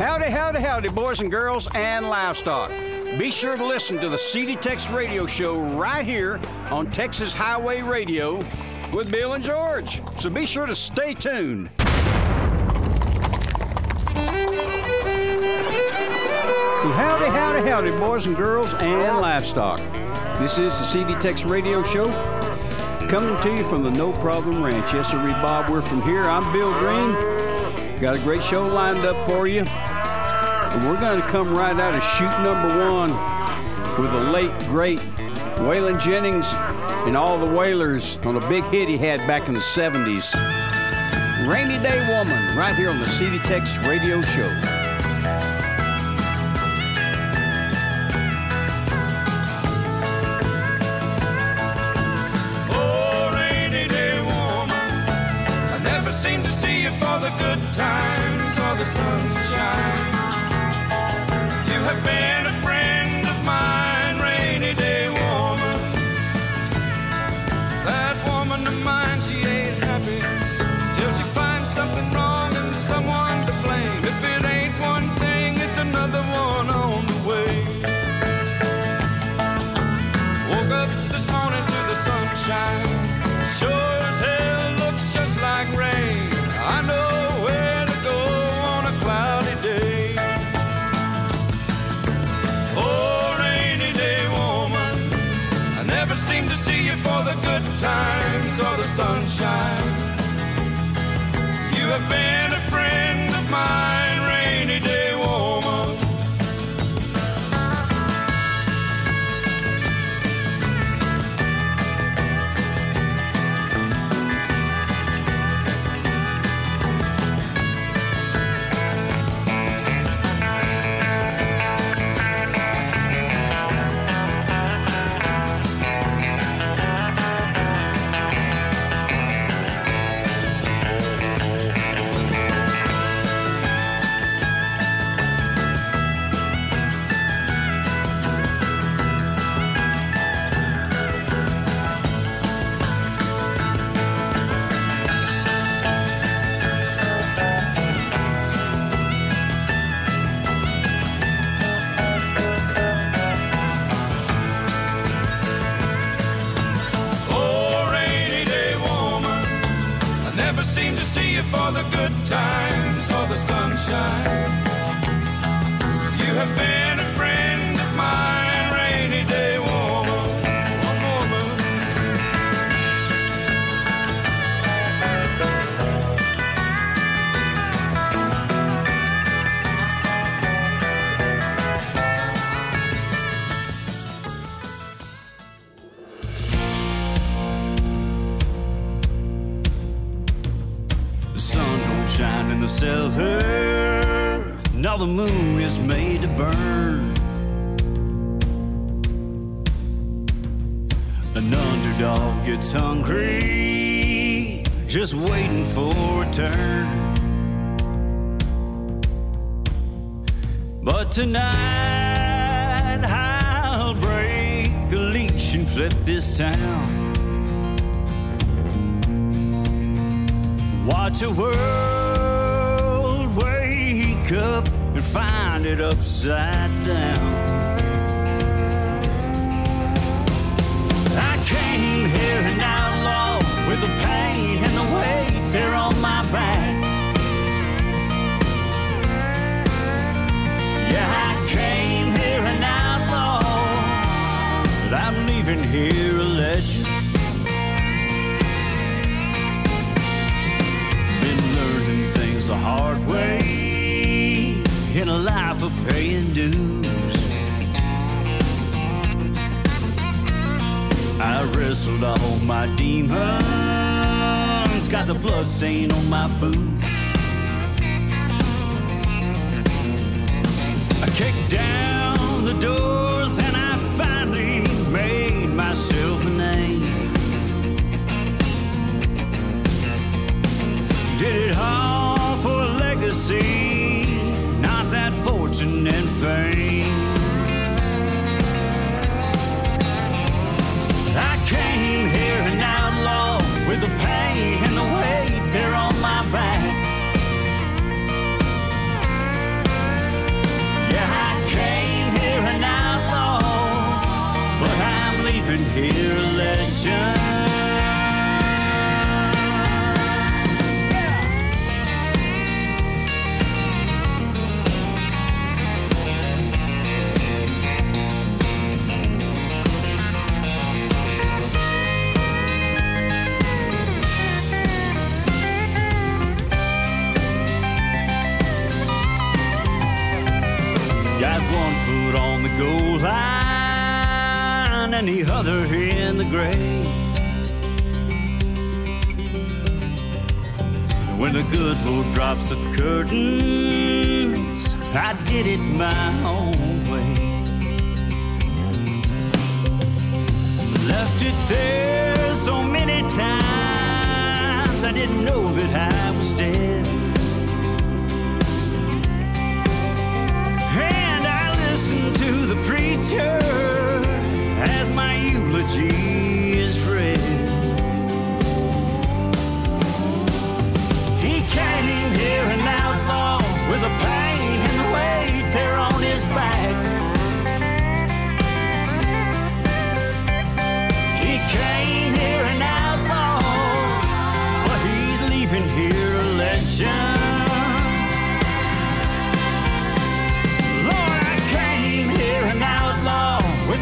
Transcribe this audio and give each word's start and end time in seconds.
Howdy, 0.00 0.30
howdy, 0.30 0.60
howdy, 0.60 0.88
boys 0.88 1.20
and 1.20 1.30
girls 1.30 1.68
and 1.74 2.08
livestock. 2.08 2.70
Be 3.18 3.30
sure 3.30 3.58
to 3.58 3.66
listen 3.66 3.98
to 3.98 4.08
the 4.08 4.16
CD 4.16 4.56
Tex 4.56 4.88
radio 4.88 5.26
show 5.26 5.60
right 5.60 6.06
here 6.06 6.40
on 6.70 6.90
Texas 6.90 7.34
Highway 7.34 7.82
Radio 7.82 8.42
with 8.94 9.10
Bill 9.10 9.34
and 9.34 9.44
George. 9.44 10.00
So 10.16 10.30
be 10.30 10.46
sure 10.46 10.64
to 10.64 10.74
stay 10.74 11.12
tuned. 11.12 11.68
Howdy, 16.94 17.26
howdy, 17.26 17.68
howdy, 17.68 17.90
boys 17.98 18.24
and 18.24 18.34
girls 18.34 18.72
and 18.72 19.18
livestock. 19.18 19.80
This 20.38 20.56
is 20.56 20.78
the 20.78 20.84
CD 20.86 21.12
Tex 21.16 21.44
radio 21.44 21.82
show 21.82 22.06
coming 23.10 23.38
to 23.42 23.54
you 23.54 23.64
from 23.64 23.82
the 23.82 23.90
No 23.90 24.12
Problem 24.12 24.64
Ranch. 24.64 24.94
Yes, 24.94 25.10
sir, 25.10 25.18
Bob, 25.42 25.70
we're 25.70 25.82
from 25.82 26.00
here. 26.00 26.22
I'm 26.22 26.50
Bill 26.54 26.72
Green. 26.78 27.40
Got 28.00 28.16
a 28.16 28.20
great 28.20 28.42
show 28.42 28.66
lined 28.66 29.04
up 29.04 29.28
for 29.28 29.46
you. 29.46 29.62
And 30.70 30.84
we're 30.84 31.00
going 31.00 31.20
to 31.20 31.26
come 31.28 31.52
right 31.52 31.78
out 31.78 31.96
of 31.96 32.02
shoot 32.02 32.30
number 32.42 32.92
one 32.92 33.10
with 34.00 34.12
the 34.12 34.30
late, 34.30 34.56
great 34.66 35.00
Waylon 35.60 36.00
Jennings 36.00 36.46
and 37.06 37.16
all 37.16 37.38
the 37.38 37.46
Waylors 37.46 38.24
on 38.24 38.36
a 38.36 38.48
big 38.48 38.64
hit 38.64 38.88
he 38.88 38.96
had 38.96 39.18
back 39.26 39.48
in 39.48 39.54
the 39.54 39.60
70s. 39.60 40.34
Rainy 41.48 41.78
Day 41.82 41.98
Woman, 42.08 42.56
right 42.56 42.76
here 42.76 42.88
on 42.90 42.98
the 43.00 43.08
CD 43.08 43.38
Tex 43.40 43.76
radio 43.78 44.22
show. 44.22 44.48
Oh, 52.72 53.00
sunshine. 99.00 99.88
You 101.76 101.86
have 101.94 102.06
been 102.10 102.49
waiting 205.50 205.64
for 205.64 206.22
a 206.22 206.30
turn. 206.30 207.14
But 210.82 211.12
tonight 211.12 213.04
I'll 213.04 213.94
break 213.94 214.70
the 214.88 214.98
leash 214.98 215.54
and 215.54 215.68
flip 215.68 215.92
this 216.04 216.32
town. 216.32 217.08
Watch 220.86 221.22
a 221.22 221.30
world 221.30 221.76
wake 223.36 224.32
up 224.32 224.68
and 224.94 225.04
find 225.04 225.66
it 225.66 225.80
upside 225.80 226.84
down. 226.84 227.50
I 231.12 231.42
came 231.44 232.08
here 232.08 232.40
an 232.40 232.60
outlaw 232.60 232.70
with 232.70 232.79
the 233.80 233.88
pain 234.04 234.58
and 234.62 234.74
the 234.76 234.86
weight 234.94 235.52
there 235.52 235.74
on 235.74 235.98
my 236.00 236.22
back. 236.30 236.84
Yeah, 240.92 241.08
I 241.28 241.46
came 241.48 242.14
here 242.20 242.44
an 242.54 242.62
outlaw, 242.62 243.40
but 244.84 244.92
I'm 244.92 245.26
leaving 245.26 245.62
here 245.62 246.16
a 246.16 246.28
legend. 246.42 246.86
Been 251.22 251.42
learning 251.58 252.12
things 252.14 252.48
the 252.48 252.56
hard 252.56 253.00
way 253.06 253.38
in 254.94 255.08
a 255.08 255.18
life 255.18 255.62
of 255.62 255.72
paying 255.88 256.30
dues. 256.34 256.80
I 261.22 261.44
wrestled 261.54 262.02
all 262.02 262.38
my 262.40 262.66
demons, 262.76 263.69
got 264.90 265.06
the 265.06 265.14
blood 265.14 265.46
stain 265.46 265.92
on 265.92 266.10
my 266.10 266.26
boots. 266.40 266.58
I 271.00 271.08
kicked 271.14 271.48
down 271.48 272.44
the 272.44 272.54
doors 272.60 273.38
and 273.38 273.56
I 273.56 273.76
finally 273.96 274.64
made 274.90 275.46
myself 275.50 276.26
a 276.26 276.30
name. 276.30 277.12
Did 281.18 281.50
it 281.50 281.56
all 281.56 282.36
for 282.38 282.60
a 282.60 282.72
legacy, 282.78 284.06
not 284.60 284.90
that 284.90 285.12
fortune 285.24 285.86
and 285.86 286.08
fame. 286.08 286.59
Here 305.82 306.16
a 306.16 306.22
legend. 306.36 307.19
Good 341.50 341.82
Lord 341.84 342.12
drops 342.14 342.48
the 342.48 342.56
curtains, 342.76 344.74
I 344.94 345.12
did 345.26 345.46
it 345.46 345.58
my 345.58 346.22
own 346.24 346.52
way. 346.90 347.14
Left 350.86 351.22
it 351.22 351.34
there 351.48 352.34
so 352.34 352.62
many 352.62 353.02
times, 353.08 354.84
I 354.84 354.92
didn't 354.92 355.24
know 355.24 355.52
that 355.52 355.92
I 355.92 356.16
was 356.16 356.32
dead. 356.32 356.86
And 360.76 361.26
I 361.26 361.70
listened 361.70 362.16
to 362.16 362.46
the 362.46 362.56
preacher 362.66 363.39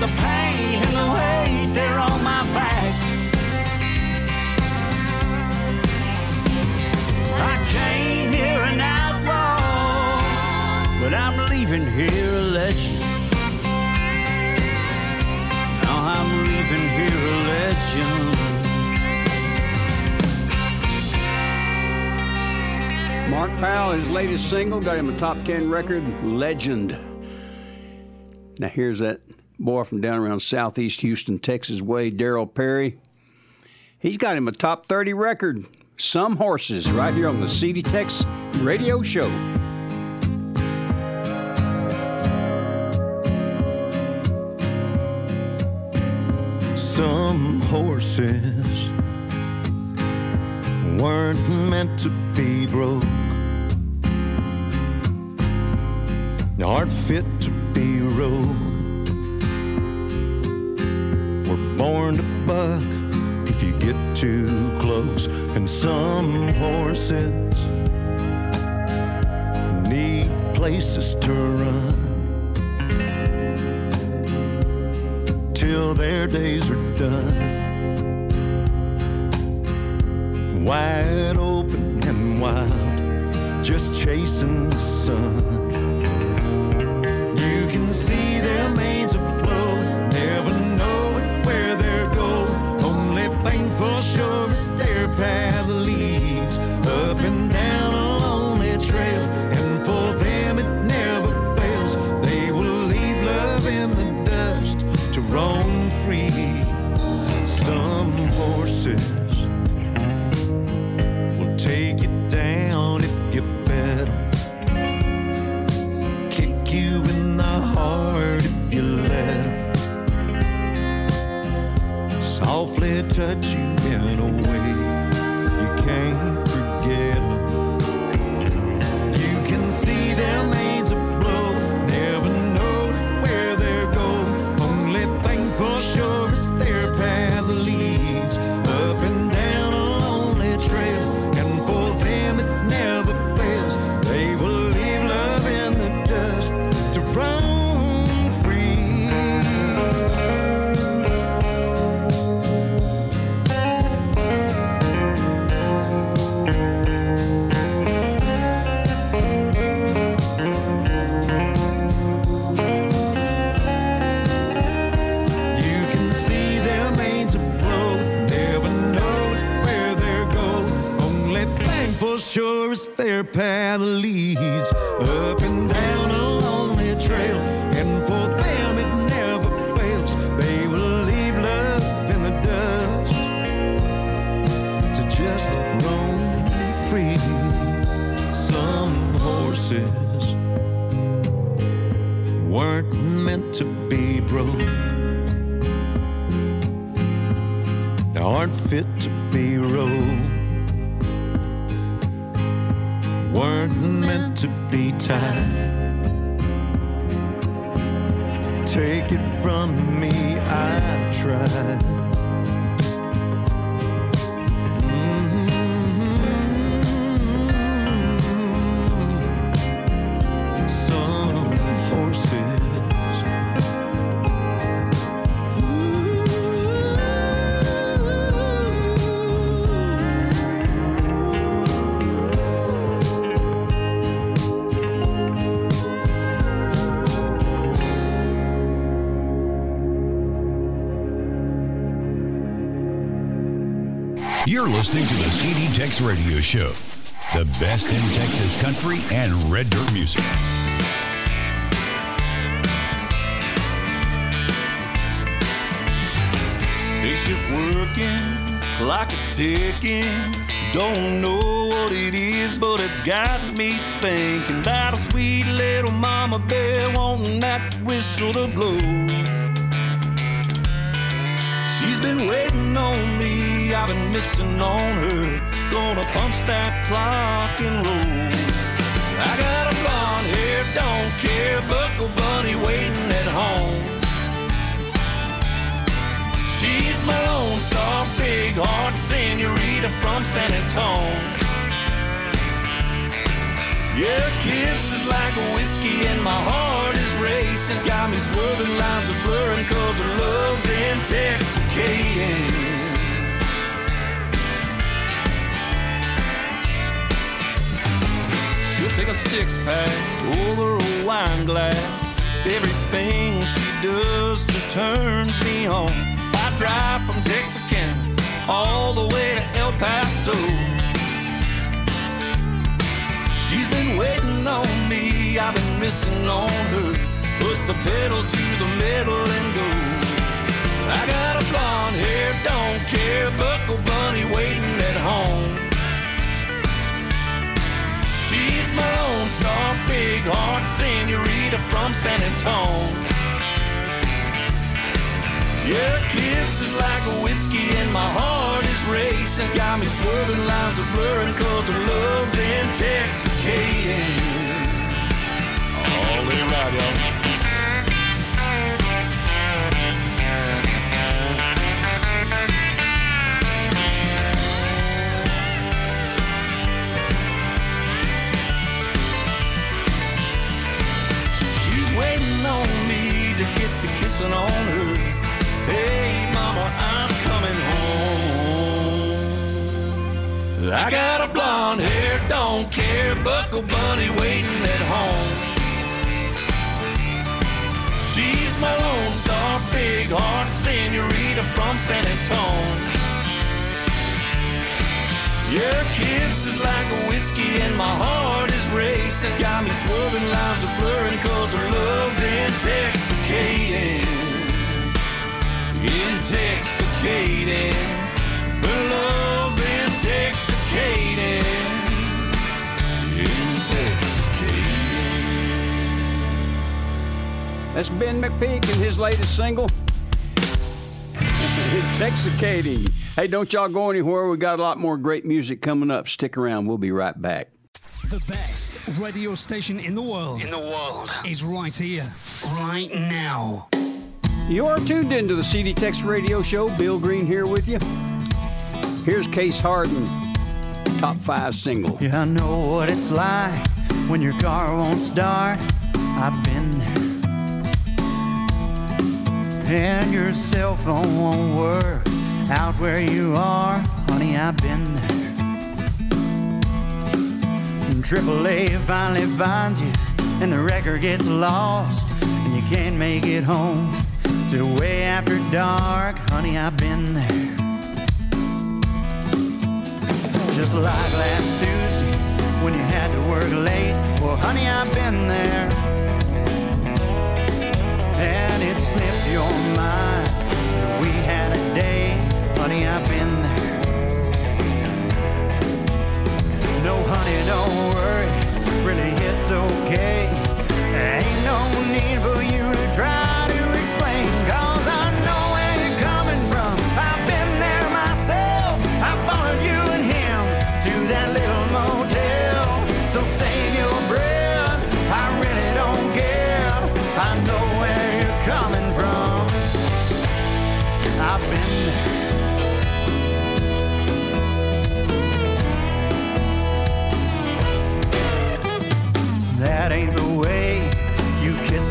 with 0.01 0.11
the 0.11 0.17
pain 0.21 0.83
and 0.83 0.95
the 0.97 1.09
weight 1.13 1.75
there 1.75 1.99
on 1.99 2.23
my 2.23 2.43
back. 2.55 2.95
I 7.41 7.57
came 7.69 8.33
here 8.33 8.63
an 8.63 8.81
outlaw, 8.81 9.59
but 11.01 11.15
I'm 11.15 11.37
leaving 11.51 11.87
here 11.87 12.35
a 12.35 12.43
legend. 12.43 13.01
Now 15.83 15.99
I'm 16.15 16.45
leaving 16.45 16.89
here 16.99 17.11
a 17.11 17.37
legend. 17.49 18.37
Mark 23.31 23.51
Powell, 23.61 23.93
his 23.93 24.09
latest 24.09 24.49
single, 24.51 24.81
got 24.81 24.97
him 24.97 25.09
a 25.09 25.17
top 25.17 25.45
10 25.45 25.71
record, 25.71 26.03
Legend. 26.25 26.97
Now, 28.59 28.69
here's 28.69 28.99
that 29.01 29.21
boy 29.59 29.85
from 29.85 30.01
down 30.01 30.19
around 30.19 30.41
southeast 30.41 31.01
Houston, 31.01 31.39
Texas 31.39 31.83
way, 31.83 32.11
Derryl 32.11 32.53
Perry. 32.53 32.99
He's 33.99 34.17
got 34.17 34.37
him 34.37 34.47
a 34.47 34.53
top 34.53 34.87
30 34.87 35.13
record, 35.15 35.67
Some 35.97 36.37
Horses, 36.37 36.91
right 36.93 37.13
here 37.13 37.29
on 37.29 37.41
the 37.41 37.49
CD 37.49 37.83
Tex 37.83 38.25
radio 38.59 39.03
show. 39.03 39.29
Some 46.77 47.61
horses 47.63 48.91
weren't 51.01 51.49
meant 51.69 51.97
to 52.01 52.11
be 52.35 52.67
broke, 52.67 53.05
aren't 56.61 56.91
fit 56.91 57.25
to 57.41 57.51
be 57.73 58.01
rode. 58.01 58.68
Born 61.79 62.17
to 62.17 62.23
buck 62.47 62.83
if 63.49 63.63
you 63.63 63.73
get 63.79 63.97
too 64.15 64.77
close, 64.81 65.27
and 65.57 65.67
some 65.69 66.49
horses 66.55 67.55
need 69.89 70.29
places 70.55 71.15
to 71.15 71.33
run. 71.33 72.09
till 75.59 75.93
their 75.93 76.27
days 76.27 76.71
are 76.71 76.99
done. 76.99 77.35
Wide 80.65 81.37
open 81.37 82.03
and 82.09 82.41
wild, 82.41 83.65
just 83.65 83.95
chasing 84.01 84.71
the 84.71 84.79
sun. 84.79 85.58
Path 173.33 173.81
You're 244.69 244.77
listening 244.77 245.07
to 245.07 245.15
the 245.15 245.31
CD 245.31 245.75
Tex 245.75 245.99
Radio 246.03 246.41
Show, 246.41 246.69
the 247.33 247.47
best 247.59 247.87
in 247.87 248.03
Texas 248.19 248.61
country 248.61 248.99
and 249.17 249.33
red 249.51 249.71
dirt 249.71 249.91
music. 249.95 250.21
Day 257.01 257.15
shift 257.17 257.51
working, 257.51 258.19
clock 258.77 259.11
a 259.15 259.27
ticking. 259.27 260.35
Don't 260.75 261.23
know 261.23 261.39
what 261.69 261.93
it 261.93 262.15
is, 262.15 262.59
but 262.59 262.81
it's 262.81 263.01
got 263.01 263.57
me 263.57 263.73
thinking 264.01 264.61
about 264.61 264.93
a 264.93 264.99
sweet 264.99 265.47
little 265.47 265.93
mama 265.93 266.39
bear 266.41 266.85
wanting 266.95 267.41
that 267.41 267.73
whistle 267.85 268.35
to 268.35 268.47
blow. 268.49 268.77
She's 271.79 271.99
been 272.01 272.27
waiting 272.27 272.77
on 272.77 273.19
me, 273.19 273.48
I've 273.79 273.87
been 273.87 274.11
missing 274.11 274.59
on 274.61 274.91
her. 275.07 275.39
Gonna 275.71 276.03
punch 276.11 276.43
that 276.51 276.75
clock 276.91 277.63
and 277.63 277.79
roll. 277.87 278.35
I 279.23 279.39
got 279.39 279.71
a 279.71 279.75
blonde 279.79 280.27
hair, 280.35 280.67
don't 280.75 281.15
care, 281.23 281.63
buckle 281.71 282.11
bunny 282.19 282.59
waiting 282.67 283.07
at 283.23 283.31
home. 283.31 283.79
She's 286.59 286.99
my 287.07 287.15
lone 287.31 287.63
star, 287.63 288.03
big 288.19 288.59
heart 288.59 288.99
senorita 288.99 289.95
from 290.03 290.27
San 290.27 290.51
Antone. 290.51 291.23
Yeah, 293.95 294.27
kisses 294.43 295.07
like 295.07 295.35
a 295.39 295.47
whiskey 295.55 296.03
and 296.03 296.19
my 296.27 296.41
heart 296.51 296.99
is 296.99 297.15
racing. 297.23 297.79
Got 297.87 298.11
me 298.11 298.19
swerving 298.19 298.75
lines 298.75 299.07
of 299.07 299.23
blurring 299.23 299.71
cause 299.71 300.03
her 300.03 300.13
love's 300.19 300.67
intoxicating. 300.67 302.78
Take 308.99 309.09
a 309.09 309.15
six 309.31 309.57
pack 309.59 309.95
over 310.49 310.77
a 310.77 311.05
wine 311.07 311.47
glass. 311.47 312.11
Everything 312.45 313.45
she 313.45 313.71
does 313.81 314.45
just 314.45 314.71
turns 314.71 315.41
me 315.45 315.67
on. 315.67 315.93
I 316.35 316.53
drive 316.59 317.03
from 317.07 317.23
Texarkana 317.23 318.17
all 318.49 318.93
the 318.95 319.15
way 319.15 319.37
to 319.37 319.45
El 319.61 319.73
Paso. 319.75 320.35
She's 323.45 323.69
been 323.71 323.97
waiting 323.97 324.45
on 324.49 324.89
me, 324.89 325.39
I've 325.39 325.55
been 325.55 325.79
missing 325.79 326.27
on 326.27 326.51
her. 326.75 326.93
Put 327.39 327.59
the 327.71 327.77
pedal 327.87 328.23
to 328.25 328.45
the 328.63 328.69
metal 328.83 329.23
and 329.37 329.49
go. 329.59 329.69
I 330.99 331.03
got 331.07 331.35
a 331.41 331.45
blonde 331.51 331.97
hair, 332.05 332.31
don't 332.51 332.83
care, 332.95 333.31
buckle 333.39 333.81
bunny 333.87 334.25
waiting 334.35 334.77
at 334.91 334.97
home. 334.97 335.68
She's 338.69 338.77
my 338.77 338.97
lone 339.01 339.29
star, 339.29 339.77
big 339.89 340.23
heart 340.25 340.65
senorita 340.77 341.59
from 341.71 341.95
San 341.95 342.21
Antone. 342.21 342.93
Yeah, 345.65 345.97
kisses 346.11 346.73
like 346.75 347.03
a 347.17 347.25
whiskey 347.25 347.71
and 347.77 347.93
my 347.93 348.09
heart 348.11 348.65
is 348.65 348.85
racing. 348.93 349.49
Got 349.57 349.81
me 349.81 349.87
swerving 349.87 350.47
lines 350.47 350.79
of 350.79 350.87
blurring 350.93 351.35
cause 351.35 351.69
her 351.69 351.79
love's 351.79 352.35
intoxicating. 352.35 354.21
All 355.89 356.25
day 356.29 356.43
right, 356.53 356.73
y'all. 356.75 357.18
Don't 382.63 382.73
care, 382.73 383.15
buckle 383.23 383.63
bunny 383.63 384.11
waiting 384.19 384.63
at 384.75 384.83
home. 384.91 385.31
She's 388.11 388.53
my 388.61 388.75
lone 388.75 389.15
star, 389.23 389.61
big 389.71 390.11
heart 390.11 390.51
senorita 390.65 391.45
from 391.55 391.79
San 391.87 392.05
Antone. 392.15 392.79
Your 395.55 395.79
kiss 395.99 396.35
is 396.51 396.59
like 396.59 396.89
a 396.99 397.01
whiskey 397.09 397.63
and 397.63 397.75
my 397.77 397.95
heart 398.03 398.51
is 398.51 398.67
racing. 398.73 399.35
Got 399.39 399.63
me 399.63 399.71
swerving 399.71 400.27
lines 400.35 400.63
of 400.67 400.73
blurring 400.81 401.21
cause 401.27 401.53
her 401.55 401.69
love's 401.79 402.19
intoxicating. 402.43 404.03
Intoxicating. 405.79 407.79
Her 408.67 408.81
love's 408.95 409.61
intoxicating. 409.79 411.58
Intoxicating. 413.19 414.65
That's 417.75 417.91
Ben 417.91 418.21
McPeak 418.21 418.71
and 418.73 418.83
his 418.83 418.99
latest 418.99 419.37
single, 419.37 419.69
Intexicating. 421.69 422.89
Hey, 423.15 423.27
don't 423.27 423.53
y'all 423.53 423.69
go 423.69 423.91
anywhere. 423.91 424.29
We 424.29 424.39
got 424.39 424.59
a 424.59 424.63
lot 424.63 424.79
more 424.79 424.97
great 424.97 425.27
music 425.27 425.61
coming 425.61 425.91
up. 425.91 426.09
Stick 426.09 426.39
around. 426.39 426.67
We'll 426.67 426.79
be 426.79 426.93
right 426.93 427.21
back. 427.21 427.51
The 428.09 428.25
best 428.27 428.81
radio 428.99 429.35
station 429.35 429.79
in 429.79 429.95
the 429.95 430.01
world. 430.03 430.43
In 430.43 430.51
the 430.51 430.59
world. 430.59 431.13
Is 431.27 431.45
right 431.45 431.75
here, 431.75 432.11
right 432.45 432.89
now. 432.93 433.69
You 434.49 434.67
are 434.67 434.79
tuned 434.81 435.13
into 435.13 435.35
the 435.35 435.43
CD 435.43 435.75
Tex 435.75 436.01
Radio 436.03 436.41
Show. 436.41 436.75
Bill 436.79 436.99
Green 436.99 437.27
here 437.27 437.47
with 437.47 437.69
you. 437.69 437.79
Here's 439.05 439.27
Case 439.27 439.61
Hardin, 439.61 440.07
top 440.99 441.17
five 441.19 441.55
single. 441.55 441.97
Yeah, 442.01 442.23
I 442.23 442.25
know 442.25 442.59
what 442.59 442.89
it's 442.89 443.13
like 443.13 443.69
when 444.09 444.21
your 444.21 444.33
car 444.41 444.77
won't 444.77 445.01
start. 445.01 445.61
I've 445.95 446.45
been 446.45 446.79
there. 446.79 446.99
And 449.67 450.13
your 450.13 450.33
cell 450.33 450.77
phone 450.77 451.21
won't 451.21 451.57
work 451.57 452.03
out 452.51 452.75
where 452.81 453.01
you 453.01 453.37
are. 453.37 453.79
Honey, 454.09 454.37
I've 454.37 454.57
been 454.57 454.97
there. 454.97 455.35
And 457.91 458.03
AAA 458.03 458.85
finally 458.87 459.27
finds 459.37 459.81
you, 459.81 459.93
and 460.41 460.53
the 460.53 460.59
record 460.59 461.03
gets 461.03 461.27
lost, 461.27 462.09
and 462.23 462.57
you 462.57 462.63
can't 462.63 462.97
make 462.97 463.25
it 463.25 463.45
home 463.45 463.95
till 464.51 464.67
way 464.81 465.05
after 465.05 465.39
dark. 465.53 466.17
Honey, 466.31 466.59
I've 466.59 466.77
been 466.77 467.15
there. 467.15 467.48
Just 470.69 470.83
like 470.83 471.13
last 471.15 471.49
Tuesday 471.59 472.13
when 472.63 472.75
you 472.75 472.81
had 472.81 473.11
to 473.13 473.23
work 473.23 473.51
late. 473.51 473.95
Well, 474.21 474.37
honey, 474.37 474.69
I've 474.69 474.93
been 474.93 475.27
there. 475.27 475.71
And 478.19 478.63
it 478.63 478.77
slipped 478.77 479.29
your 479.33 479.49
mind 479.49 480.27
that 480.29 481.01
we 481.01 481.09
had 481.25 481.57
a 481.57 481.75
day. 481.75 482.19
Honey, 482.61 482.87
I've 482.87 483.09
been 483.09 483.43
there. 483.43 483.81
No, 486.85 487.03
honey, 487.05 487.47
don't 487.47 487.75
worry. 487.95 488.29
Really, 488.85 489.13
it's 489.25 489.49
okay. 489.49 490.29
Ain't 490.93 491.45
no 491.47 491.61
need 491.95 492.21
for 492.21 492.43
you 492.43 492.71
to 492.71 492.95
try 492.95 493.48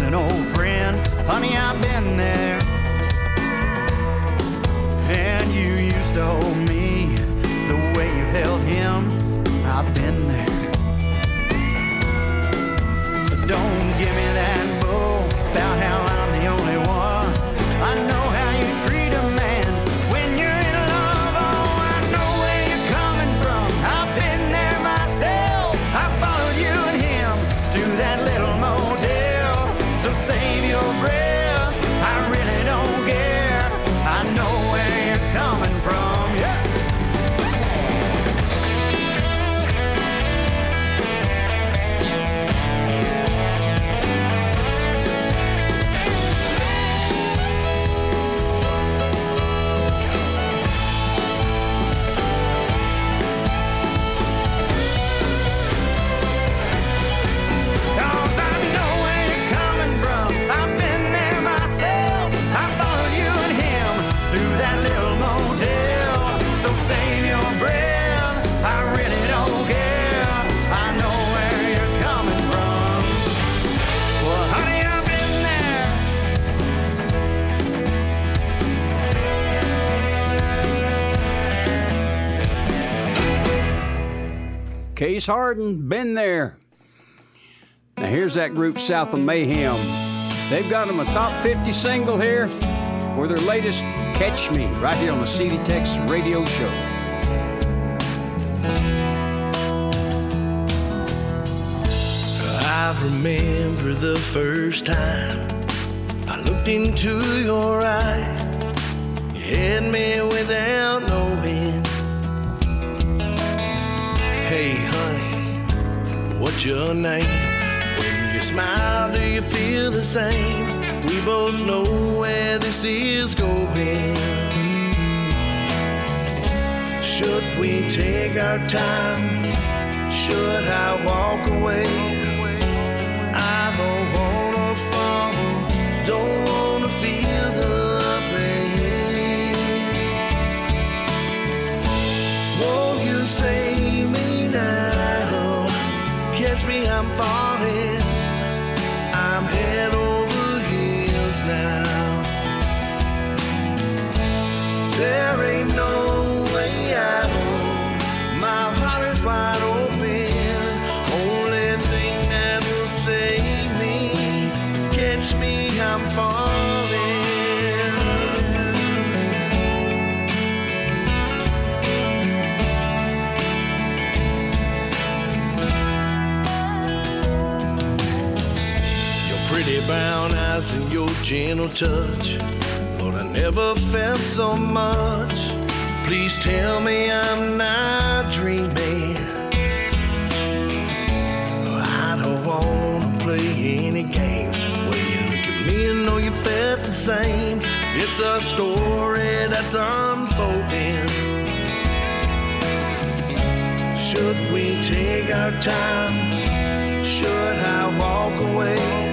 an 0.08 0.14
old 0.14 0.46
friend. 0.56 0.98
Honey, 1.28 1.58
I've 1.58 1.82
been 1.82 2.16
there. 2.16 2.62
And 5.10 5.52
you 5.54 5.98
used 5.98 6.14
to 6.14 6.24
hold 6.24 6.58
me 6.58 7.08
the 7.68 7.78
way 7.96 8.08
you 8.16 8.26
held 8.40 8.62
him. 8.62 9.12
I've 9.66 9.94
been 9.94 10.28
there. 10.30 10.48
So 13.28 13.36
don't 13.54 13.88
give 14.00 14.14
me 14.20 14.28
that 14.40 14.82
bull 14.82 15.20
about 15.52 15.78
how 15.84 15.98
I'm 16.16 16.32
the 16.40 16.48
only 16.56 16.78
one. 16.88 17.30
I 17.90 17.94
know 18.08 18.27
Case 84.98 85.28
Hardin, 85.28 85.88
been 85.88 86.16
there. 86.16 86.58
Now 87.98 88.08
here's 88.08 88.34
that 88.34 88.56
group 88.56 88.80
south 88.80 89.14
of 89.14 89.20
Mayhem. 89.20 89.76
They've 90.50 90.68
got 90.72 90.88
them 90.88 91.00
a 91.00 91.06
top 91.06 91.32
50 91.44 91.72
single 91.72 92.20
here 92.20 92.48
with 93.16 93.30
their 93.30 93.38
latest 93.38 93.84
Catch 94.16 94.50
Me 94.50 94.66
right 94.80 94.96
here 94.96 95.12
on 95.12 95.20
the 95.20 95.28
CD 95.28 95.58
Tex 95.66 96.00
radio 96.10 96.44
show. 96.46 96.68
I 102.66 103.00
remember 103.04 103.94
the 103.94 104.18
first 104.34 104.88
time 104.88 105.68
I 106.28 106.42
looked 106.42 106.70
into 106.70 107.44
your 107.44 107.84
eyes. 107.84 108.82
You 109.36 109.56
had 109.58 109.94
me 109.94 110.22
without 110.24 111.08
knowing. 111.08 111.87
Hey, 114.50 114.76
honey, 114.78 116.40
what's 116.40 116.64
your 116.64 116.94
name? 116.94 117.26
When 118.00 118.34
you 118.34 118.40
smile, 118.40 119.14
do 119.14 119.22
you 119.22 119.42
feel 119.42 119.92
the 119.92 120.02
same? 120.02 121.04
We 121.06 121.20
both 121.26 121.66
know 121.66 121.84
where 122.18 122.58
this 122.58 122.86
is 122.86 123.36
going. 123.36 124.16
Should 127.04 127.44
we 127.60 127.90
take 127.90 128.42
our 128.42 128.60
time? 128.70 129.52
Should 130.10 130.64
I 130.64 131.06
walk 131.06 131.50
away? 131.50 132.17
No 155.78 156.46
way 156.54 156.94
out. 156.96 157.30
My 158.42 158.64
heart 158.80 159.04
is 159.12 159.22
wide 159.24 159.62
open. 159.62 160.68
Only 161.22 161.70
thing 161.92 162.16
that 162.34 162.60
will 162.68 162.92
save 163.06 163.72
me. 163.84 163.98
Catch 164.98 165.28
me, 165.42 165.54
I'm 165.80 166.04
falling. 166.18 166.56
Your 179.30 179.42
pretty 179.52 179.80
brown 179.86 180.34
eyes 180.34 180.74
and 180.74 180.92
your 180.92 181.10
gentle 181.22 181.70
touch. 181.70 182.38
Lord, 183.00 183.16
I 183.16 183.32
never 183.32 183.76
felt 183.76 184.20
so 184.20 184.56
much. 184.56 185.57
Please 186.08 186.40
tell 186.40 186.80
me 186.80 187.12
I'm 187.12 187.58
not 187.58 188.32
dreaming. 188.32 189.18
I 192.08 192.18
don't 192.24 192.46
wanna 192.46 193.18
play 193.20 193.86
any 193.86 194.04
games 194.04 194.64
where 194.88 195.06
you 195.12 195.20
look 195.32 195.46
at 195.52 195.68
me 195.68 195.90
and 195.90 196.06
know 196.06 196.16
you 196.16 196.32
felt 196.32 196.80
the 196.80 196.88
same. 196.88 197.60
It's 198.02 198.22
a 198.22 198.40
story 198.40 199.48
that's 199.50 199.76
unfolding. 199.76 201.10
Should 203.98 204.40
we 204.54 204.82
take 204.84 205.36
our 205.36 205.52
time? 205.60 207.04
Should 207.04 207.58
I 207.60 207.84
walk 208.00 208.42
away? 208.54 209.07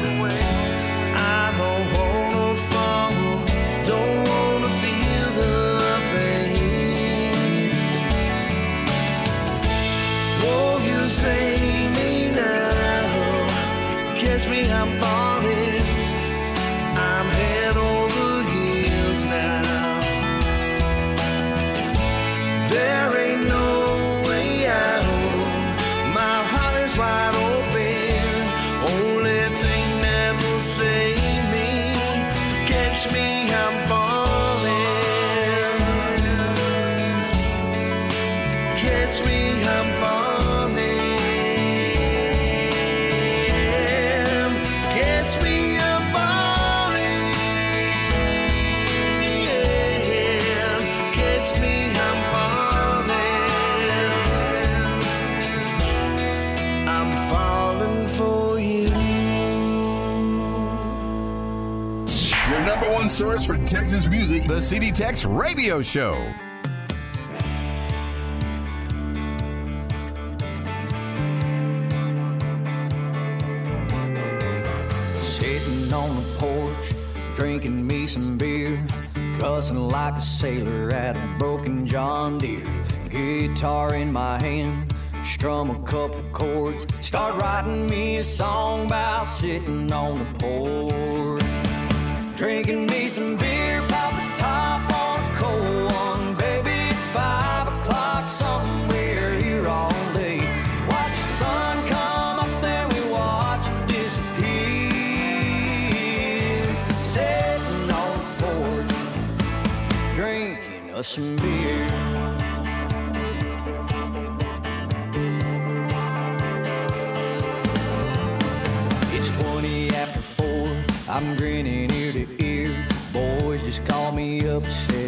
Texas 63.85 64.09
Music, 64.09 64.45
the 64.45 64.63
CD 64.63 64.91
Tex 64.91 65.27
Radio 65.27 65.83
Show. 65.83 66.15
Sitting 75.21 75.93
on 75.93 76.17
the 76.17 76.35
porch, 76.39 76.95
drinking 77.37 77.87
me 77.87 78.07
some 78.07 78.39
beer, 78.39 78.83
cussing 79.39 79.77
like 79.77 80.15
a 80.15 80.23
sailor 80.23 80.91
at 80.91 81.15
a 81.15 81.39
broken 81.39 81.87
John 81.87 82.39
Deere. 82.39 82.65
Guitar 83.11 83.97
in 83.97 84.11
my 84.11 84.41
hand, 84.41 84.95
strum 85.23 85.69
a 85.69 85.83
couple 85.87 86.23
chords, 86.33 86.87
start 87.01 87.35
writing 87.35 87.87
me 87.89 88.17
a 88.17 88.25
song 88.25 88.87
about 88.87 89.29
sitting 89.29 89.93
on 89.93 90.21
the 90.21 90.39
porch, 90.39 91.45
drinking 92.35 92.87
me 92.87 93.09
some 93.09 93.37
beer. 93.37 93.54
some 111.05 111.37
beer. 111.37 111.87
It's 119.13 119.31
20 119.43 119.91
after 119.91 120.23
4, 120.23 120.71
I'm 121.09 121.37
grinning 121.37 121.93
ear 121.93 122.13
to 122.13 122.43
ear. 122.43 122.75
Boys 123.13 123.63
just 123.63 123.85
call 123.85 124.13
me 124.13 124.49
upset. 124.49 125.04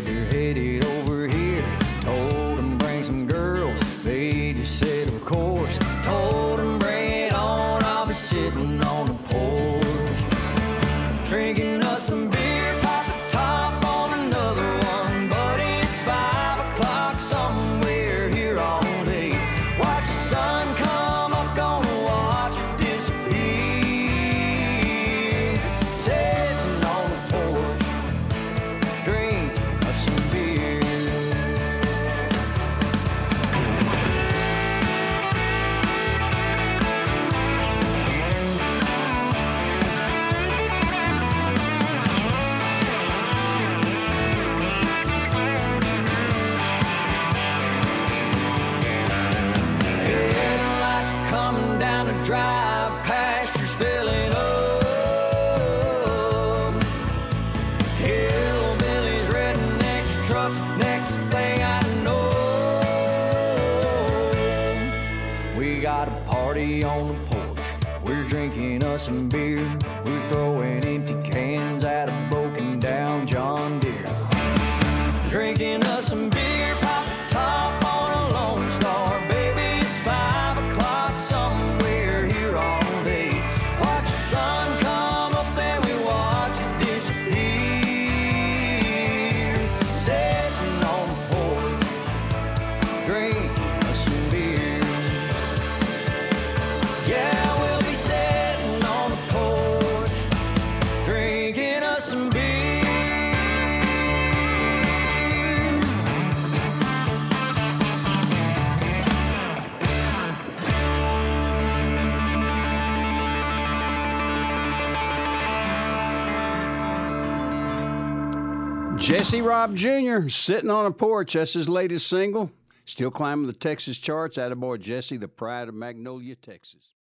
Jesse 119.37 119.47
Raub 119.47 119.75
Jr., 119.75 120.31
Sitting 120.31 120.71
on 120.71 120.87
a 120.87 120.91
Porch. 120.91 121.35
That's 121.35 121.53
his 121.53 121.69
latest 121.69 122.07
single. 122.07 122.51
Still 122.87 123.11
climbing 123.11 123.47
the 123.47 123.53
Texas 123.53 123.99
charts. 123.99 124.39
Attaboy 124.39 124.81
Jesse, 124.81 125.19
the 125.19 125.29
pride 125.29 125.69
of 125.69 125.75
Magnolia, 125.75 126.37
Texas. 126.37 126.93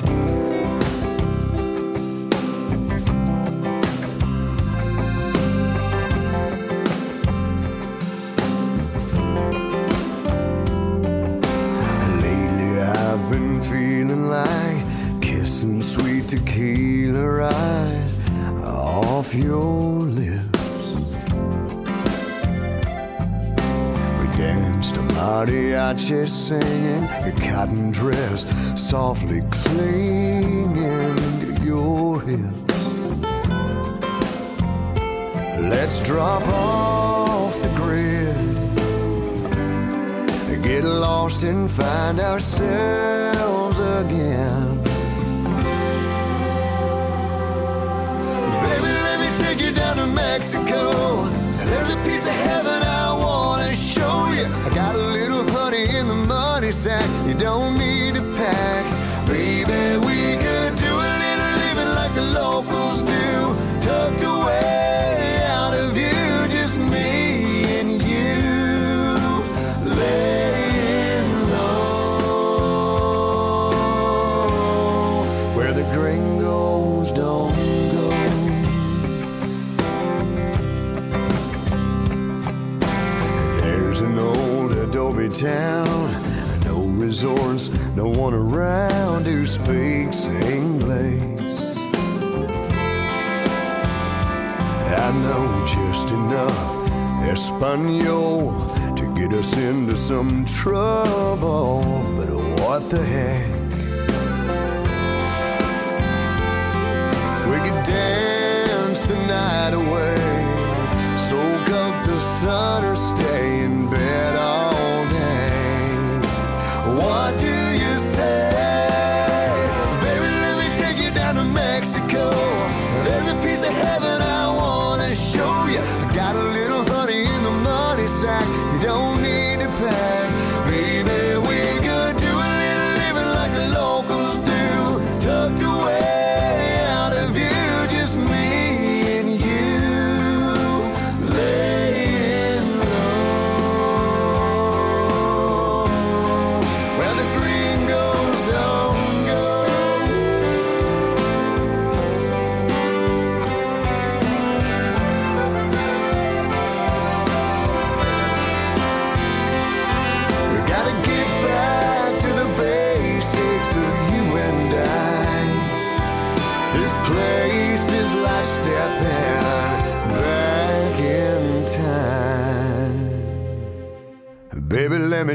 Lately, 0.00 0.40
I've 12.80 13.30
been 13.30 13.62
feeling 13.62 14.26
like 14.26 15.22
kissing 15.22 15.80
sweet 15.80 16.26
tequila 16.26 17.24
right 17.24 18.10
off 18.64 19.32
your 19.32 20.00
lips. 20.00 20.55
Mariachi 25.16 26.28
singing, 26.28 27.04
your 27.24 27.34
cotton 27.50 27.90
dress 27.90 28.44
softly 28.76 29.40
clinging 29.50 30.74
to 31.40 31.64
your 31.64 32.20
hips. 32.20 32.58
Let's 35.72 36.00
drop 36.04 36.42
off 36.48 37.58
the 37.62 37.68
grid, 37.80 38.36
get 40.62 40.84
lost 40.84 41.44
and 41.44 41.70
find 41.70 42.20
ourselves 42.20 43.78
again. 43.78 44.82
Baby, 48.62 48.90
let 49.08 49.18
me 49.20 49.28
take 49.42 49.60
you 49.60 49.72
down 49.72 49.96
to 49.96 50.06
Mexico. 50.06 51.24
There's 51.64 51.90
a 51.90 51.96
piece 52.04 52.26
of 52.26 52.34
heaven 52.34 52.75
show 53.76 54.32
you. 54.32 54.46
I 54.46 54.70
got 54.74 54.94
a 54.94 54.98
little 54.98 55.44
honey 55.50 55.84
in 55.96 56.06
the 56.06 56.14
money 56.14 56.72
sack. 56.72 57.06
You 57.26 57.34
don't 57.34 57.76
need 57.78 58.14
to 58.14 58.22
pack, 58.36 59.26
baby. 59.26 60.05
Espanol 97.56 98.52
to 98.96 99.14
get 99.14 99.32
us 99.32 99.56
into 99.56 99.96
some 99.96 100.44
trouble. 100.44 101.80
But 102.14 102.28
what 102.60 102.90
the 102.90 103.02
heck? 103.02 103.55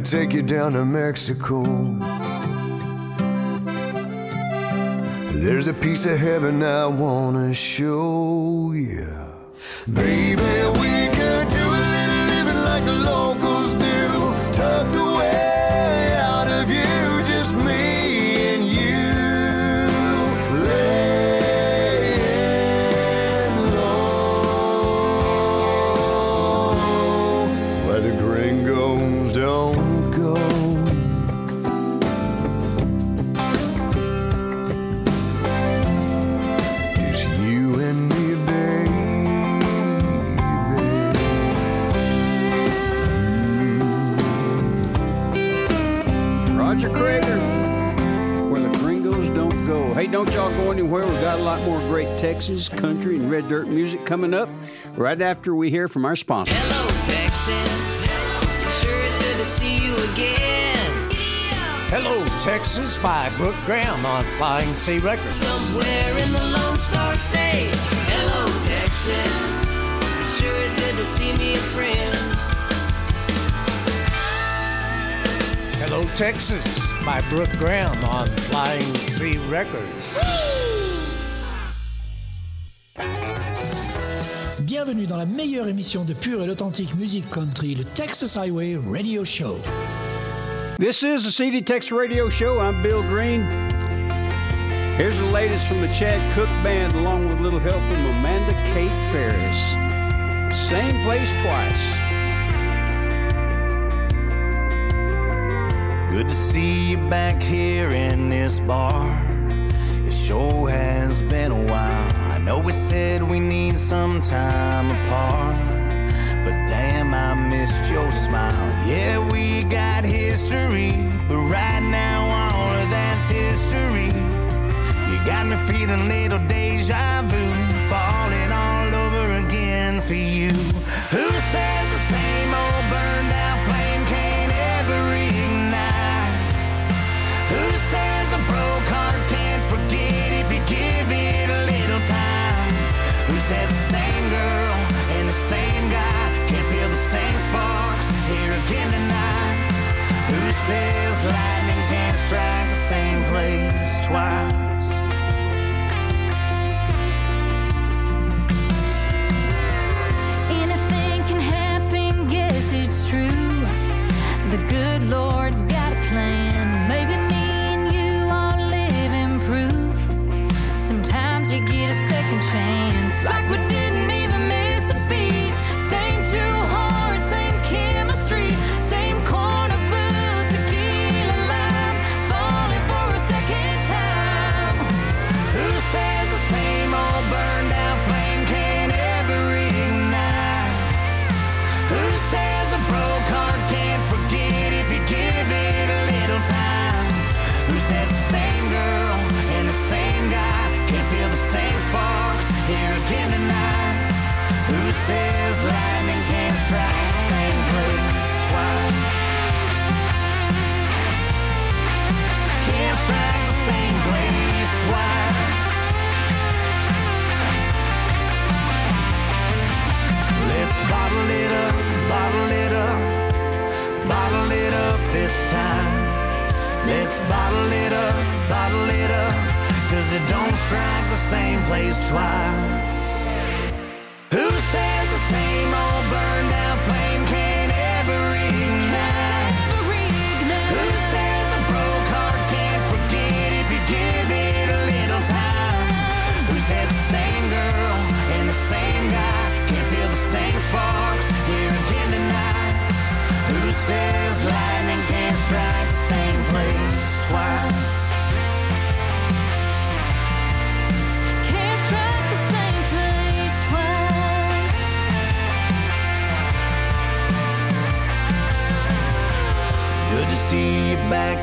Take 0.03 0.33
you 0.33 0.41
down 0.41 0.73
to 0.73 0.83
Mexico. 0.83 1.63
There's 5.31 5.67
a 5.67 5.73
piece 5.73 6.05
of 6.05 6.17
heaven 6.17 6.63
I 6.63 6.87
wanna 6.87 7.53
show 7.53 8.50
great 52.03 52.17
Texas, 52.17 52.67
country, 52.67 53.15
and 53.15 53.29
red 53.29 53.47
dirt 53.47 53.67
music 53.67 54.03
coming 54.05 54.33
up 54.33 54.49
right 54.95 55.21
after 55.21 55.53
we 55.53 55.69
hear 55.69 55.87
from 55.87 56.03
our 56.03 56.15
sponsors. 56.15 56.57
Hello, 56.57 56.87
Texas. 57.05 58.07
Sure 58.81 59.05
is 59.05 59.17
good 59.17 59.37
to 59.37 59.45
see 59.45 59.77
you 59.85 59.93
again. 60.11 61.11
Hello, 61.89 62.25
Texas 62.39 62.97
by 62.97 63.29
Brooke 63.37 63.55
Graham 63.67 64.03
on 64.03 64.25
Flying 64.37 64.73
Sea 64.73 64.97
Records. 64.97 65.35
Somewhere 65.37 66.17
in 66.17 66.31
the 66.31 66.43
Lone 66.43 66.79
Star 66.79 67.13
State. 67.15 67.69
Hello, 68.09 68.47
Texas. 68.65 69.71
Sure 70.39 70.57
is 70.57 70.73
good 70.73 70.97
to 70.97 71.05
see 71.05 71.33
me 71.33 71.53
a 71.53 71.57
friend. 71.57 72.17
Hello, 75.77 76.03
Texas 76.15 76.87
by 77.05 77.21
Brooke 77.29 77.51
Graham 77.59 78.03
on 78.05 78.25
Flying 78.49 78.95
Sea 78.95 79.37
Records. 79.49 80.40
Bienvenue 84.83 85.05
dans 85.05 85.17
la 85.17 85.27
meilleure 85.27 85.67
émission 85.67 86.03
de 86.03 86.13
pure 86.15 86.41
et 86.41 86.49
authentique 86.49 86.95
musique 86.95 87.29
country, 87.29 87.75
le 87.75 87.83
Texas 87.83 88.35
Highway 88.35 88.79
Radio 88.89 89.23
Show. 89.23 89.59
This 90.79 91.03
is 91.03 91.23
the 91.23 91.29
CD 91.29 91.61
Tex 91.61 91.91
Radio 91.91 92.31
Show. 92.31 92.59
I'm 92.59 92.81
Bill 92.81 93.03
Green. 93.03 93.45
Here's 94.97 95.19
the 95.19 95.31
latest 95.31 95.67
from 95.67 95.81
the 95.81 95.87
Chad 95.89 96.19
Cooke 96.33 96.49
Band, 96.63 96.93
along 96.95 97.27
with 97.27 97.37
a 97.37 97.43
little 97.43 97.59
help 97.59 97.79
from 97.79 98.05
Amanda 98.07 98.53
Kate 98.73 98.89
Ferris. 99.11 99.75
Same 100.51 100.99
place 101.03 101.31
twice. 101.43 101.99
Good 106.11 106.27
to 106.27 106.33
see 106.33 106.89
you 106.89 106.97
back 107.07 107.39
here 107.39 107.91
in 107.91 108.31
this 108.31 108.59
bar. 108.59 109.15
It 110.07 110.11
sure 110.11 110.69
has 110.69 111.13
been 111.29 111.51
a 111.51 111.65
while. 111.71 112.00
Know 112.51 112.59
we 112.59 112.73
said 112.73 113.23
we 113.23 113.39
need 113.39 113.79
some 113.79 114.19
time 114.19 114.91
apart. 114.91 115.55
But 116.43 116.67
damn, 116.67 117.13
I 117.13 117.33
missed 117.33 117.89
your 117.89 118.11
smile. 118.11 118.51
Yeah, 118.85 119.25
we 119.31 119.63
got 119.63 120.03
history. 120.03 120.91
But 121.29 121.37
right 121.37 121.79
now, 121.79 122.19
all 122.41 122.75
of 122.83 122.89
that's 122.89 123.29
history. 123.29 124.11
You 125.09 125.17
got 125.25 125.47
me 125.47 125.55
feeling 125.69 126.09
little 126.09 126.45
deja 126.49 127.21
vu. 127.21 127.43
Falling 127.87 128.51
all 128.51 128.95
over 129.05 129.47
again 129.47 130.01
for 130.01 130.19
you. 130.35 130.49
Who 131.15 131.27
says 131.53 131.90
twice? 154.11 154.91
Anything 160.51 161.23
can 161.29 161.39
happen, 161.39 162.27
guess 162.27 162.73
it's 162.73 163.09
true. 163.09 163.29
The 164.49 164.57
good 164.67 165.03
Lord's 165.03 165.40
Let's 226.91 227.21
bottle 227.21 227.71
it 227.71 227.93
up, 227.93 228.49
bottle 228.49 228.89
it 228.89 229.11
up, 229.11 229.33
cause 229.89 230.13
it 230.13 230.27
don't 230.27 230.53
strike 230.53 231.05
the 231.09 231.21
same 231.31 231.63
place 231.63 232.09
twice. 232.09 232.70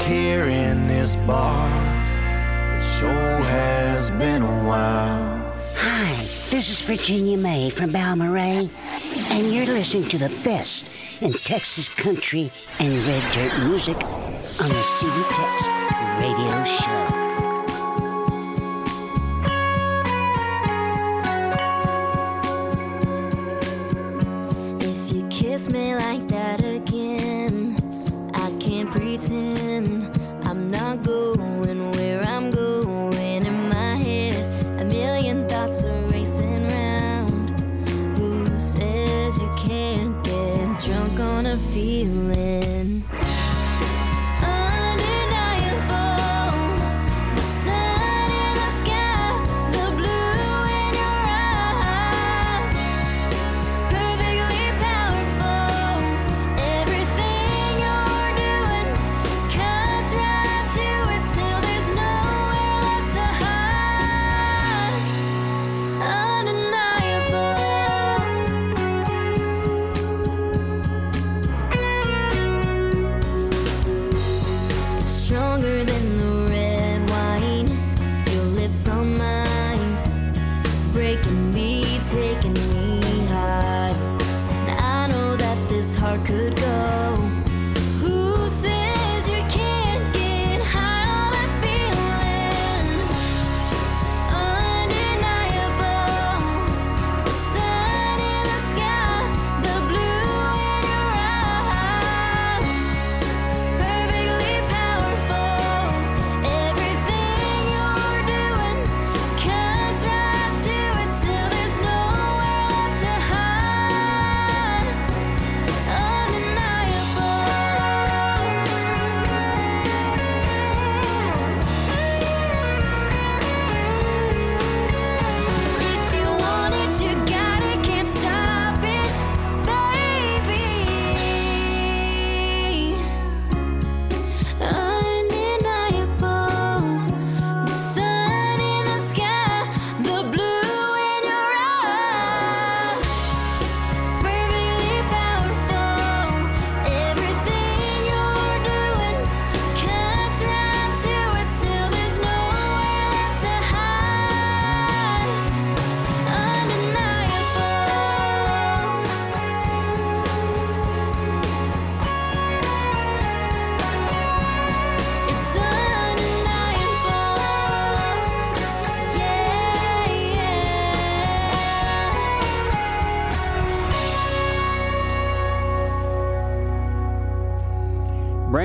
Here 0.08 0.46
in 0.46 0.86
this 0.86 1.20
bar. 1.20 1.68
It 2.78 2.82
sure 2.82 3.42
has 3.42 4.10
been 4.12 4.40
a 4.40 4.64
while. 4.64 5.54
Hi, 5.74 6.14
this 6.48 6.70
is 6.70 6.80
Virginia 6.80 7.36
May 7.36 7.68
from 7.68 7.90
Balmorhea, 7.90 8.70
and 9.32 9.52
you're 9.52 9.66
listening 9.66 10.08
to 10.08 10.18
the 10.18 10.32
best 10.42 10.90
in 11.20 11.30
Texas 11.32 11.94
country 11.94 12.50
and 12.80 12.94
red 13.06 13.32
dirt 13.32 13.68
music 13.68 13.96
on 14.62 14.68
the 14.70 14.82
CD 14.82 15.22
Tex 15.34 15.68
Radio 16.18 16.64
Show. 16.64 17.17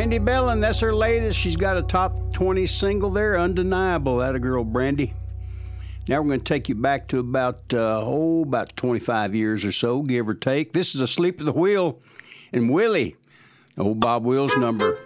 Brandi 0.03 0.19
Behlen, 0.19 0.59
that's 0.59 0.81
her 0.81 0.93
latest. 0.93 1.39
She's 1.39 1.55
got 1.55 1.77
a 1.77 1.81
top 1.81 2.33
20 2.33 2.65
single 2.65 3.09
there, 3.09 3.39
undeniable. 3.39 4.17
That 4.17 4.35
a 4.35 4.39
girl, 4.39 4.65
Brandi. 4.65 5.13
Now 6.09 6.19
we're 6.19 6.27
going 6.27 6.41
to 6.41 6.43
take 6.43 6.67
you 6.67 6.75
back 6.75 7.07
to 7.07 7.19
about 7.19 7.73
uh, 7.73 8.01
oh 8.03 8.41
about 8.41 8.75
25 8.75 9.33
years 9.33 9.63
or 9.63 9.71
so, 9.71 10.01
give 10.01 10.27
or 10.27 10.33
take. 10.33 10.73
This 10.73 10.93
is 10.93 10.99
Asleep 10.99 11.39
at 11.39 11.45
the 11.45 11.53
Wheel, 11.53 12.01
and 12.51 12.69
Willie, 12.69 13.15
old 13.77 14.01
Bob 14.01 14.25
Wills' 14.25 14.57
number. 14.57 14.99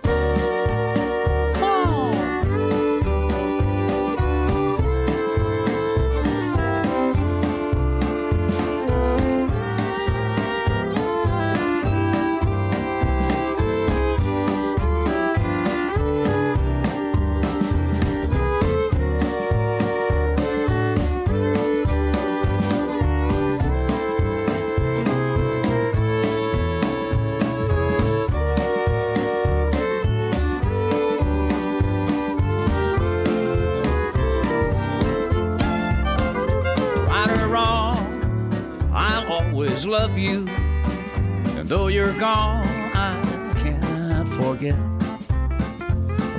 forget 44.58 44.76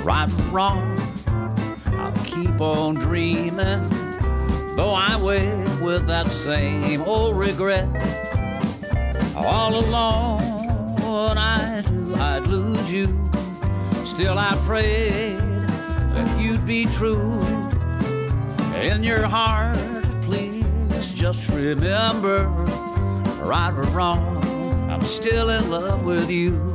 right 0.03 0.29
from 0.29 0.51
wrong. 0.51 0.99
I'll 1.85 2.25
keep 2.25 2.59
on 2.59 2.95
dreaming, 2.95 3.89
though 4.75 4.93
I 4.93 5.15
wake 5.15 5.81
with 5.81 6.05
that 6.07 6.29
same 6.29 7.01
old 7.03 7.37
regret. 7.37 7.87
All 9.37 9.75
alone, 9.75 11.37
I 11.37 11.81
knew 11.89 12.13
I'd 12.15 12.45
lose 12.47 12.91
you. 12.91 13.07
Still, 14.05 14.37
I 14.37 14.53
prayed 14.65 15.37
that 16.13 16.39
you'd 16.39 16.65
be 16.65 16.85
true. 16.87 17.39
In 18.75 19.01
your 19.01 19.23
heart, 19.23 20.03
please 20.23 21.13
just 21.13 21.47
remember 21.49 22.47
right 23.43 23.73
or 23.73 23.83
wrong, 23.91 24.43
I'm 24.89 25.03
still 25.03 25.49
in 25.49 25.69
love 25.69 26.03
with 26.03 26.29
you. 26.29 26.68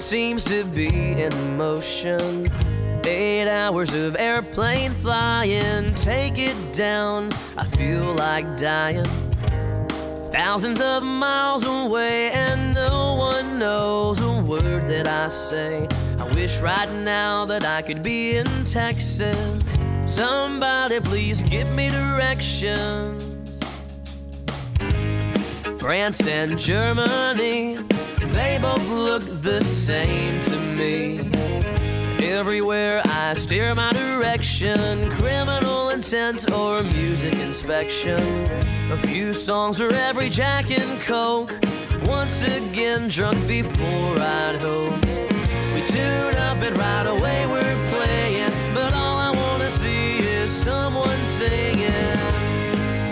Seems 0.00 0.44
to 0.44 0.64
be 0.64 0.88
in 1.22 1.56
motion. 1.56 2.50
Eight 3.04 3.48
hours 3.48 3.94
of 3.94 4.16
airplane 4.16 4.92
flying, 4.92 5.94
take 5.94 6.38
it 6.38 6.72
down. 6.72 7.32
I 7.56 7.64
feel 7.64 8.14
like 8.14 8.56
dying. 8.56 9.06
Thousands 10.30 10.80
of 10.80 11.02
miles 11.02 11.64
away, 11.64 12.30
and 12.30 12.74
no 12.74 13.14
one 13.14 13.58
knows 13.58 14.20
a 14.20 14.40
word 14.42 14.86
that 14.86 15.08
I 15.08 15.28
say. 15.28 15.88
I 16.18 16.24
wish 16.34 16.60
right 16.60 16.90
now 17.02 17.44
that 17.46 17.64
I 17.64 17.82
could 17.82 18.02
be 18.02 18.36
in 18.36 18.46
Texas. 18.64 19.62
Somebody 20.06 21.00
please 21.00 21.42
give 21.42 21.70
me 21.74 21.88
directions. 21.88 23.24
France 25.80 26.26
and 26.26 26.58
Germany, 26.58 27.78
they 28.32 28.58
both 28.60 28.86
look 28.88 29.22
the 29.42 29.60
same 29.62 30.40
to 30.42 30.56
me. 30.76 31.30
Everywhere 32.20 33.00
I 33.04 33.34
steer 33.34 33.74
my 33.74 33.92
direction, 33.92 35.10
criminal 35.12 35.90
intent 35.90 36.50
or 36.52 36.82
music 36.82 37.34
inspection. 37.34 38.20
A 38.90 38.98
few 39.06 39.34
songs 39.34 39.78
for 39.78 39.92
every 39.92 40.28
Jack 40.28 40.70
and 40.70 41.00
Coke. 41.02 41.52
Once 42.06 42.42
again, 42.42 43.08
drunk 43.08 43.38
before 43.46 44.18
I'd 44.18 44.58
hope. 44.60 44.94
We 45.74 45.82
tune 45.82 46.36
up 46.36 46.58
and 46.58 46.76
right 46.78 47.06
away 47.06 47.46
we're 47.46 47.90
playing, 47.90 48.50
but 48.74 48.92
all 48.92 49.18
I 49.18 49.30
wanna 49.34 49.70
see 49.70 50.18
is 50.18 50.50
someone 50.50 51.18
singing. 51.24 52.18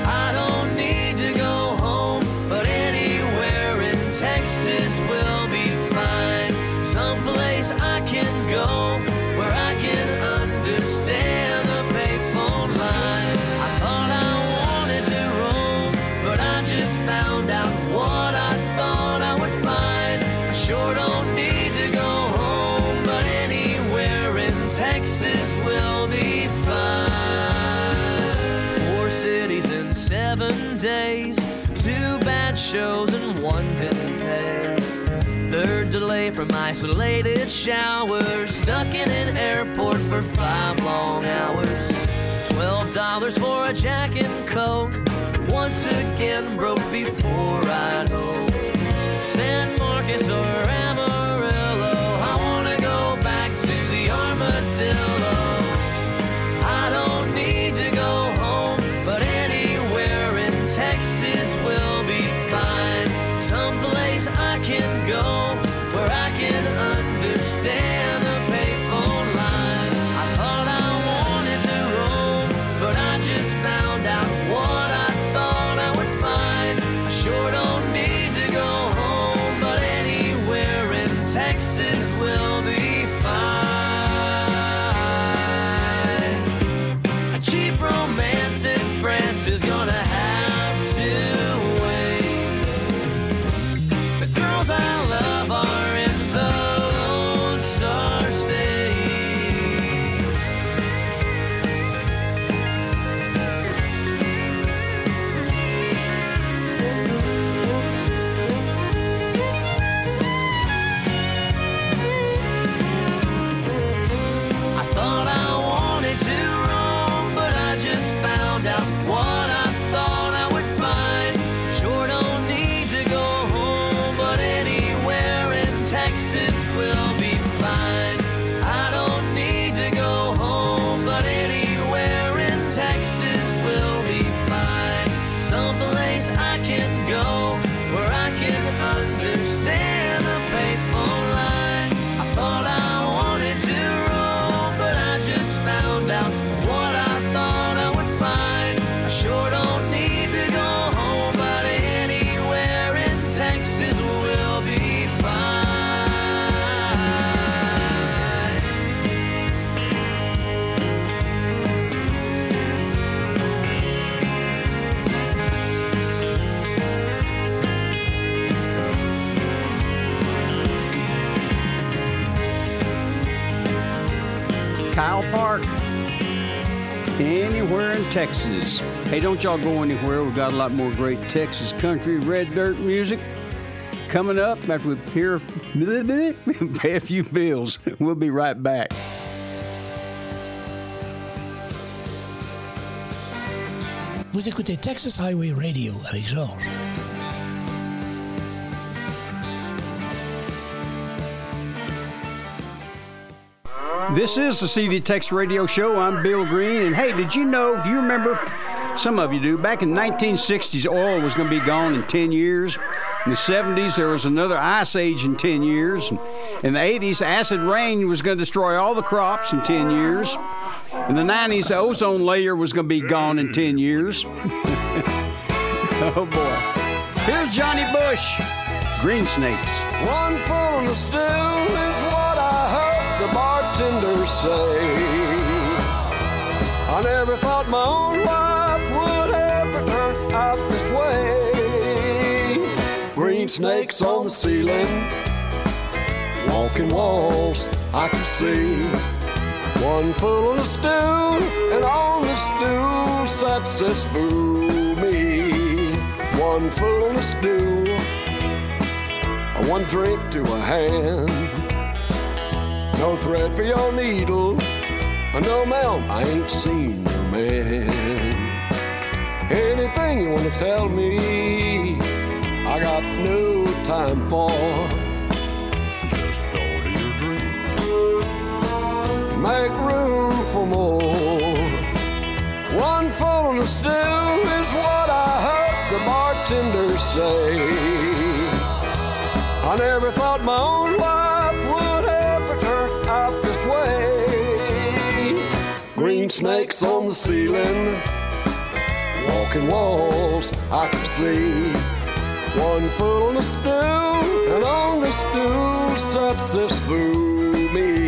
I 0.05 0.33
don't 0.33 0.77
need 0.77 1.19
to 1.19 1.35
go 1.35 1.77
home, 1.77 2.25
but 2.49 2.67
anywhere 2.67 3.83
in 3.83 3.99
Texas 4.15 4.93
will 5.11 5.47
be 5.49 5.76
go 8.49 8.96
isolated 36.77 37.51
showers, 37.51 38.55
stuck 38.55 38.89
in 38.89 39.09
an 39.09 39.35
airport 39.39 39.97
for 39.97 40.21
five 40.21 40.79
long 40.85 41.25
hours. 41.25 42.07
Twelve 42.51 42.93
dollars 42.93 43.39
for 43.39 43.69
a 43.69 43.73
Jack 43.73 44.15
and 44.15 44.47
Coke, 44.47 44.93
once 45.49 45.87
again 45.87 46.55
broke 46.55 46.85
before 46.93 47.63
I 47.65 48.05
know. 48.11 48.47
San 49.23 49.79
Marcos 49.79 50.29
or 50.29 50.35
Amarillo, 50.35 51.16
Texas. 178.17 178.79
Hey, 179.11 179.21
don't 179.21 179.43
y'all 179.45 179.59
go 179.59 179.83
anywhere. 179.83 180.25
We've 180.25 180.35
got 180.35 180.51
a 180.51 180.57
lot 180.57 180.73
more 180.73 180.91
great 180.93 181.21
Texas 181.29 181.75
country 181.75 182.19
red 182.19 182.51
dirt 182.55 182.79
music 182.79 183.21
coming 184.09 184.39
up 184.39 184.59
after 184.71 184.89
we 184.89 184.97
hear 185.13 185.39
pay 186.79 186.95
a 186.95 187.01
few 187.01 187.25
bills. 187.25 187.79
We'll 187.99 188.15
be 188.15 188.31
right 188.31 188.55
back. 188.55 188.95
Vous 194.33 194.49
écoutez 194.49 194.79
Texas 194.79 195.19
Highway 195.19 195.53
Radio 195.53 195.93
avec 196.09 196.25
Georges. 196.25 196.86
This 204.17 204.39
is 204.39 204.61
the 204.61 204.67
CD 204.67 204.99
Tex 204.99 205.31
Radio 205.31 205.67
Show. 205.67 206.01
I'm 206.01 206.23
Bill 206.23 206.47
Green. 206.47 206.87
And 206.87 206.97
hey, 206.97 207.15
did 207.15 207.35
you 207.35 207.45
know, 207.45 207.83
do 207.85 207.91
you 207.91 207.97
remember? 207.97 208.41
Some 208.97 209.19
of 209.19 209.31
you 209.31 209.39
do. 209.39 209.59
Back 209.59 209.83
in 209.83 209.91
the 209.91 210.01
1960s, 210.01 210.91
oil 210.91 211.21
was 211.21 211.35
going 211.35 211.51
to 211.51 211.61
be 211.61 211.67
gone 211.67 211.95
in 211.95 212.03
10 212.07 212.33
years. 212.33 212.79
In 213.27 213.33
the 213.33 213.37
70s, 213.37 213.97
there 213.97 214.09
was 214.09 214.25
another 214.25 214.57
ice 214.57 214.97
age 214.97 215.27
in 215.27 215.37
10 215.37 215.63
years. 215.63 216.11
In 216.63 216.73
the 216.73 216.79
80s, 216.79 217.21
acid 217.21 217.61
rain 217.61 218.09
was 218.09 218.23
going 218.23 218.39
to 218.39 218.41
destroy 218.41 218.77
all 218.77 218.95
the 218.95 219.03
crops 219.03 219.53
in 219.53 219.61
10 219.61 219.91
years. 219.91 220.35
In 221.11 221.15
the 221.15 221.21
90s, 221.21 221.69
the 221.69 221.77
ozone 221.77 222.25
layer 222.25 222.57
was 222.57 222.73
going 222.73 222.87
to 222.87 222.89
be 222.89 223.03
gone 223.03 223.39
in 223.39 223.53
10 223.53 223.77
years. 223.77 224.25
oh 226.07 226.27
boy. 226.33 227.21
Here's 227.25 227.55
Johnny 227.55 227.85
Bush, 227.93 228.41
Green 229.03 229.25
Snakes. 229.25 229.79
One 230.09 230.39
full 230.39 230.89
of 230.89 230.97
stew 230.97 231.19
is 231.19 231.97
what 232.15 232.39
I 232.39 233.19
heard 233.21 233.29
the 233.29 233.35
bartender 233.77 234.27
say. 234.27 234.79
I 236.89 237.03
never 237.03 237.37
thought 237.37 237.69
my 237.69 237.85
own 237.85 238.25
life 238.25 238.91
would 238.97 239.31
ever 239.35 239.87
turn 239.87 240.33
out 240.33 240.59
this 240.71 240.91
way. 240.93 241.43
Green 243.15 243.49
snakes 243.49 244.01
on 244.03 244.25
the 244.25 244.31
ceiling, 244.31 244.89
walking 246.49 246.89
walls 246.89 247.69
I 247.93 248.09
can 248.09 248.25
see. 248.25 248.85
One 249.85 250.13
full 250.15 250.53
of 250.53 250.61
stew, 250.63 250.89
and 250.89 251.85
on 251.85 252.23
the 252.23 252.35
stool 252.35 253.27
sat 253.27 253.69
says 253.69 254.07
fool 254.07 254.95
me. 254.97 255.51
One 256.41 256.71
full 256.71 257.11
of 257.11 257.19
stew, 257.19 257.99
one 259.71 259.85
drink 259.85 260.31
to 260.31 260.43
a 260.43 260.61
hand. 260.61 261.46
No 262.99 263.15
thread 263.17 263.55
for 263.55 263.63
your 263.63 263.93
needle, 263.93 264.57
no 265.43 265.67
ma'am, 265.67 266.11
I 266.11 266.23
ain't 266.25 266.51
seen 266.51 267.05
your 267.07 267.23
man. 267.31 267.89
Anything 269.51 270.23
you 270.23 270.31
wanna 270.31 270.51
tell 270.51 270.89
me, 270.89 271.99
I 272.67 272.81
got 272.83 273.03
no 273.03 273.67
time 273.85 274.27
for. 274.29 274.51
Just 276.09 276.41
order 276.55 276.89
your 276.89 277.13
drink. 277.21 277.43
Make 279.39 279.77
room 279.89 280.47
for 280.53 280.67
more. 280.67 281.15
One 282.81 283.09
full 283.09 283.59
of 283.59 283.69
stew 283.69 284.16
Snakes 296.77 296.93
on 296.93 297.07
the 297.07 297.15
ceiling, 297.15 297.95
walking 299.29 299.67
walls 299.69 300.53
I 300.71 300.89
can 300.89 301.05
see. 301.07 301.73
One 302.61 302.87
foot 302.91 303.29
on 303.29 303.35
the 303.35 303.41
stool, 303.41 304.53
and 304.55 304.65
on 304.65 305.01
the 305.01 305.11
stool 305.11 305.97
sat 306.13 306.37
this 306.53 306.79
fool 306.87 307.73
me. 307.73 308.06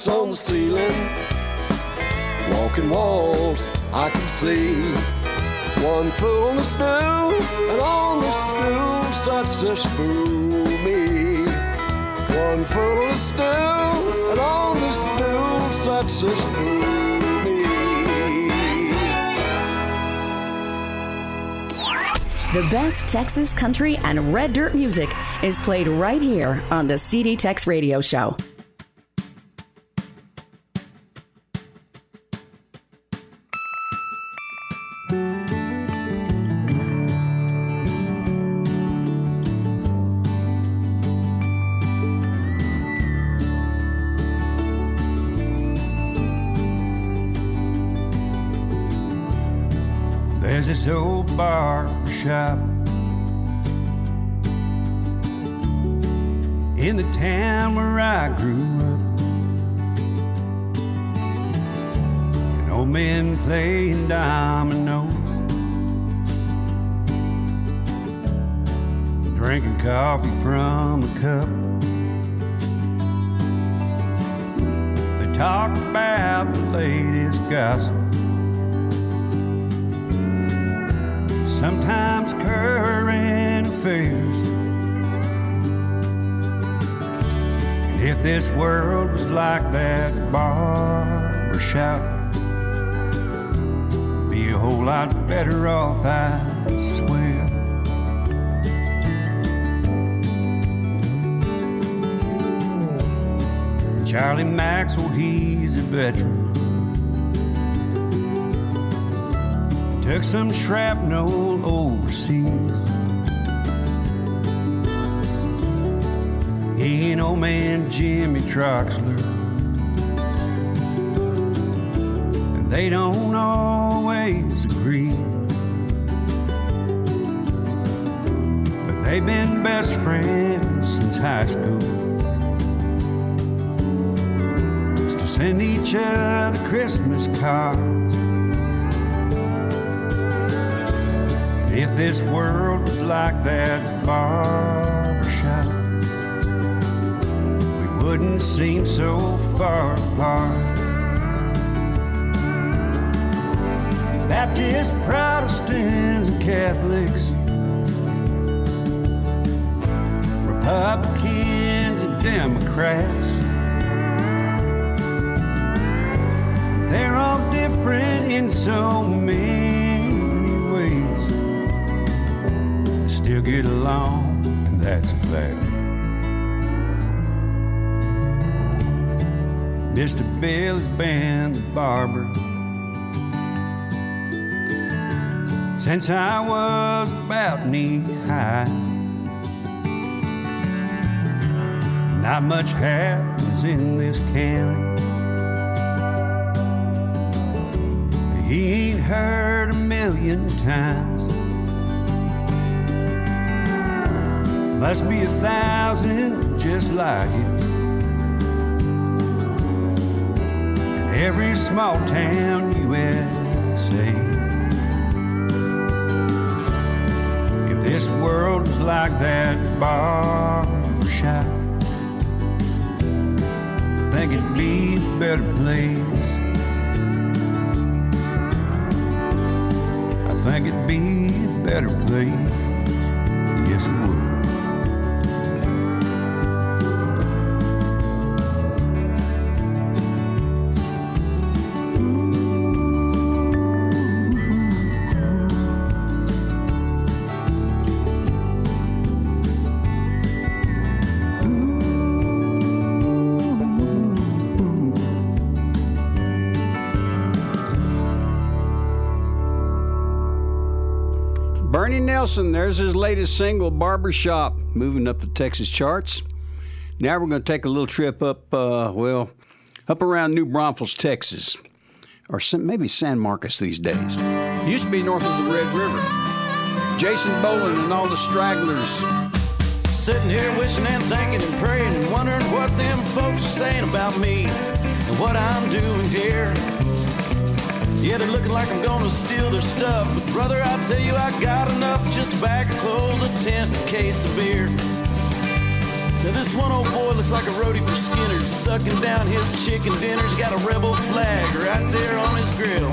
Snakes 0.00 0.18
on 0.18 0.30
the 0.30 0.36
ceiling, 0.36 1.08
walking 2.52 2.88
walls 2.88 3.68
I 3.92 4.08
can 4.08 4.28
see. 4.30 4.80
One 5.84 6.10
foot 6.12 6.48
on 6.48 6.56
the 6.56 6.62
stool, 6.62 7.34
and 7.70 7.80
on 7.82 8.20
the 8.20 8.30
stool 8.30 9.02
sat 9.12 9.46
this 9.60 9.84
fool 9.96 10.64
me. 10.84 11.44
One 12.34 12.64
foot 12.64 12.98
on 12.98 13.08
the 13.08 13.12
stool, 13.12 14.30
and 14.30 14.40
on 14.40 14.80
the 14.80 14.90
stool 14.90 15.60
sat 15.84 16.04
this 16.04 16.44
fool 16.54 16.80
me. 17.44 17.60
The 22.54 22.66
best 22.70 23.06
Texas 23.06 23.52
country 23.52 23.98
and 23.98 24.32
red 24.32 24.54
dirt 24.54 24.74
music 24.74 25.10
is 25.42 25.60
played 25.60 25.88
right 25.88 26.22
here 26.22 26.64
on 26.70 26.86
the 26.86 26.96
CD 26.96 27.36
Tex 27.36 27.66
Radio 27.66 28.00
Show. 28.00 28.34
Coffee 70.10 70.42
from 70.42 71.04
a 71.04 71.20
cup. 71.20 71.48
They 75.20 75.38
talk 75.38 75.70
about 75.88 76.52
the 76.52 76.60
latest 76.70 77.40
gossip. 77.48 77.94
sometimes 81.46 82.32
current 82.32 83.68
affairs. 83.68 84.38
And 87.90 88.00
if 88.02 88.20
this 88.20 88.50
world 88.52 89.12
was 89.12 89.26
like 89.28 89.62
that 89.70 90.32
barber 90.32 91.60
shop, 91.60 92.00
be 94.28 94.48
a 94.48 94.58
whole 94.58 94.82
lot 94.82 95.28
better 95.28 95.68
off, 95.68 96.04
I 96.04 96.40
swear. 96.80 97.49
Charlie 104.10 104.42
Maxwell, 104.42 105.06
he's 105.10 105.78
a 105.78 105.82
veteran. 105.82 106.52
Took 110.02 110.24
some 110.24 110.50
shrapnel 110.52 111.64
overseas. 111.64 112.88
He 116.76 117.12
and 117.12 117.20
old 117.20 117.38
man 117.38 117.88
Jimmy 117.88 118.40
Troxler. 118.40 119.16
And 122.56 122.68
they 122.68 122.88
don't 122.88 123.36
always 123.36 124.64
agree. 124.64 125.10
But 128.86 129.04
they've 129.04 129.24
been 129.24 129.62
best 129.62 129.94
friends 130.00 130.96
since 130.96 131.16
high 131.16 131.46
school. 131.46 131.99
Send 135.40 135.62
each 135.62 135.94
other 135.94 136.68
Christmas 136.68 137.26
cards. 137.40 138.14
If 141.72 141.96
this 141.96 142.20
world 142.24 142.82
was 142.82 143.00
like 143.00 143.42
that 143.44 144.04
barbershop, 144.04 145.64
we 147.80 148.04
wouldn't 148.04 148.42
seem 148.42 148.84
so 148.84 149.38
far 149.56 149.94
apart. 149.94 150.76
Baptists, 154.28 154.92
Protestants, 155.06 156.28
and 156.28 156.42
Catholics, 156.42 157.30
Republicans, 160.44 162.02
and 162.04 162.22
Democrats. 162.22 163.19
They're 166.90 167.16
all 167.16 167.38
different 167.52 168.32
in 168.32 168.50
so 168.50 169.02
many 169.02 170.12
ways 170.72 171.20
still 173.30 173.40
get 173.40 173.66
along. 173.66 174.44
And 174.66 174.80
that's 174.80 175.12
a 175.12 175.16
fact. 175.30 175.60
Mr. 179.94 180.40
Bill 180.40 180.78
has 180.78 180.86
been 180.98 181.52
the 181.52 181.60
barber 181.74 182.26
since 185.78 186.10
I 186.10 186.40
was 186.40 187.12
about 187.24 187.66
knee 187.66 188.00
high. 188.26 188.64
Not 192.20 192.42
much 192.44 192.72
happens 192.72 193.64
in 193.64 193.96
this 193.96 194.18
county. 194.32 194.79
Ain't 198.62 199.00
heard 199.00 199.70
a 199.70 199.74
million 199.74 200.46
times. 200.64 201.22
Must 204.78 205.08
be 205.08 205.22
a 205.22 205.26
thousand 205.40 206.58
just 206.58 206.92
like 206.92 207.30
it. 207.30 207.64
In 210.98 211.14
every 211.14 211.56
small 211.56 211.94
town 212.06 212.74
USA. 212.82 214.08
If 217.72 217.86
this 217.86 218.10
world 218.20 218.68
was 218.68 218.78
like 218.80 219.12
that 219.20 219.56
shop, 221.08 221.46
I 223.00 224.16
think 224.16 224.34
it'd 224.34 224.52
be 224.54 224.96
a 224.96 225.18
better 225.18 225.50
place. 225.54 226.09
Think 230.50 230.66
it'd 230.66 230.84
be 230.88 231.26
a 231.26 231.58
better 231.62 231.90
place. 232.06 232.28
Yes, 233.70 233.86
it 233.86 234.08
would. 234.08 234.19
Nelson, 262.20 262.52
there's 262.52 262.76
his 262.76 262.94
latest 262.94 263.34
single, 263.38 263.70
Barbershop, 263.70 264.54
moving 264.74 265.08
up 265.08 265.20
the 265.20 265.26
Texas 265.26 265.70
charts. 265.70 266.22
Now 267.00 267.18
we're 267.18 267.26
going 267.26 267.40
to 267.40 267.52
take 267.52 267.64
a 267.64 267.68
little 267.68 267.86
trip 267.86 268.22
up, 268.22 268.52
uh, 268.52 268.92
well, 268.94 269.30
up 269.88 270.02
around 270.02 270.34
New 270.34 270.44
Braunfels, 270.44 270.92
Texas, 270.92 271.56
or 272.28 272.38
some, 272.38 272.66
maybe 272.66 272.88
San 272.88 273.18
Marcos 273.18 273.58
these 273.58 273.78
days. 273.78 274.16
Used 274.66 274.84
to 274.84 274.90
be 274.90 275.02
north 275.02 275.24
of 275.24 275.44
the 275.44 275.50
Red 275.50 275.66
River. 275.72 276.98
Jason 276.98 277.32
Boland 277.40 277.78
and 277.78 277.90
all 277.90 278.06
the 278.06 278.18
stragglers. 278.18 279.02
Sitting 279.88 280.28
here 280.28 280.58
wishing 280.58 280.84
and 280.84 281.02
thinking 281.04 281.40
and 281.40 281.54
praying 281.54 281.94
and 281.94 282.12
wondering 282.12 282.44
what 282.52 282.68
them 282.76 282.98
folks 283.14 283.42
are 283.42 283.70
saying 283.70 283.88
about 283.88 284.18
me 284.18 284.44
and 284.44 285.18
what 285.18 285.36
I'm 285.38 285.70
doing 285.70 286.08
here. 286.10 286.52
Yeah, 288.02 288.16
they're 288.16 288.30
looking 288.32 288.50
like 288.50 288.70
I'm 288.72 288.82
gonna 288.82 289.10
steal 289.10 289.50
their 289.50 289.60
stuff. 289.60 290.08
But 290.14 290.32
brother, 290.32 290.62
I 290.62 290.82
tell 290.88 290.98
you, 290.98 291.14
I 291.14 291.38
got 291.38 291.70
enough 291.72 292.02
just 292.14 292.32
to 292.32 292.40
back 292.40 292.72
a 292.72 292.76
clothes, 292.78 293.20
a 293.20 293.44
tent, 293.44 293.76
a 293.76 293.88
case 293.90 294.24
of 294.24 294.34
beer. 294.36 294.68
Now 296.24 296.32
this 296.32 296.48
one 296.54 296.72
old 296.72 296.88
boy 296.92 297.12
looks 297.12 297.30
like 297.30 297.44
a 297.44 297.54
roadie 297.60 297.84
for 297.84 297.96
Skynyrd, 298.00 298.46
sucking 298.46 298.98
down 299.02 299.26
his 299.26 299.44
chicken 299.66 299.92
dinners. 300.00 300.34
Got 300.38 300.52
a 300.52 300.66
rebel 300.66 300.94
flag 301.12 301.44
right 301.56 301.92
there 301.92 302.18
on 302.18 302.36
his 302.36 302.50
grill. 302.56 302.90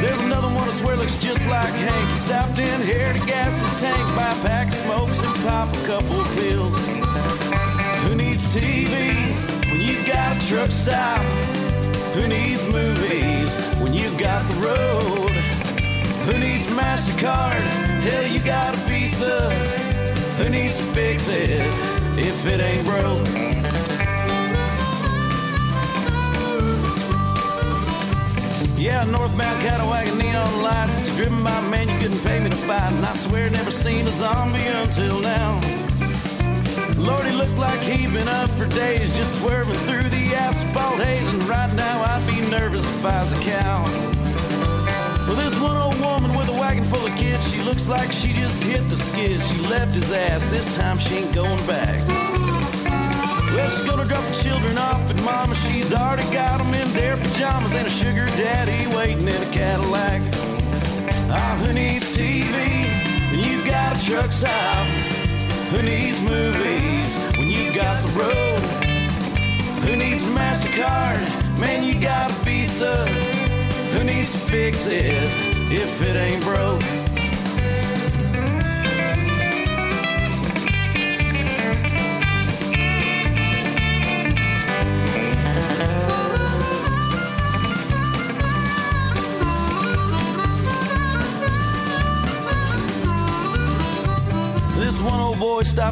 There's 0.00 0.20
another 0.20 0.48
one 0.54 0.68
I 0.68 0.72
swear 0.72 0.96
looks 0.96 1.18
just 1.18 1.44
like 1.46 1.74
Hank. 1.74 2.08
He 2.08 2.18
stopped 2.20 2.58
in 2.60 2.80
here 2.82 3.12
to 3.12 3.18
gas 3.26 3.50
his 3.58 3.80
tank, 3.80 3.98
buy 4.14 4.30
a 4.30 4.46
pack 4.46 4.68
of 4.68 4.74
smokes 4.74 5.18
and 5.24 5.34
pop 5.42 5.74
a 5.74 5.86
couple 5.86 6.20
of 6.20 6.28
pills. 6.36 6.86
Who 8.06 8.14
needs 8.14 8.46
TV 8.54 9.10
when 9.70 9.80
you 9.80 10.06
got 10.06 10.36
a 10.36 10.46
truck 10.46 10.70
stop? 10.70 11.59
Who 12.14 12.26
needs 12.26 12.64
movies 12.66 13.56
when 13.80 13.94
you 13.94 14.10
got 14.18 14.42
the 14.50 14.54
road? 14.66 15.30
Who 16.26 16.38
needs 16.38 16.68
MasterCard? 16.70 17.60
Hell, 18.02 18.26
you 18.26 18.40
got 18.40 18.74
a 18.74 18.76
Visa. 18.78 19.48
Who 20.38 20.48
needs 20.48 20.76
to 20.76 20.82
fix 20.82 21.28
it 21.28 21.60
if 22.18 22.46
it 22.46 22.60
ain't 22.60 22.84
broke? 22.84 23.26
Yeah, 28.76 29.04
northbound 29.04 29.60
cattle 29.62 29.88
wagon, 29.88 30.18
neon 30.18 30.62
lights. 30.62 30.98
It's 30.98 31.14
driven 31.14 31.44
by 31.44 31.56
a 31.58 31.70
man 31.70 31.88
you 31.88 31.98
couldn't 31.98 32.24
pay 32.24 32.40
me 32.40 32.50
to 32.50 32.56
fight. 32.56 32.92
And 32.92 33.06
I 33.06 33.14
swear, 33.14 33.50
never 33.50 33.70
seen 33.70 34.06
a 34.06 34.12
zombie 34.12 34.66
until 34.66 35.20
now. 35.20 35.79
Lord, 37.00 37.24
he 37.24 37.32
looked 37.32 37.56
like 37.56 37.80
he'd 37.80 38.12
been 38.12 38.28
up 38.28 38.50
for 38.50 38.66
days, 38.66 39.14
just 39.16 39.38
swerving 39.40 39.74
through 39.86 40.08
the 40.10 40.34
asphalt 40.34 41.02
haze. 41.02 41.32
And 41.32 41.42
right 41.44 41.72
now, 41.74 42.02
I'd 42.02 42.26
be 42.26 42.40
nervous 42.50 42.84
if 42.84 43.04
I 43.04 43.22
was 43.22 43.32
a 43.32 43.40
cow. 43.42 43.84
Well, 45.26 45.36
this 45.36 45.58
one 45.60 45.76
old 45.76 45.98
woman 46.00 46.36
with 46.36 46.48
a 46.48 46.52
wagon 46.52 46.84
full 46.84 47.06
of 47.06 47.16
kids, 47.16 47.42
she 47.50 47.60
looks 47.62 47.88
like 47.88 48.12
she 48.12 48.32
just 48.32 48.62
hit 48.62 48.88
the 48.88 48.96
skids. 48.96 49.46
She 49.50 49.58
left 49.68 49.94
his 49.94 50.12
ass, 50.12 50.44
this 50.50 50.76
time 50.76 50.98
she 50.98 51.16
ain't 51.16 51.34
going 51.34 51.66
back. 51.66 52.00
Well, 53.54 53.70
she's 53.70 53.84
gonna 53.84 54.04
drop 54.04 54.24
the 54.24 54.42
children 54.42 54.78
off 54.78 55.10
at 55.10 55.22
mama. 55.22 55.54
She's 55.54 55.92
already 55.92 56.30
got 56.32 56.58
them 56.58 56.72
in 56.74 56.92
their 56.92 57.16
pajamas 57.16 57.74
and 57.74 57.86
a 57.86 57.90
sugar 57.90 58.26
daddy 58.36 58.86
waiting 58.94 59.26
in 59.26 59.42
a 59.42 59.50
Cadillac. 59.52 60.22
Ah, 61.32 61.62
who 61.64 61.72
needs 61.72 62.16
TV 62.16 62.80
you 63.32 63.64
got 63.64 63.96
a 63.96 64.04
truck 64.04 64.32
stop? 64.32 65.19
Who 65.70 65.82
needs 65.82 66.20
movies 66.22 67.16
when 67.38 67.46
you 67.46 67.72
got 67.72 68.02
the 68.02 68.08
road? 68.18 68.58
Who 69.84 69.94
needs 69.94 70.26
a 70.26 70.32
MasterCard? 70.32 71.60
Man, 71.60 71.84
you 71.84 71.94
got 72.00 72.28
a 72.28 72.34
Visa. 72.42 73.06
Who 73.06 74.02
needs 74.02 74.32
to 74.32 74.38
fix 74.38 74.88
it 74.88 75.14
if 75.70 76.02
it 76.02 76.16
ain't 76.16 76.42
broke? 76.42 76.99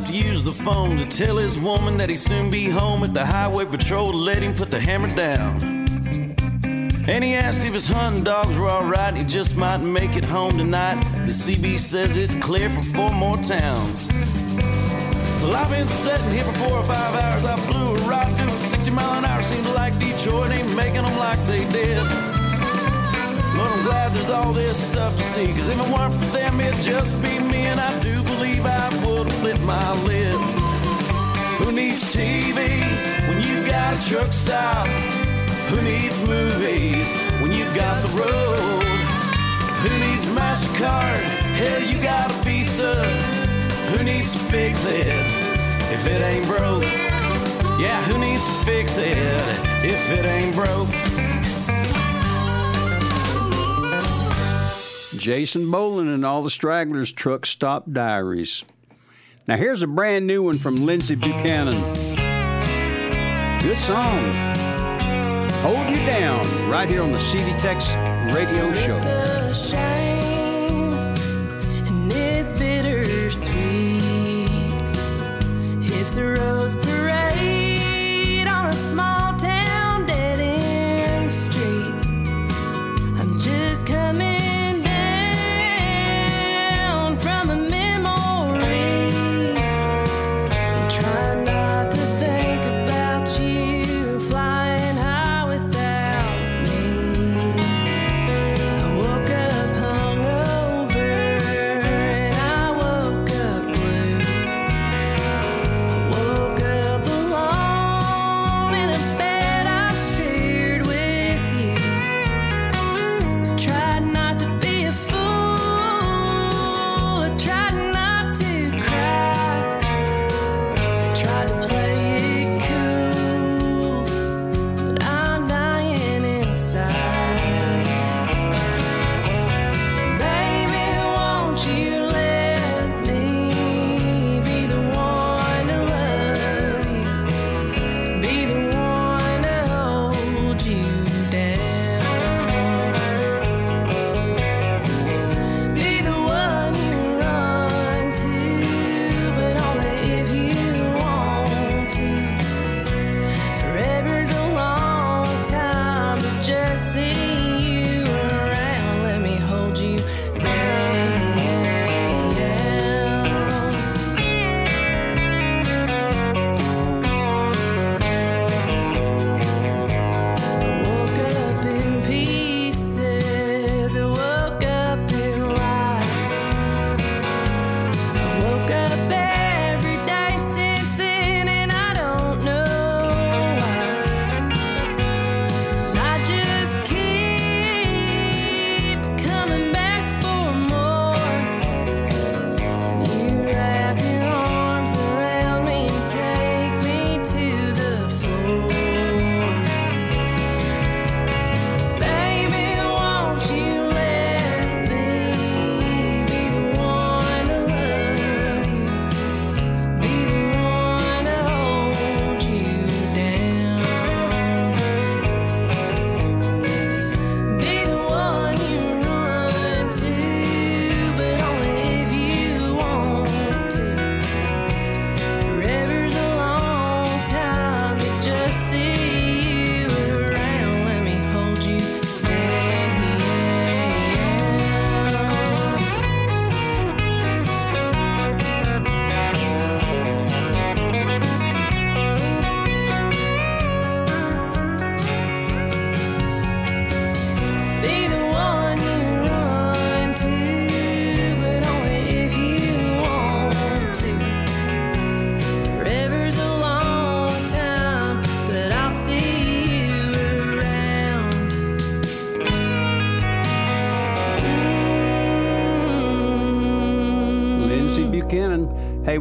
To 0.06 0.12
use 0.12 0.44
the 0.44 0.52
phone 0.52 0.96
to 0.98 1.06
tell 1.06 1.36
his 1.36 1.58
woman 1.58 1.96
that 1.96 2.08
he'd 2.08 2.16
soon 2.16 2.50
be 2.50 2.68
home 2.68 3.02
at 3.02 3.14
the 3.14 3.24
highway 3.24 3.64
patrol 3.64 4.10
to 4.10 4.16
let 4.16 4.42
him 4.42 4.54
put 4.54 4.70
the 4.70 4.78
hammer 4.78 5.08
down. 5.08 5.86
And 7.08 7.24
he 7.24 7.34
asked 7.34 7.64
if 7.64 7.72
his 7.74 7.86
hunting 7.86 8.22
dogs 8.22 8.58
were 8.58 8.68
alright, 8.68 9.16
he 9.16 9.24
just 9.24 9.56
might 9.56 9.78
make 9.78 10.14
it 10.14 10.24
home 10.24 10.52
tonight. 10.52 11.00
The 11.26 11.32
CB 11.32 11.78
says 11.78 12.16
it's 12.16 12.34
clear 12.34 12.70
for 12.70 12.82
four 12.82 13.08
more 13.08 13.36
towns. 13.38 14.06
Well, 15.42 15.56
I've 15.56 15.70
been 15.70 15.86
sitting 15.86 16.30
here 16.30 16.44
for 16.44 16.52
four 16.52 16.78
or 16.78 16.84
five 16.84 17.22
hours. 17.22 17.44
I 17.44 17.70
blew 17.70 17.96
a 17.96 18.08
rock 18.08 18.26
doing 18.36 18.58
60 18.58 18.90
mile 18.90 19.18
an 19.18 19.24
hour. 19.24 19.42
Seems 19.42 19.68
like 19.70 19.98
Detroit 19.98 20.50
ain't 20.50 20.76
making 20.76 21.02
them 21.02 21.18
like 21.18 21.38
they 21.46 21.66
did. 21.72 22.37
Glad 23.88 24.12
there's 24.12 24.28
all 24.28 24.52
this 24.52 24.76
stuff 24.90 25.16
to 25.16 25.22
see. 25.32 25.46
Cause 25.46 25.66
if 25.66 25.80
it 25.80 25.88
weren't 25.96 26.12
for 26.12 26.30
them, 26.36 26.60
it'd 26.60 26.84
just 26.84 27.14
be 27.22 27.38
me. 27.38 27.64
And 27.72 27.80
I 27.80 27.88
do 28.00 28.22
believe 28.22 28.66
I 28.66 28.86
would 29.06 29.32
have 29.32 29.42
lit 29.42 29.58
my 29.62 29.92
lid. 30.04 30.36
Who 31.56 31.72
needs 31.72 32.02
TV 32.14 32.58
when 33.28 33.40
you 33.42 33.66
got 33.66 33.96
a 33.96 34.00
truck 34.06 34.30
stop? 34.30 34.86
Who 35.70 35.80
needs 35.80 36.20
movies 36.28 37.08
when 37.40 37.50
you've 37.50 37.74
got 37.74 37.96
the 38.04 38.12
road? 38.20 38.84
Who 39.82 39.90
needs 40.04 40.26
MasterCard? 40.36 41.22
Hell, 41.56 41.82
you 41.82 41.98
got 42.02 42.30
a 42.30 42.34
Visa. 42.44 42.92
Who 43.90 44.04
needs 44.04 44.30
to 44.32 44.38
fix 44.52 44.84
it 44.86 45.06
if 45.96 46.06
it 46.06 46.20
ain't 46.20 46.46
broke? 46.46 46.84
Yeah, 47.80 48.02
who 48.02 48.18
needs 48.18 48.44
to 48.44 48.52
fix 48.66 48.98
it 48.98 49.16
if 49.82 50.10
it 50.10 50.26
ain't 50.26 50.54
broke? 50.54 51.17
Jason 55.18 55.70
Boland 55.70 56.08
and 56.08 56.24
all 56.24 56.42
the 56.42 56.50
stragglers 56.50 57.12
truck 57.12 57.44
stop 57.44 57.92
diaries. 57.92 58.64
Now 59.46 59.56
here's 59.56 59.82
a 59.82 59.86
brand 59.86 60.26
new 60.26 60.42
one 60.44 60.58
from 60.58 60.78
Lyndsey 60.78 61.20
Buchanan. 61.20 61.78
Good 63.60 63.78
song. 63.78 64.34
Hold 65.62 65.90
You 65.90 66.06
Down, 66.06 66.70
right 66.70 66.88
here 66.88 67.02
on 67.02 67.12
the 67.12 67.20
CD 67.20 67.50
Tex 67.58 67.94
radio 68.34 68.72
show. 68.72 69.37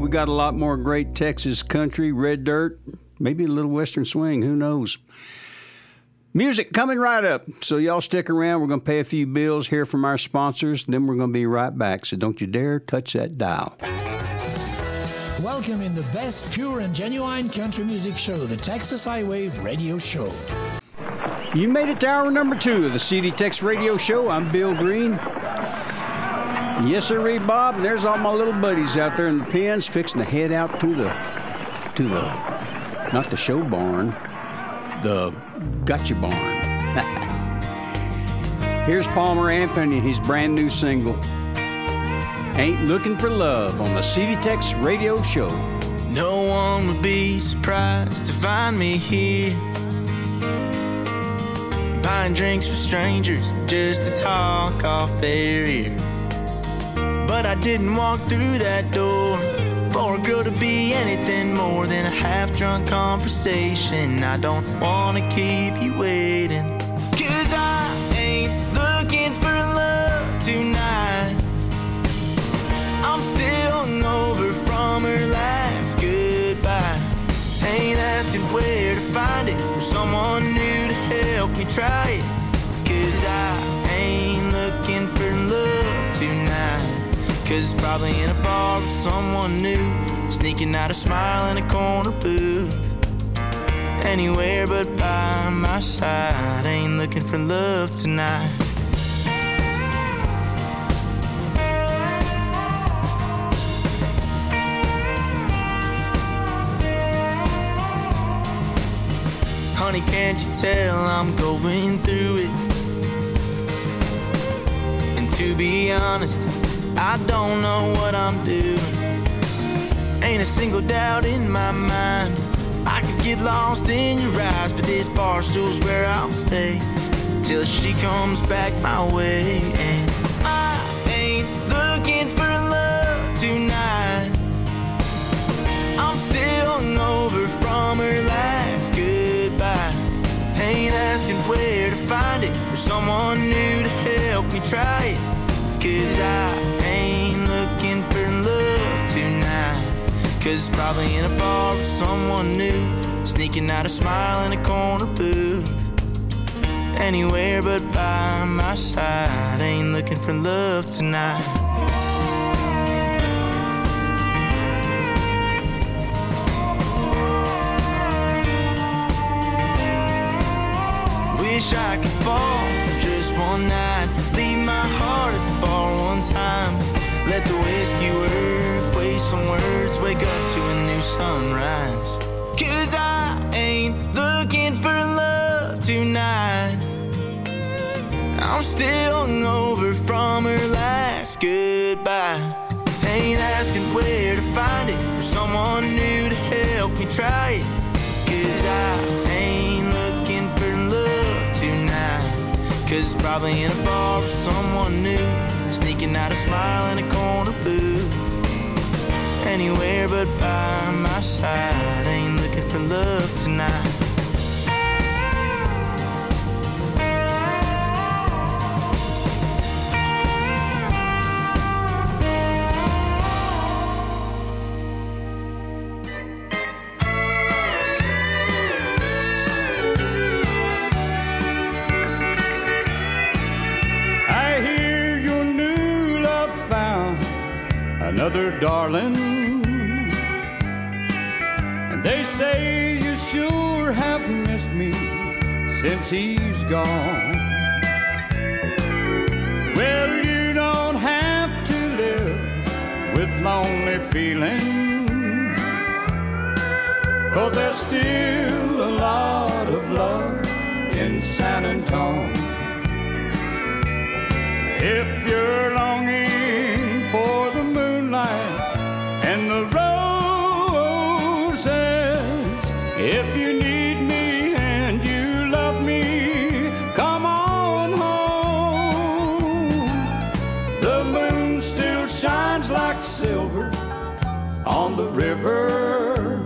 We 0.07 0.11
got 0.11 0.29
a 0.29 0.31
lot 0.31 0.55
more 0.55 0.77
great 0.77 1.13
Texas 1.13 1.61
country, 1.61 2.13
red 2.13 2.45
dirt, 2.45 2.79
maybe 3.19 3.43
a 3.43 3.47
little 3.47 3.71
western 3.71 4.05
swing, 4.05 4.41
who 4.41 4.55
knows. 4.55 4.97
Music 6.33 6.71
coming 6.71 6.97
right 6.97 7.25
up. 7.25 7.43
So 7.59 7.75
y'all 7.75 7.99
stick 7.99 8.29
around. 8.29 8.61
We're 8.61 8.67
going 8.67 8.79
to 8.79 8.85
pay 8.85 9.01
a 9.01 9.03
few 9.03 9.27
bills, 9.27 9.67
hear 9.67 9.85
from 9.85 10.05
our 10.05 10.17
sponsors, 10.17 10.85
then 10.85 11.07
we're 11.07 11.17
going 11.17 11.31
to 11.31 11.33
be 11.33 11.45
right 11.45 11.77
back. 11.77 12.05
So 12.05 12.15
don't 12.15 12.39
you 12.39 12.47
dare 12.47 12.79
touch 12.79 13.11
that 13.13 13.37
dial. 13.37 13.75
Welcome 15.41 15.81
in 15.81 15.93
the 15.93 16.07
best 16.13 16.53
pure 16.53 16.79
and 16.79 16.95
genuine 16.95 17.49
country 17.49 17.83
music 17.83 18.15
show, 18.15 18.37
the 18.37 18.55
Texas 18.55 19.03
Highway 19.03 19.49
Radio 19.59 19.97
Show. 19.97 20.31
You 21.53 21.67
made 21.67 21.89
it 21.89 21.99
to 21.99 22.07
hour 22.07 22.31
number 22.31 22.55
two 22.55 22.85
of 22.85 22.93
the 22.93 22.99
CD 22.99 23.29
Tex 23.29 23.61
Radio 23.61 23.97
Show. 23.97 24.29
I'm 24.29 24.53
Bill 24.53 24.73
Green. 24.73 25.19
Yes, 26.85 27.05
sir, 27.05 27.39
Bob. 27.39 27.75
And 27.75 27.85
there's 27.85 28.05
all 28.05 28.17
my 28.17 28.31
little 28.31 28.53
buddies 28.53 28.97
out 28.97 29.17
there 29.17 29.27
in 29.27 29.39
the 29.39 29.45
pens 29.45 29.87
fixing 29.87 30.19
to 30.19 30.25
head 30.25 30.51
out 30.51 30.79
to 30.79 30.95
the, 30.95 31.09
to 31.95 32.03
the, 32.03 32.21
not 33.11 33.31
the 33.31 33.37
show 33.37 33.63
barn, 33.63 34.09
the 35.01 35.33
gotcha 35.85 36.13
barn. 36.15 36.33
Here's 38.85 39.07
Palmer 39.07 39.49
Anthony, 39.49 39.99
his 39.99 40.19
brand 40.19 40.53
new 40.53 40.69
single, 40.69 41.19
Ain't 42.57 42.85
Looking 42.85 43.17
for 43.17 43.29
Love 43.29 43.81
on 43.81 43.95
the 43.95 44.03
CD 44.03 44.39
Tex 44.41 44.75
Radio 44.75 45.19
Show. 45.23 45.49
No 46.11 46.43
one 46.43 46.87
would 46.87 47.01
be 47.01 47.39
surprised 47.39 48.25
to 48.27 48.31
find 48.31 48.77
me 48.77 48.97
here. 48.97 49.57
Buying 52.03 52.33
drinks 52.33 52.67
for 52.67 52.77
strangers 52.77 53.51
just 53.65 54.03
to 54.03 54.15
talk 54.15 54.83
off 54.83 55.19
their 55.19 55.65
ear. 55.65 56.16
Didn't 57.61 57.95
walk 57.95 58.21
through 58.29 58.59
that 58.59 58.91
door 58.91 59.37
for 59.91 60.15
a 60.15 60.19
girl 60.19 60.43
to 60.43 60.51
be 60.51 60.93
anything 60.93 61.53
more 61.53 61.85
than 61.85 62.05
a 62.05 62.09
half 62.09 62.55
drunk 62.55 62.87
conversation. 62.87 64.23
I 64.23 64.37
don't 64.37 64.65
wanna 64.79 65.27
keep 65.29 65.81
you 65.81 65.97
waiting. 65.97 66.65
Cause 67.11 67.51
I 67.53 67.91
ain't 68.15 68.53
looking 68.73 69.33
for 69.41 69.51
love 69.51 70.43
tonight. 70.43 71.35
I'm 73.03 73.21
still 73.21 73.85
hungover 73.85 74.53
from 74.65 75.03
her 75.03 75.25
last 75.27 75.99
goodbye. 75.99 77.01
Ain't 77.63 77.99
asking 77.99 78.43
where 78.53 78.93
to 78.93 79.01
find 79.11 79.49
it 79.49 79.59
or 79.75 79.81
someone 79.81 80.53
new 80.53 80.87
to 80.87 80.93
help 80.93 81.51
me 81.57 81.65
try 81.65 82.21
it. 82.21 82.25
Cause 82.87 83.25
I 83.25 83.89
ain't 83.91 84.53
looking 84.53 85.07
for 85.15 85.31
love 85.53 86.13
tonight. 86.13 86.86
Cause 87.47 87.71
it's 87.71 87.81
probably 87.81 88.11
in 88.19 88.29
a 88.29 88.33
bar 88.43 88.81
with 88.81 88.89
someone 88.89 89.59
new. 89.59 90.29
Sneaking 90.29 90.75
out 90.75 90.91
a 90.91 90.93
smile 90.93 91.49
in 91.49 91.63
a 91.63 91.69
corner 91.69 92.11
booth. 92.11 92.75
Anywhere 94.03 94.67
but 94.67 94.85
by 94.97 95.47
my 95.49 95.79
side. 95.79 96.65
Ain't 96.65 96.97
looking 96.97 97.23
for 97.23 97.37
love 97.37 97.95
tonight. 97.95 98.51
Honey, 109.75 110.01
can't 110.01 110.45
you 110.45 110.53
tell 110.53 110.97
I'm 110.97 111.33
going 111.37 112.03
through 112.03 112.39
it? 112.39 112.49
And 115.17 115.31
to 115.37 115.55
be 115.55 115.93
honest, 115.93 116.41
I 116.97 117.17
don't 117.27 117.61
know 117.61 117.93
what 117.97 118.15
I'm 118.15 118.43
doing. 118.43 118.79
Ain't 120.23 120.41
a 120.41 120.45
single 120.45 120.81
doubt 120.81 121.25
in 121.25 121.49
my 121.49 121.71
mind. 121.71 122.35
I 122.87 123.01
could 123.01 123.23
get 123.23 123.39
lost 123.41 123.87
in 123.87 124.19
your 124.19 124.41
eyes, 124.41 124.73
but 124.73 124.85
this 124.85 125.07
bar 125.07 125.43
stool's 125.43 125.79
where 125.81 126.07
I'll 126.07 126.33
stay 126.33 126.81
till 127.43 127.65
she 127.65 127.93
comes 127.93 128.41
back 128.41 128.73
my 128.81 129.13
way. 129.13 129.61
And 129.75 130.11
I 130.43 130.81
ain't 131.07 131.47
looking 131.69 132.27
for 132.29 132.47
love 132.47 133.39
tonight. 133.39 134.31
I'm 135.99 136.17
still 136.17 136.79
hungover 136.79 137.47
from 137.61 137.99
her 137.99 138.21
last 138.23 138.95
goodbye. 138.95 139.93
Ain't 140.59 140.93
asking 140.93 141.37
where 141.47 141.89
to 141.89 141.95
find 142.07 142.43
it 142.43 142.57
or 142.73 142.75
someone 142.75 143.41
new 143.41 143.83
to 143.83 143.89
help 143.89 144.51
me 144.51 144.59
try 144.61 145.15
it. 145.15 145.37
Cause 145.79 146.19
I 146.19 146.56
Cause 150.47 150.69
probably 150.69 151.13
in 151.13 151.25
a 151.25 151.37
bar 151.37 151.75
with 151.75 151.85
someone 151.85 152.53
new, 152.53 152.81
sneaking 153.25 153.69
out 153.69 153.85
a 153.85 153.89
smile 153.89 154.45
in 154.45 154.57
a 154.57 154.63
corner 154.63 155.05
booth. 155.05 155.69
Anywhere 157.01 157.61
but 157.61 157.81
by 157.91 158.45
my 158.45 158.75
side, 158.75 159.59
ain't 159.59 159.91
looking 159.91 160.17
for 160.17 160.31
love 160.31 160.89
tonight. 160.89 161.43
Wish 171.41 171.73
I 171.73 171.97
could 172.01 172.23
fall 172.23 172.67
for 172.85 172.99
just 173.01 173.35
one 173.37 173.67
night. 173.67 174.07
Leave 174.33 174.59
my 174.59 174.87
heart 174.99 175.33
at 175.33 175.43
the 175.49 175.61
bar 175.61 175.93
one 175.93 176.21
time. 176.21 176.73
Let 177.27 177.43
the 177.45 177.57
whiskey 177.57 178.11
work, 178.11 178.56
some 179.27 179.49
words, 179.49 179.99
wake 179.99 180.23
up 180.23 180.51
to 180.53 180.61
a 180.61 180.85
new 180.85 181.01
sunrise. 181.01 182.17
Cause 182.57 182.93
I 182.93 183.37
ain't 183.53 184.15
looking 184.15 184.73
for 184.73 184.87
love 184.87 185.81
tonight. 185.81 186.77
I'm 188.39 188.63
still 188.63 189.27
hungover 189.27 189.93
from 189.93 190.45
her 190.45 190.67
last 190.67 191.41
goodbye. 191.41 192.39
Ain't 193.03 193.41
asking 193.41 193.93
where 193.93 194.33
to 194.33 194.41
find 194.53 194.89
it 194.89 195.19
or 195.19 195.21
someone 195.21 195.93
new 195.93 196.29
to 196.29 196.35
help 196.55 196.97
me 196.97 197.05
try 197.07 197.59
it. 197.59 197.65
Cause 198.29 198.63
I 198.63 199.29
ain't 199.29 199.89
looking 199.99 200.47
for 200.55 200.73
love 200.95 201.51
tonight. 201.51 202.87
Cause 202.87 203.13
probably 203.15 203.63
in 203.63 203.71
a 203.71 203.83
bar 203.83 204.21
with 204.21 204.31
someone 204.31 205.03
new, 205.03 205.27
sneaking 205.69 206.15
out 206.15 206.31
a 206.31 206.35
smile 206.37 206.97
in 206.97 207.03
a 207.03 207.13
corner 207.13 207.51
booth. 207.65 207.96
Anywhere 209.59 210.07
but 210.07 210.27
by 210.39 210.91
my 210.91 211.19
side, 211.19 212.05
ain't 212.05 212.39
looking 212.39 212.69
for 212.69 212.77
love 212.77 213.41
tonight. 213.41 213.96
They 242.07 242.23
say 242.23 242.99
you 243.03 243.17
sure 243.17 243.91
have 243.91 244.23
missed 244.29 244.71
me 244.71 244.93
since 245.81 246.09
he's 246.09 246.63
gone. 246.75 247.35
Well, 249.75 250.11
you 250.25 250.53
don't 250.53 250.95
have 250.95 251.51
to 251.71 251.77
live 252.03 252.39
with 253.15 253.31
lonely 253.49 253.99
feelings. 254.13 255.57
Cause 257.33 257.53
there's 257.55 257.79
still 257.89 258.69
a 258.89 258.93
lot 259.07 259.67
of 259.77 259.91
love 259.91 260.47
in 261.03 261.21
San 261.21 261.65
Antonio. 261.65 262.33
If 264.97 265.09
you're 265.27 265.75
longing 265.75 267.11
for 267.11 267.51
the 267.51 267.63
moonlight 267.77 268.61
and 269.29 269.51
the 269.51 269.65
river, 285.17 286.45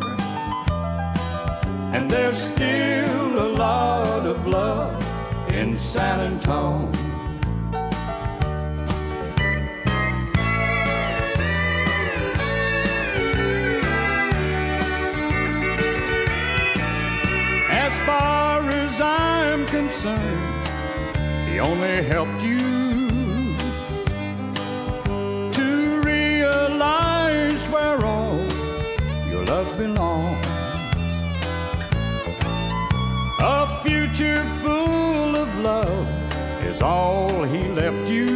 and 1.93 2.09
there's 2.09 2.37
still 2.37 3.47
a 3.47 3.49
lot 3.57 4.25
of 4.25 4.47
love 4.47 5.03
in 5.49 5.77
San 5.77 6.19
Antonio. 6.19 7.00
Helped 22.03 22.41
you 22.41 22.57
to 25.51 26.01
realize 26.03 27.61
where 27.69 28.03
all 28.03 28.39
your 29.29 29.45
love 29.45 29.77
belongs. 29.77 30.45
A 33.39 33.83
future 33.83 34.43
full 34.63 35.35
of 35.35 35.49
love 35.59 36.07
is 36.65 36.81
all 36.81 37.43
he 37.43 37.67
left 37.69 38.09
you. 38.09 38.27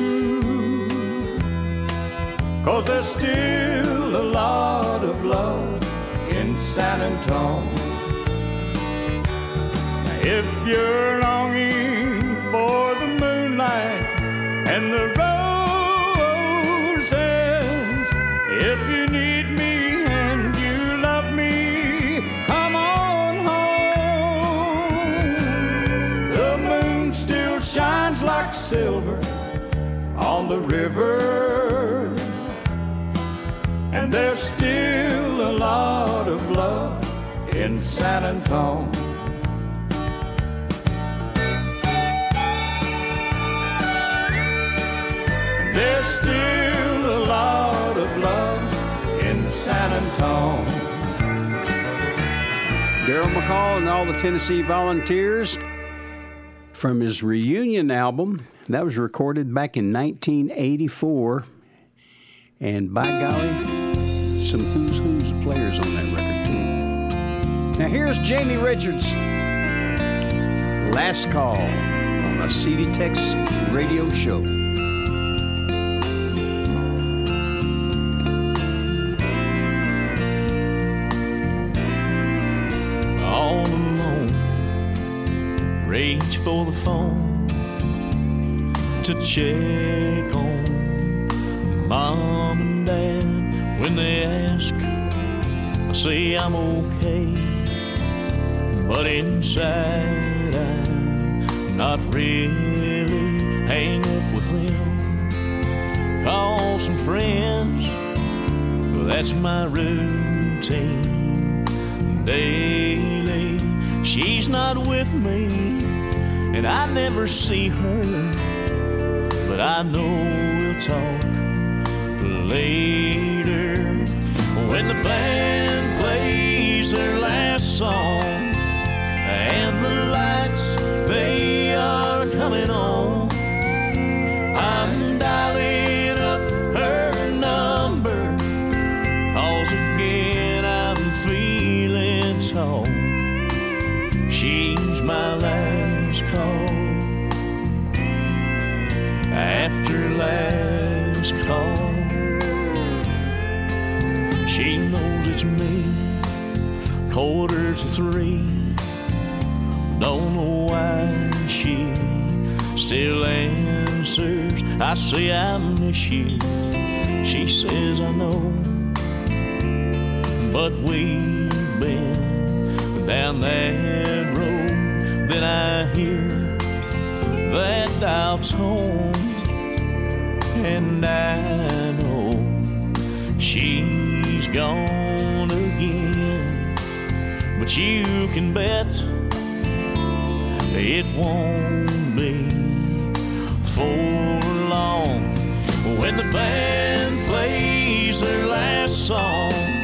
Cause 2.63 2.85
there's 2.85 3.07
still 3.07 4.15
a 4.15 4.25
lot 4.41 5.03
of 5.03 5.25
love 5.25 5.81
in 6.29 6.59
San 6.59 7.01
Antonio. 7.01 7.85
If 10.21 10.45
you're 10.67 11.21
longing 11.21 11.54
and 14.75 14.91
the 14.91 15.07
roses, 15.07 16.35
if 18.69 18.79
you 18.89 19.07
need 19.07 19.47
me 19.49 20.03
and 20.03 20.53
you 20.57 20.97
love 20.97 21.33
me, 21.33 22.45
come 22.45 22.75
on 22.75 23.37
home. 23.49 24.65
The 26.33 26.57
moon 26.57 27.13
still 27.13 27.61
shines 27.61 28.21
like 28.21 28.53
silver 28.53 29.17
on 30.17 30.49
the 30.49 30.59
river, 30.59 32.13
and 33.93 34.13
there's 34.13 34.39
still 34.39 35.51
a 35.51 35.53
lot 35.53 36.27
of 36.27 36.51
love 36.51 37.01
in 37.55 37.81
San 37.81 38.25
Antonio. 38.25 38.84
Darrell 53.15 53.29
McCall 53.29 53.77
and 53.77 53.87
all 53.87 54.03
the 54.03 54.11
Tennessee 54.11 54.61
Volunteers 54.61 55.57
from 56.73 56.99
his 56.99 57.23
reunion 57.23 57.89
album 57.89 58.45
that 58.67 58.83
was 58.83 58.97
recorded 58.97 59.53
back 59.53 59.77
in 59.77 59.93
1984. 59.93 61.45
And 62.59 62.93
by 62.93 63.05
golly, 63.05 63.95
some 64.43 64.59
who's 64.59 64.97
who's 64.97 65.31
players 65.45 65.79
on 65.79 65.95
that 65.95 66.13
record 66.13 66.45
too. 66.45 67.79
Now 67.79 67.87
here's 67.87 68.19
Jamie 68.19 68.57
Richards. 68.57 69.13
Last 70.93 71.31
call 71.31 71.55
on 71.57 72.41
a 72.41 72.49
CD 72.49 72.83
Tex 72.91 73.33
radio 73.71 74.09
show. 74.09 74.64
For 86.55 86.63
the 86.63 86.71
phone 86.71 87.47
to 89.03 89.13
check 89.21 90.33
on 90.33 91.87
mom 91.89 92.61
and 92.61 92.87
dad 92.87 93.25
when 93.81 93.93
they 93.97 94.23
ask. 94.23 94.73
I 94.73 95.91
say 95.91 96.37
I'm 96.37 96.55
okay, 96.55 97.25
but 98.87 99.05
inside 99.05 100.55
I'm 100.55 101.75
not 101.75 101.99
really 102.13 103.65
hang 103.67 103.99
up 104.15 104.25
with 104.35 104.47
them. 104.53 106.23
Call 106.23 106.79
some 106.79 106.97
friends, 106.99 107.85
that's 109.11 109.33
my 109.33 109.65
routine 109.65 111.03
daily. 112.23 113.59
She's 114.05 114.47
not 114.47 114.77
with 114.87 115.11
me, 115.13 115.84
and 116.55 116.65
I 116.65 116.89
never 116.93 117.27
see 117.27 117.67
her, 117.67 118.03
but 119.49 119.59
I 119.59 119.83
know 119.83 120.13
we'll 120.57 120.81
talk 120.81 121.23
later 122.49 123.54
I 164.95 164.97
say 164.97 165.33
I 165.33 165.57
miss 165.57 166.09
you. 166.09 166.39
She 167.25 167.49
says 167.49 167.99
I 167.99 168.13
know, 168.13 168.39
but 170.53 170.71
we've 170.71 171.49
been 171.81 173.05
down 173.05 173.41
that 173.41 174.25
road. 174.37 175.29
Then 175.29 175.43
I 175.43 175.93
hear 175.93 176.57
that 177.51 177.89
dial 177.99 178.37
tone, 178.37 179.11
and 180.63 181.05
I 181.05 181.91
know 181.99 182.31
she's 183.37 184.47
gone 184.47 185.51
again. 185.51 186.73
But 187.59 187.75
you 187.75 188.29
can 188.33 188.53
bet 188.53 188.95
it 190.73 191.05
won't 191.17 192.15
be 192.15 192.47
for 193.75 194.14
when 196.05 196.17
the 196.17 196.23
band 196.25 197.25
plays 197.25 198.21
their 198.21 198.45
last 198.45 199.07
song 199.07 199.74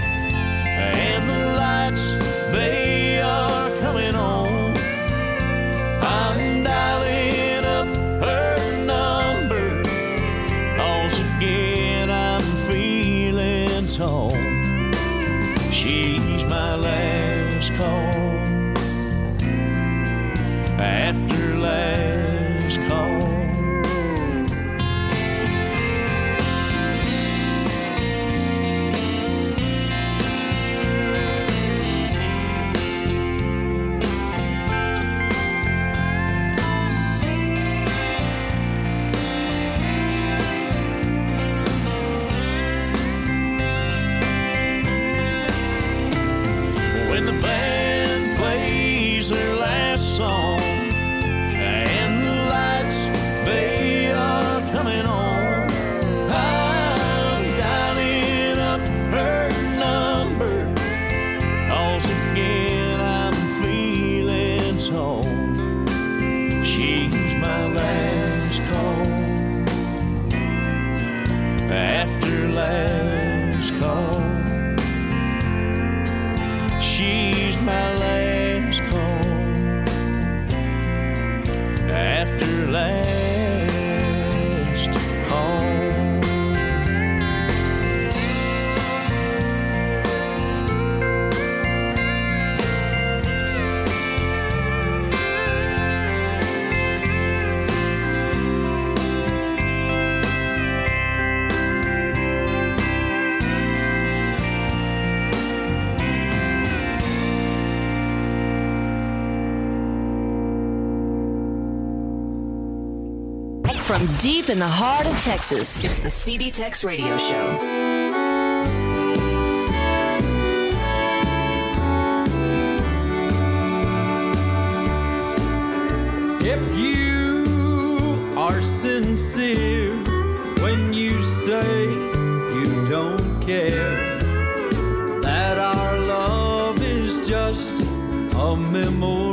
in 114.51 114.59
the 114.59 114.67
heart 114.67 115.05
of 115.05 115.17
Texas, 115.23 115.81
it's 115.81 115.99
the 115.99 116.09
CD 116.09 116.51
Tex 116.51 116.83
Radio 116.83 117.17
Show. 117.17 117.57
If 126.41 126.77
you 126.77 128.33
are 128.37 128.61
sincere 128.61 129.95
when 130.61 130.91
you 130.91 131.23
say 131.45 131.89
you 131.89 132.89
don't 132.89 133.41
care, 133.41 134.19
that 135.21 135.57
our 135.57 135.97
love 135.97 136.81
is 136.83 137.25
just 137.25 137.71
a 138.35 138.55
memory. 138.57 139.30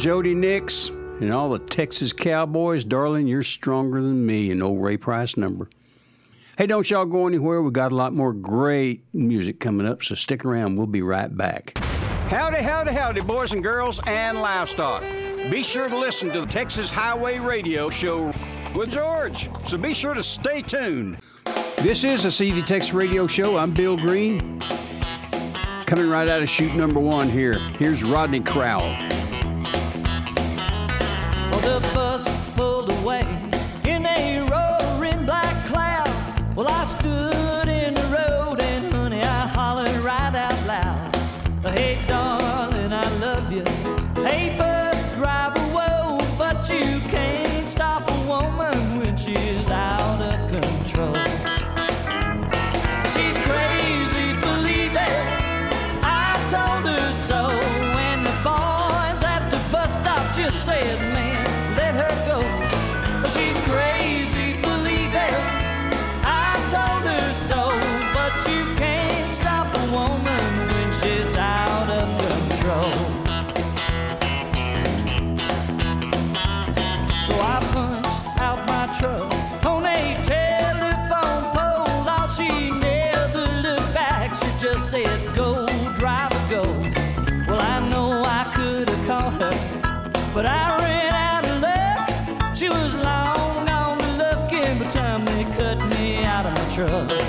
Jody 0.00 0.34
Nix 0.34 0.88
and 0.88 1.30
all 1.30 1.50
the 1.50 1.58
Texas 1.58 2.14
Cowboys. 2.14 2.86
Darling, 2.86 3.26
you're 3.26 3.42
stronger 3.42 4.00
than 4.00 4.24
me. 4.24 4.50
An 4.50 4.62
old 4.62 4.82
Ray 4.82 4.96
Price 4.96 5.36
number. 5.36 5.68
Hey, 6.56 6.66
don't 6.66 6.88
y'all 6.88 7.04
go 7.04 7.26
anywhere. 7.26 7.60
We 7.60 7.70
got 7.70 7.92
a 7.92 7.94
lot 7.94 8.14
more 8.14 8.32
great 8.32 9.04
music 9.12 9.60
coming 9.60 9.86
up, 9.86 10.02
so 10.02 10.14
stick 10.14 10.42
around. 10.46 10.76
We'll 10.76 10.86
be 10.86 11.02
right 11.02 11.36
back. 11.36 11.76
Howdy, 12.30 12.62
howdy, 12.62 12.92
howdy, 12.92 13.20
boys 13.20 13.52
and 13.52 13.62
girls 13.62 14.00
and 14.06 14.40
livestock. 14.40 15.02
Be 15.50 15.62
sure 15.62 15.90
to 15.90 15.98
listen 15.98 16.30
to 16.30 16.40
the 16.40 16.46
Texas 16.46 16.90
Highway 16.90 17.38
Radio 17.38 17.90
Show 17.90 18.32
with 18.74 18.92
George, 18.92 19.50
so 19.66 19.76
be 19.76 19.92
sure 19.92 20.14
to 20.14 20.22
stay 20.22 20.62
tuned. 20.62 21.18
This 21.76 22.04
is 22.04 22.24
a 22.24 22.30
CD 22.30 22.62
Texas 22.62 22.94
Radio 22.94 23.26
Show. 23.26 23.58
I'm 23.58 23.74
Bill 23.74 23.98
Green. 23.98 24.60
Coming 25.84 26.08
right 26.08 26.30
out 26.30 26.40
of 26.40 26.48
chute 26.48 26.74
number 26.74 27.00
one 27.00 27.28
here. 27.28 27.58
Here's 27.78 28.02
Rodney 28.02 28.40
Crowell. 28.40 28.96
You. 43.50 43.64
Hey, 44.22 44.54
bus 44.56 45.02
driver, 45.16 45.60
whoa, 45.72 46.18
but 46.38 46.68
you 46.68 47.00
can't 47.08 47.68
stop 47.68 48.08
a 48.08 48.26
woman 48.26 49.00
when 49.00 49.16
she's 49.16 49.68
out 49.70 50.20
of 50.20 50.48
control. 50.48 51.29
Out 96.88 97.19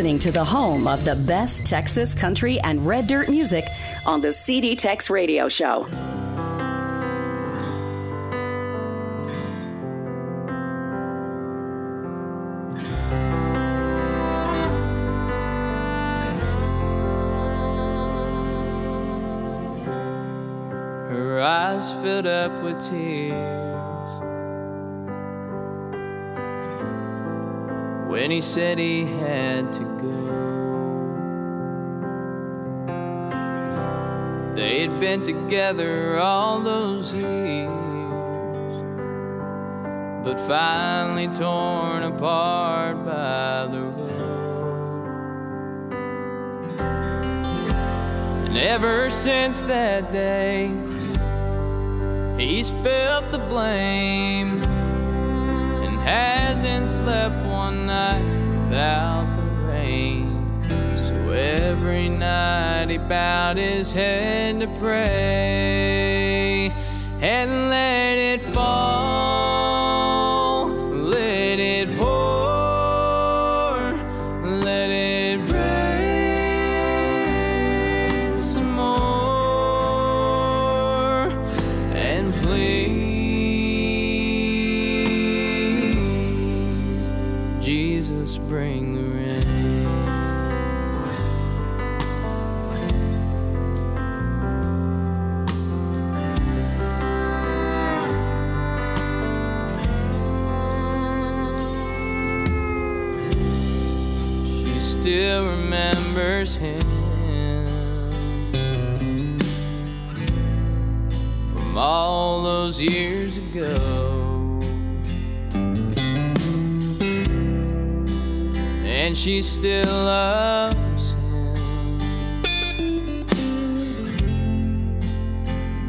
listening 0.00 0.18
to 0.18 0.32
the 0.32 0.42
home 0.42 0.88
of 0.88 1.04
the 1.04 1.14
best 1.14 1.66
Texas 1.66 2.14
country 2.14 2.58
and 2.60 2.86
red 2.86 3.06
dirt 3.06 3.28
music 3.28 3.66
on 4.06 4.22
the 4.22 4.32
CD 4.32 4.74
Tex 4.74 5.10
Radio 5.10 5.46
Show. 5.46 5.82
Her 21.10 21.42
eyes 21.42 21.92
filled 22.02 22.26
up 22.26 22.62
with 22.62 22.80
tears 22.88 23.60
when 28.10 28.30
he 28.30 28.40
said 28.40 28.78
he 28.78 29.04
had 29.04 29.72
to 29.74 29.89
been 35.00 35.22
together 35.22 36.18
all 36.18 36.60
those 36.60 37.14
years, 37.14 37.70
but 40.22 40.38
finally 40.40 41.26
torn 41.26 42.02
apart 42.02 43.02
by 43.06 43.66
the 43.70 43.80
road. 43.80 44.20
And 48.44 48.58
ever 48.58 49.08
since 49.08 49.62
that 49.62 50.12
day, 50.12 50.66
he's 52.38 52.70
felt 52.82 53.30
the 53.30 53.38
blame 53.38 54.62
and 55.82 55.98
hasn't 56.00 56.88
slept 56.88 57.46
one 57.46 57.86
night 57.86 58.20
without 58.64 59.29
night 62.20 62.90
he 62.90 62.98
bowed 62.98 63.56
his 63.56 63.90
head 63.92 64.60
to 64.60 64.66
pray 64.78 66.70
and 67.22 67.70
let 67.70 67.99
years 112.80 113.36
ago. 113.36 113.74
And 118.84 119.16
she 119.16 119.42
still 119.42 119.86
loves 119.86 121.10
him. 121.10 121.20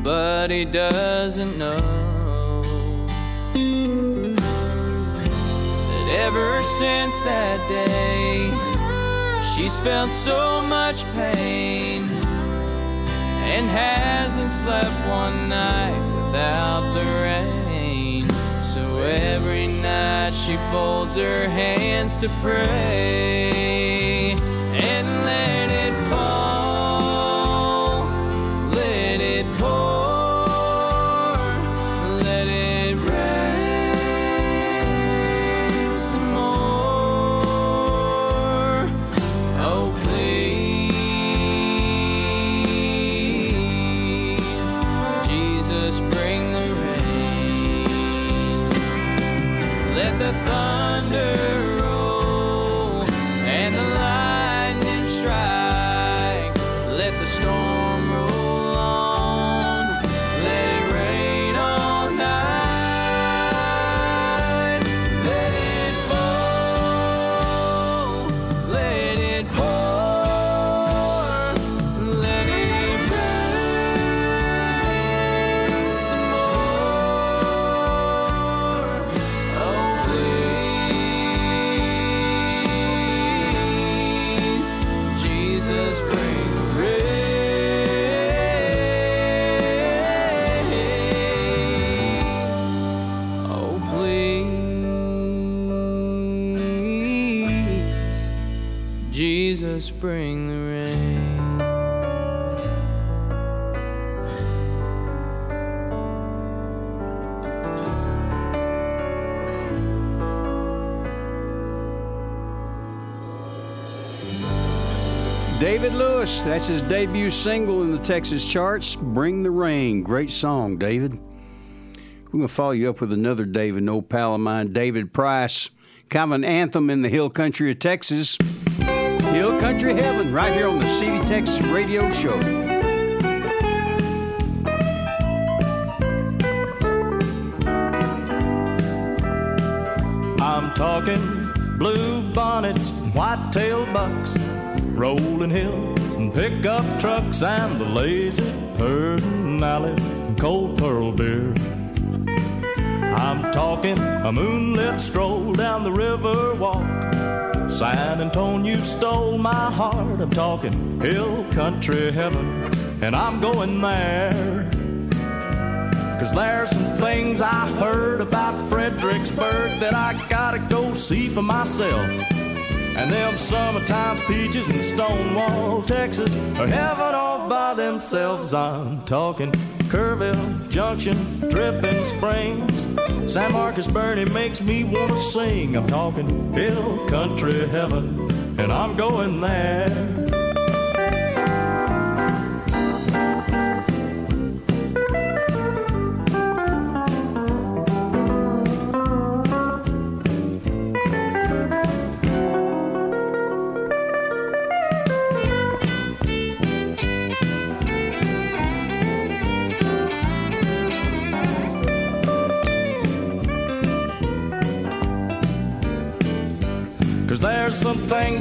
But 0.04 0.50
he 0.50 0.66
doesn't 0.66 1.58
know 1.58 1.78
that 5.88 6.08
ever 6.26 6.64
since 6.64 7.20
that 7.22 7.60
day, 7.70 8.52
she's 9.56 9.80
felt 9.80 10.12
so 10.12 10.62
much 10.62 11.06
pain 11.14 12.04
and 13.44 13.70
hasn't 13.70 14.52
slept 14.52 14.92
one 15.08 15.48
night 15.50 16.11
without 16.32 16.94
the 16.94 17.04
rain. 17.04 18.30
So 18.30 19.02
every 19.04 19.68
night 19.68 20.32
she 20.32 20.56
folds 20.72 21.18
her 21.18 21.50
hands 21.50 22.22
to 22.22 22.30
pray 22.42 23.71
Lewis, 116.22 116.42
that's 116.42 116.68
his 116.68 116.84
debut 116.84 117.32
single 117.32 117.82
in 117.82 117.90
the 117.90 117.98
Texas 117.98 118.46
charts, 118.46 118.96
Bring 118.96 119.42
the 119.42 119.50
Rain. 119.50 120.04
Great 120.04 120.30
song, 120.30 120.78
David. 120.78 121.14
We're 122.26 122.32
going 122.32 122.48
to 122.48 122.48
follow 122.48 122.74
you 122.74 122.92
up 122.92 123.02
with 123.02 123.12
another 123.12 123.44
David, 123.44 123.82
an 123.82 123.90
old 123.90 124.08
pal 124.08 124.36
of 124.36 124.40
mine, 124.40 124.72
David 124.72 125.14
Price. 125.14 125.72
Kind 126.10 126.32
of 126.32 126.36
an 126.36 126.44
anthem 126.44 126.92
in 126.92 127.02
the 127.02 127.10
hill 127.10 127.32
country 127.32 127.72
of 127.72 127.80
Texas. 127.80 128.38
Hill 128.78 129.60
Country 129.60 129.96
Heaven, 129.96 130.32
right 130.32 130.54
here 130.54 130.68
on 130.68 130.78
the 130.78 130.88
CD 130.90 131.26
Texas 131.26 131.60
Radio 131.62 132.12
Show. 132.12 132.36
I'm 140.40 140.72
talking 140.76 141.78
blue 141.80 142.32
bonnets, 142.32 142.92
white-tailed 143.16 143.92
bucks, 143.92 144.36
rolling 145.02 145.50
hills 145.50 146.14
and 146.14 146.32
pickup 146.32 146.86
trucks, 147.00 147.42
and 147.42 147.82
the 147.82 147.86
lazy 147.86 148.44
Pedernales 148.78 150.00
and 150.28 150.40
cold 150.40 150.78
pearl 150.78 151.12
beer. 151.12 151.52
I'm 153.16 153.52
talking 153.52 153.98
a 153.98 154.32
moonlit 154.32 155.02
stroll 155.02 155.54
down 155.54 155.84
the 155.84 155.92
river 155.92 156.54
walk. 156.54 156.86
San 157.72 158.22
Antonio 158.22 158.80
stole 158.82 159.40
my 159.40 159.72
heart. 159.72 160.22
I'm 160.22 160.30
talking 160.30 161.02
hill 161.02 161.48
country 161.52 162.12
heaven, 162.12 162.46
and 163.02 163.16
I'm 163.16 163.42
going 163.42 163.82
there. 163.82 164.70
Cause 166.20 166.32
there's 166.32 166.70
some 166.70 166.94
things 166.98 167.42
I 167.42 167.68
heard 167.80 168.22
about 168.22 168.70
Fredericksburg 168.70 169.80
that 169.80 169.96
I 169.96 170.24
gotta 170.30 170.60
go 170.60 170.94
see 170.94 171.28
for 171.28 171.42
myself. 171.42 172.41
And 172.96 173.10
them 173.12 173.38
summertime 173.38 174.20
peaches 174.28 174.68
in 174.68 174.84
Stonewall, 174.84 175.82
Texas 175.84 176.34
are 176.58 176.68
heaven 176.68 177.16
all 177.16 177.48
by 177.48 177.74
themselves. 177.74 178.54
I'm 178.54 179.04
talking 179.06 179.52
Kerrville 179.88 180.70
Junction, 180.70 181.40
Dripping 181.50 182.06
Springs. 182.06 183.32
San 183.32 183.54
Marcos 183.54 183.88
Boerne 183.88 184.32
makes 184.34 184.62
me 184.62 184.84
wanna 184.84 185.18
sing. 185.32 185.76
I'm 185.76 185.88
talking 185.88 186.54
hill 186.54 187.08
country 187.08 187.68
heaven, 187.68 188.30
and 188.60 188.72
I'm 188.72 188.96
going 188.98 189.40
there. 189.42 190.41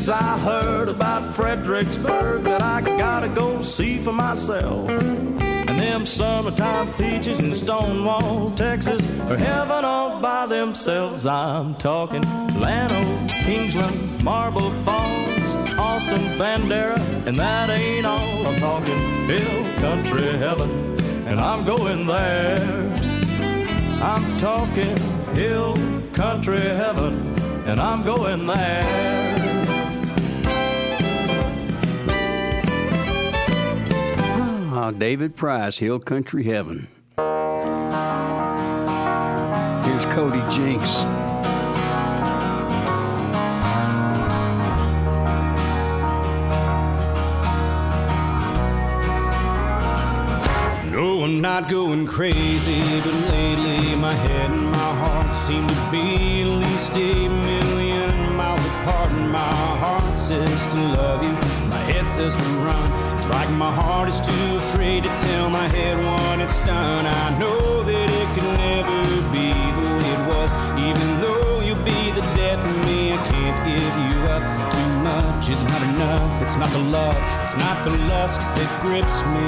Things 0.00 0.08
I 0.08 0.38
heard 0.38 0.88
about 0.88 1.34
Fredericksburg 1.34 2.44
that 2.44 2.62
I 2.62 2.80
gotta 2.80 3.28
go 3.28 3.60
see 3.60 3.98
for 3.98 4.12
myself. 4.12 4.88
And 4.88 5.78
them 5.78 6.06
summertime 6.06 6.90
peaches 6.94 7.38
in 7.38 7.54
Stonewall, 7.54 8.50
Texas 8.52 9.02
are 9.28 9.36
heaven 9.36 9.84
all 9.84 10.18
by 10.20 10.46
themselves. 10.46 11.26
I'm 11.26 11.74
talking 11.74 12.22
Llano, 12.58 13.28
Kingsland, 13.44 14.24
Marble 14.24 14.70
Falls, 14.84 15.54
Austin 15.78 16.38
Bandera, 16.38 16.98
and 17.26 17.38
that 17.38 17.68
ain't 17.68 18.06
all. 18.06 18.46
I'm 18.46 18.58
talking 18.58 19.26
hill 19.26 19.80
country 19.82 20.38
heaven, 20.38 20.98
and 21.26 21.38
I'm 21.38 21.66
going 21.66 22.06
there. 22.06 22.62
I'm 24.02 24.38
talking 24.38 24.96
hill 25.34 25.76
country 26.14 26.60
heaven, 26.60 27.34
and 27.66 27.78
I'm 27.78 28.02
going 28.02 28.46
there. 28.46 29.29
David 34.98 35.36
Price, 35.36 35.78
Hill 35.78 36.00
Country 36.00 36.44
Heaven. 36.44 36.88
Here's 39.84 40.04
Cody 40.06 40.42
Jinks. 40.50 41.02
No, 50.90 51.22
I'm 51.24 51.40
not 51.40 51.68
going 51.68 52.06
crazy, 52.06 52.80
but 53.00 53.14
lately 53.30 53.96
my 53.96 54.12
head 54.12 54.50
and 54.50 54.66
my 54.66 54.78
heart 54.78 55.36
seem 55.36 55.66
to 55.66 55.90
be 55.90 56.42
at 56.42 56.48
least 56.48 56.96
a 56.96 57.28
million 57.28 58.36
miles 58.36 58.64
apart. 58.66 59.10
And 59.12 59.30
my 59.30 59.54
heart 59.78 60.16
says 60.16 60.66
to 60.68 60.76
love 60.76 61.22
you, 61.22 61.32
my 61.68 61.78
head 61.78 62.08
says 62.08 62.34
to 62.34 62.42
run. 62.42 63.09
Like 63.30 63.50
my 63.50 63.70
heart 63.70 64.08
is 64.08 64.20
too 64.20 64.56
afraid 64.56 65.04
to 65.04 65.08
tell 65.16 65.50
my 65.50 65.68
head 65.68 65.96
what 65.96 66.40
it's 66.40 66.58
done. 66.66 67.06
I 67.06 67.38
know 67.38 67.82
that 67.84 68.08
it 68.20 68.28
can 68.34 68.48
never 68.58 68.98
be 69.30 69.48
the 69.78 69.86
way 69.98 70.10
it 70.16 70.22
was, 70.32 70.50
even 70.88 71.08
though 71.20 71.60
you'll 71.60 71.84
be 71.84 72.10
the 72.10 72.26
death 72.34 72.58
of 72.58 72.76
me. 72.86 73.12
I 73.12 73.20
can't 73.30 73.58
give 73.70 73.94
you 74.06 74.16
up. 74.34 74.42
Too 74.74 74.90
much 75.10 75.48
is 75.48 75.64
not 75.64 75.82
enough. 75.94 76.42
It's 76.42 76.56
not 76.56 76.70
the 76.70 76.84
love, 76.90 77.16
it's 77.42 77.56
not 77.56 77.76
the 77.84 77.96
lust 78.12 78.40
that 78.40 78.70
grips 78.82 79.22
me. 79.32 79.46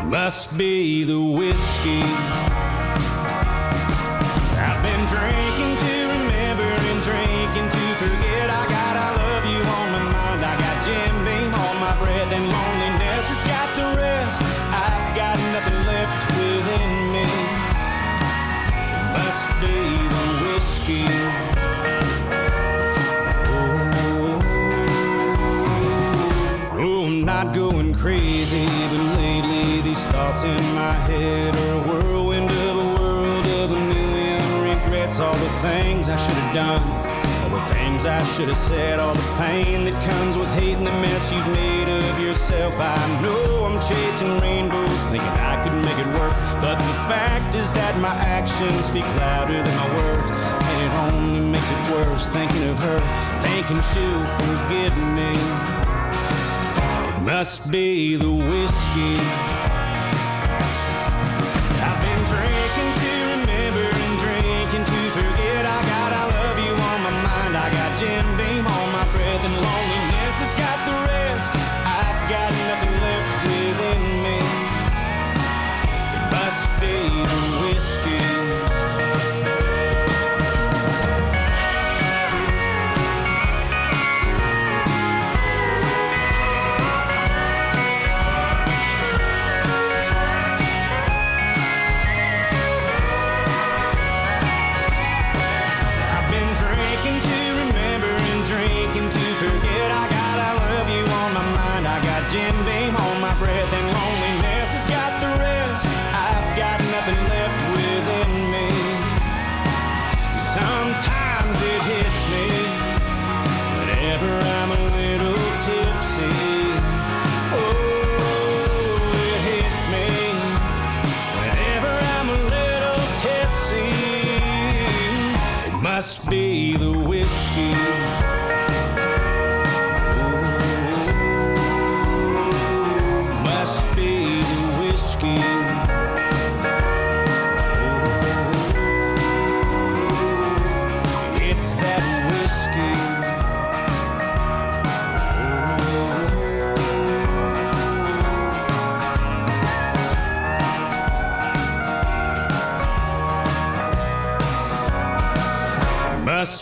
It 0.00 0.06
Must 0.10 0.56
be 0.56 1.04
the 1.04 1.20
whiskey. 1.20 2.02
I've 4.56 4.82
been 4.82 5.04
drinking 5.06 5.76
to 5.84 5.99
crazy, 28.00 28.64
but 28.88 29.18
lately 29.18 29.82
these 29.82 30.06
thoughts 30.06 30.42
in 30.42 30.56
my 30.74 30.94
head 31.04 31.54
are 31.54 31.74
a 31.74 31.82
whirlwind 31.86 32.50
of 32.50 32.76
a 32.76 32.88
world 32.98 33.46
of 33.60 33.72
a 33.72 33.80
million 33.92 34.40
regrets. 34.62 35.20
All 35.20 35.34
the 35.34 35.52
things 35.60 36.08
I 36.08 36.16
should 36.16 36.34
have 36.34 36.54
done, 36.54 36.82
all 37.44 37.60
the 37.60 37.74
things 37.74 38.06
I 38.06 38.24
should 38.24 38.48
have 38.48 38.56
said, 38.56 39.00
all 39.00 39.12
the 39.12 39.34
pain 39.36 39.84
that 39.84 39.92
comes 40.08 40.38
with 40.38 40.50
hating 40.52 40.84
the 40.84 40.96
mess 41.04 41.30
you've 41.30 41.46
made 41.48 41.88
of 41.92 42.20
yourself. 42.20 42.74
I 42.80 42.96
know 43.20 43.66
I'm 43.68 43.78
chasing 43.84 44.32
rainbows, 44.40 45.00
thinking 45.12 45.36
I 45.52 45.60
could 45.62 45.76
make 45.84 45.98
it 46.00 46.08
work, 46.16 46.32
but 46.64 46.76
the 46.80 46.96
fact 47.04 47.54
is 47.54 47.70
that 47.72 48.00
my 48.00 48.16
actions 48.16 48.80
speak 48.86 49.04
louder 49.20 49.60
than 49.60 49.76
my 49.76 49.88
words, 50.00 50.30
and 50.30 50.76
it 50.80 50.92
only 51.12 51.40
makes 51.52 51.70
it 51.70 51.82
worse 51.92 52.28
thinking 52.28 52.64
of 52.70 52.78
her, 52.78 52.98
thinking 53.44 53.80
she'll 53.92 54.24
forgive 54.40 54.96
me. 55.12 55.69
Must 57.22 57.70
be 57.70 58.16
the 58.16 58.30
whiskey. 58.30 59.49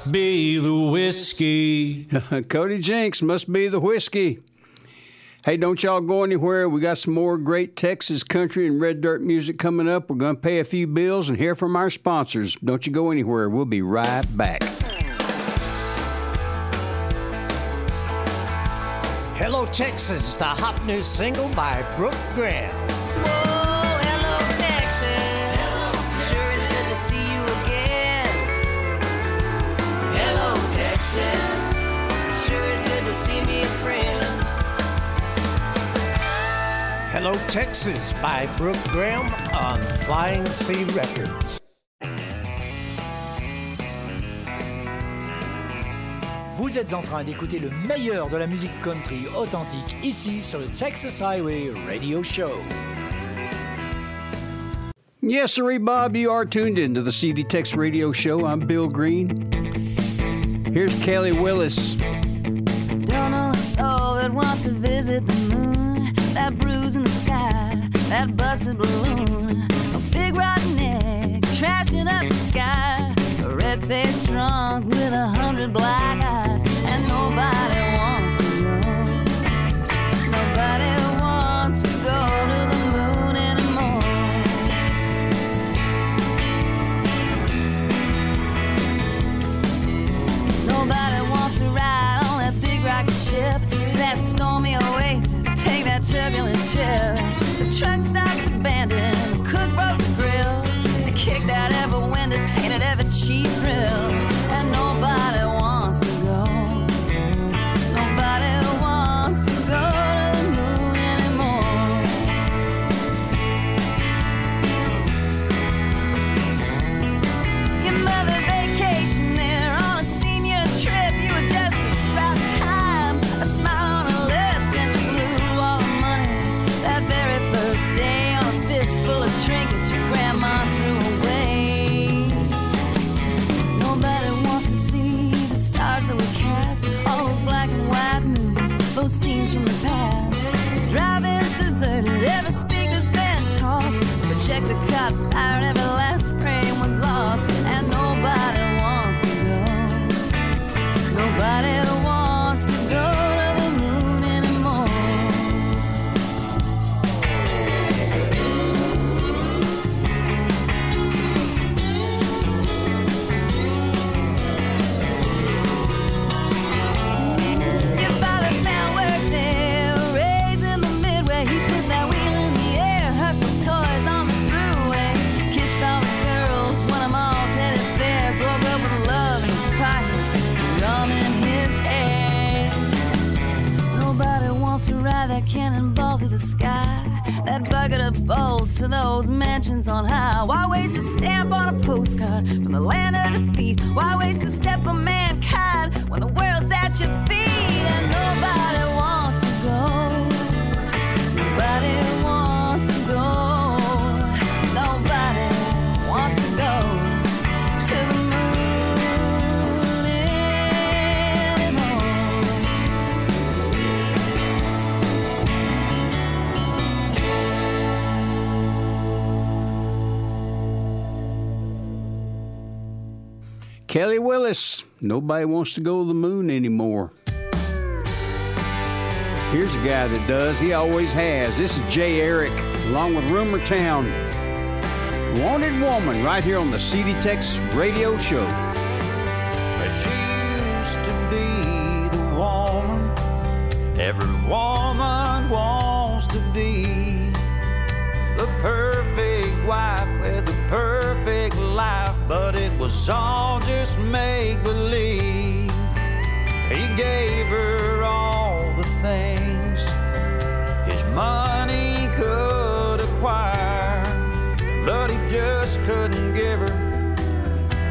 Must 0.09 0.14
be 0.14 0.56
the 0.56 0.74
whiskey. 0.74 2.05
Cody 2.48 2.78
Jinks 2.78 3.20
must 3.20 3.52
be 3.52 3.68
the 3.68 3.78
whiskey. 3.78 4.40
Hey, 5.44 5.59
don't 5.59 5.82
y'all 5.82 6.01
go 6.01 6.24
anywhere. 6.24 6.66
We 6.66 6.80
got 6.80 6.97
some 6.97 7.12
more 7.12 7.36
great 7.36 7.76
Texas 7.76 8.24
country 8.24 8.66
and 8.66 8.80
red 8.80 9.02
dirt 9.02 9.20
music 9.20 9.59
coming 9.59 9.86
up. 9.86 10.09
We're 10.09 10.16
going 10.16 10.36
to 10.36 10.40
pay 10.40 10.60
a 10.60 10.64
few 10.64 10.86
bills 10.86 11.28
and 11.28 11.36
hear 11.36 11.55
from 11.55 11.76
our 11.76 11.90
sponsors. 11.90 12.55
Don't 12.55 12.86
you 12.86 12.93
go 12.93 13.10
anywhere. 13.10 13.51
We'll 13.51 13.66
be 13.66 13.82
right 13.82 14.24
back. 14.35 14.62
Hello, 19.36 19.66
Texas, 19.66 20.36
the 20.36 20.44
hot 20.44 20.82
new 20.86 21.02
single 21.02 21.51
by 21.51 21.85
Brooke 21.98 22.16
Graham. 22.35 22.88
Hello, 37.20 37.34
Texas 37.48 38.12
by 38.22 38.46
Brooke 38.56 38.80
Graham 38.92 39.26
on 39.52 39.82
Flying 40.04 40.46
Sea 40.46 40.84
Records. 40.94 41.58
Vous 46.54 46.78
êtes 46.78 46.94
en 46.94 47.02
train 47.02 47.24
d'écouter 47.24 47.58
le 47.58 47.70
meilleur 47.88 48.28
de 48.28 48.36
la 48.36 48.46
musique 48.46 48.70
country 48.82 49.26
authentique 49.36 49.96
ici 50.04 50.44
sur 50.44 50.60
le 50.60 50.66
Texas 50.66 51.20
Highway 51.20 51.72
Radio 51.88 52.22
Show. 52.22 52.52
Yes, 55.20 55.54
sirree, 55.54 55.78
Bob, 55.78 56.14
you 56.14 56.30
are 56.30 56.44
tuned 56.44 56.78
into 56.78 57.02
the 57.02 57.10
CD 57.10 57.42
Tex 57.42 57.74
Radio 57.74 58.12
Show. 58.12 58.46
I'm 58.46 58.60
Bill 58.60 58.86
Green. 58.86 59.50
Here's 60.72 60.96
Kelly 61.02 61.32
Willis. 61.32 61.94
Don't 61.94 63.32
know 63.32 63.50
a 63.52 63.56
soul 63.56 64.14
that 64.14 64.32
wants 64.32 64.62
to 64.66 64.70
visit 64.70 65.26
the 65.26 65.47
that 68.09 68.36
busted 68.36 68.78
balloon. 68.78 69.68
A 69.94 69.98
big 70.10 70.35
rotten 70.35 70.78
egg 70.78 71.43
trashing 71.59 72.09
up 72.09 72.28
the 72.28 72.35
sky. 72.35 73.14
A 73.44 73.55
red 73.55 73.85
faced 73.85 74.26
drunk 74.26 74.86
with 74.86 75.12
a 75.12 75.26
hundred 75.26 75.72
black 75.72 76.22
eyes, 76.22 76.62
and 76.86 77.06
nobody. 77.09 77.77
to 188.78 188.86
those 188.86 189.28
mansions 189.28 189.88
on 189.88 190.05
high? 190.05 190.44
Why 190.44 190.64
waste 190.68 190.96
a 190.96 191.02
stamp 191.10 191.52
on 191.52 191.74
a 191.74 191.80
postcard 191.84 192.48
from 192.48 192.70
the 192.70 192.78
land 192.80 193.16
of 193.16 193.52
defeat? 193.52 193.80
Why 193.92 194.16
waste 194.16 194.44
a 194.44 194.50
step? 194.52 194.77
Kelly 223.98 224.20
Willis, 224.20 224.84
Nobody 225.00 225.44
Wants 225.44 225.74
to 225.74 225.80
Go 225.80 226.02
to 226.02 226.06
the 226.06 226.14
Moon 226.14 226.50
Anymore. 226.50 227.10
Here's 229.50 229.74
a 229.74 229.84
guy 229.84 230.06
that 230.06 230.24
does, 230.28 230.60
he 230.60 230.72
always 230.72 231.12
has. 231.12 231.58
This 231.58 231.76
is 231.76 231.92
Jay 231.92 232.20
Eric, 232.20 232.52
along 232.90 233.16
with 233.16 233.28
Rumor 233.28 233.58
Town. 233.66 234.06
Wanted 235.40 235.80
Woman, 235.82 236.22
right 236.22 236.44
here 236.44 236.60
on 236.60 236.70
the 236.70 236.78
CD 236.78 237.20
Tex 237.20 237.58
Radio 237.74 238.16
Show. 238.18 238.67
life, 251.78 252.16
but 252.26 252.56
it 252.56 252.72
was 252.76 253.09
all 253.09 253.60
just 253.60 254.00
make 254.00 254.60
believe. 254.64 255.70
He 256.74 256.84
gave 256.96 257.46
her 257.46 258.02
all 258.02 258.59
the 258.80 258.88
things 259.06 259.78
his 260.90 261.05
money 261.14 262.09
could 262.16 263.00
acquire, 263.09 264.02
but 264.84 265.09
he 265.12 265.18
just 265.28 265.80
couldn't 265.84 266.34
give 266.34 266.59
her 266.59 266.74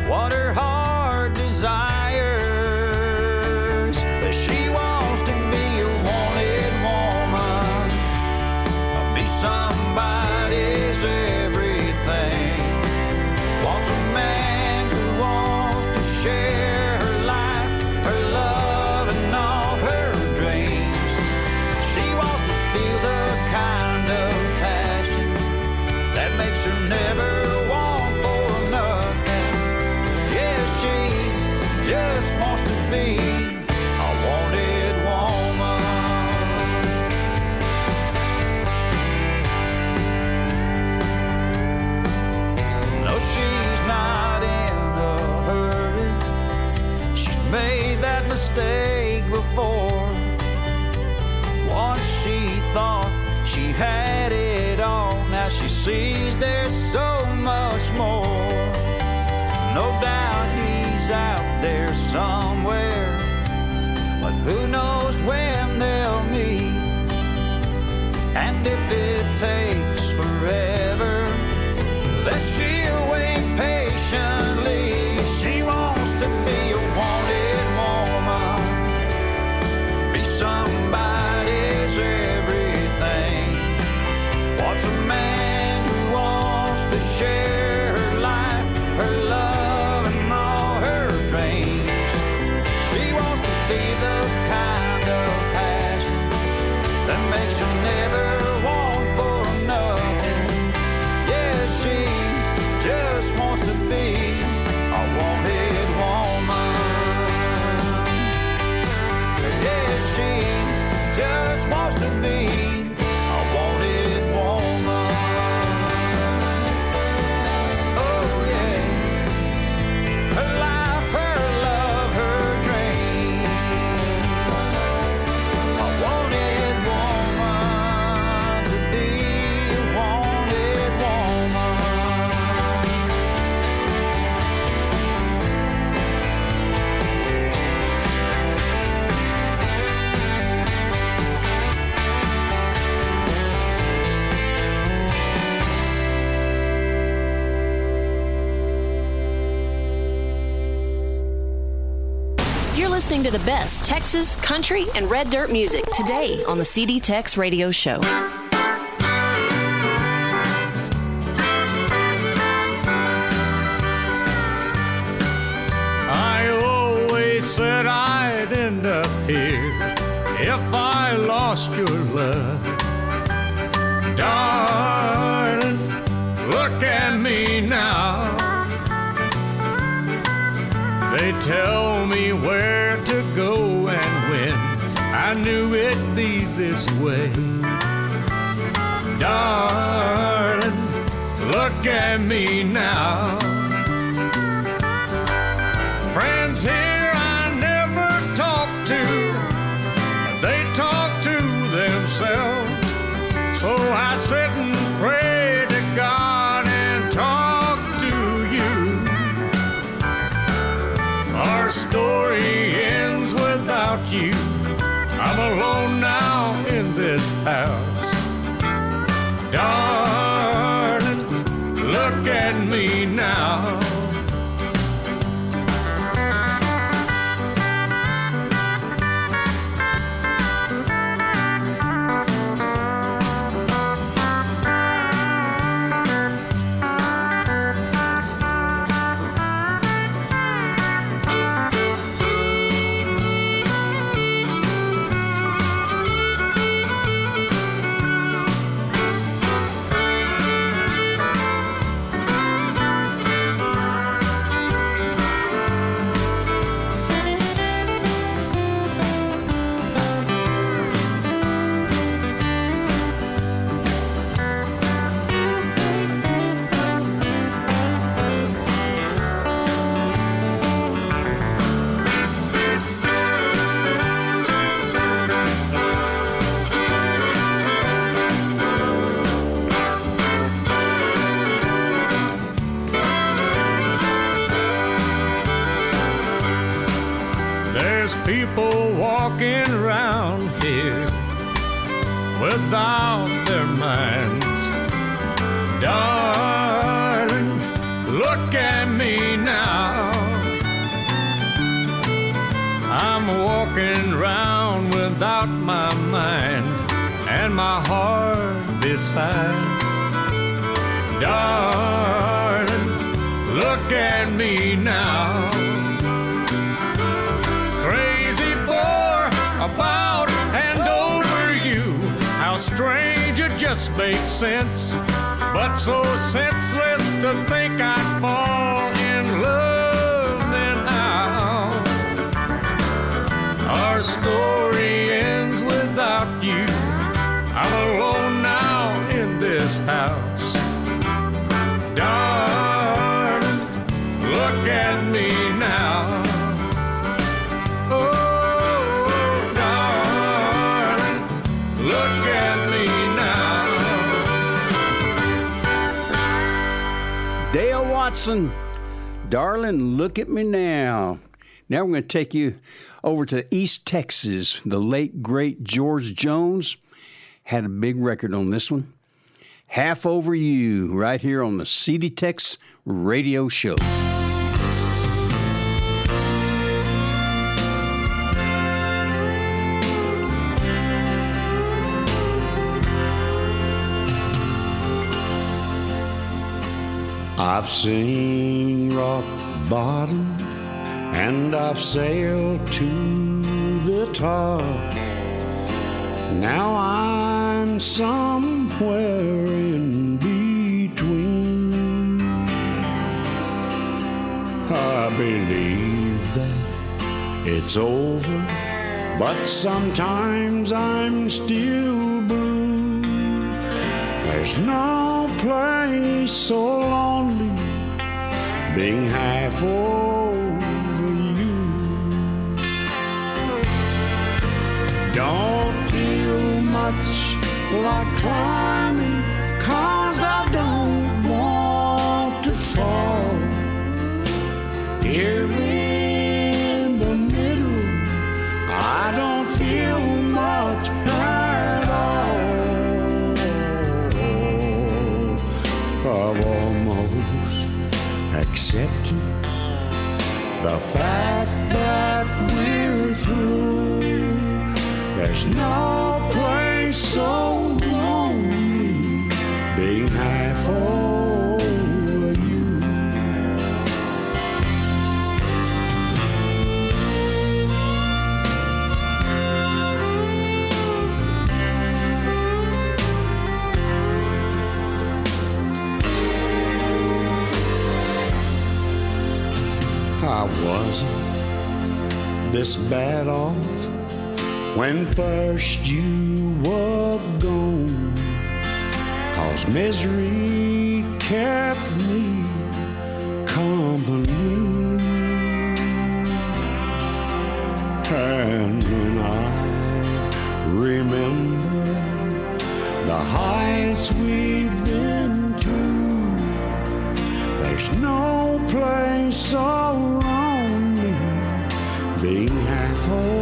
what 0.09 0.33
her 0.33 0.51
heart 0.51 1.33
desired. 1.35 1.96
there's 56.39 56.73
so 56.91 57.25
much 57.35 57.91
more. 57.93 58.23
No 59.73 59.87
doubt 60.01 60.47
he's 60.55 61.09
out 61.09 61.61
there 61.61 61.93
somewhere, 61.93 63.07
but 64.21 64.33
who 64.45 64.67
knows 64.67 65.21
when 65.23 65.79
they'll 65.79 66.23
meet. 66.25 66.77
And 68.35 68.65
if 68.65 68.91
it 68.91 69.25
takes 69.39 69.96
to 153.27 153.37
the 153.37 153.45
best 153.45 153.83
Texas, 153.83 154.37
country, 154.37 154.85
and 154.95 155.11
red 155.11 155.29
dirt 155.29 155.51
music 155.51 155.83
today 155.91 156.41
on 156.45 156.57
the 156.57 156.63
CD 156.63 156.97
Tex 156.97 157.35
Radio 157.35 157.71
Show. 157.71 157.99
I 166.09 166.47
always 166.63 167.45
said 167.45 167.85
I'd 167.85 168.53
end 168.53 168.85
up 168.85 169.09
here 169.29 169.77
if 170.39 170.73
I 170.73 171.17
lost 171.17 171.71
your 171.71 171.85
love. 171.85 172.63
Darling, 174.15 175.77
look 176.49 176.81
at 176.81 177.19
me 177.19 177.59
now. 177.59 178.37
They 181.17 181.33
tell 181.41 181.76
this 186.77 186.99
way. 186.99 187.31
Darling, 189.19 190.79
look 191.51 191.85
at 191.87 192.21
me 192.21 192.63
now. 192.63 193.36
At 222.29 222.67
me 222.67 223.05
now. 223.05 224.16
Look 360.17 360.27
at 360.27 360.33
me 360.33 360.43
now. 360.43 361.19
Now 361.69 361.83
we're 361.83 361.91
going 361.91 362.01
to 362.01 362.07
take 362.07 362.33
you 362.33 362.55
over 363.03 363.23
to 363.27 363.45
East 363.53 363.85
Texas. 363.85 364.59
The 364.65 364.79
late, 364.79 365.21
great 365.21 365.63
George 365.63 366.15
Jones 366.15 366.75
had 367.43 367.65
a 367.65 367.69
big 367.69 367.97
record 367.97 368.33
on 368.33 368.49
this 368.49 368.71
one. 368.71 368.93
Half 369.67 370.07
Over 370.07 370.33
You, 370.33 370.97
right 370.97 371.21
here 371.21 371.43
on 371.43 371.57
the 371.57 371.67
CD 371.67 372.09
Tex 372.09 372.57
radio 372.83 373.47
show. 373.47 373.75
I've 387.39 387.69
seen 387.69 388.95
rock 388.95 389.46
bottom 389.69 390.35
and 391.13 391.55
I've 391.55 391.79
sailed 391.79 392.65
to 392.73 393.41
the 393.83 394.09
top. 394.13 394.93
Now 396.33 396.75
I'm 396.75 397.79
somewhere 397.79 399.45
in 399.45 400.17
between. 400.17 402.21
I 404.69 405.09
believe 405.17 406.35
that 406.35 407.45
it's 407.45 407.75
over, 407.75 408.37
but 409.19 409.47
sometimes 409.47 410.71
I'm 410.71 411.29
still 411.29 412.21
blue. 412.21 413.01
There's 414.27 414.57
no 414.59 415.29
place 415.39 416.31
so 416.31 416.79
lonely 416.79 417.66
being 418.77 419.07
half 419.07 419.63
over 419.63 421.11
you. 421.39 421.57
Don't 425.13 425.79
feel 425.89 426.61
much 426.79 427.13
like 427.85 428.09
climbing, 428.21 429.16
bad 482.75 483.27
off 483.27 483.55
when 484.75 485.07
first 485.15 485.85
you 485.87 486.55
were 486.63 487.19
gone. 487.39 488.13
Cause 489.35 489.67
misery 489.67 491.05
kept 491.19 491.91
me 491.97 492.43
company. 493.45 494.67
And 498.09 498.83
when 498.83 499.17
I 499.19 500.69
remember 500.69 501.93
the 503.05 503.17
heights 503.17 504.11
we've 504.13 504.85
been 504.85 505.55
to, 505.65 505.79
there's 507.61 507.89
no 507.93 508.61
place 508.67 509.37
so 509.37 509.93
lonely 510.23 511.15
being 512.21 512.56
half 513.07 513.36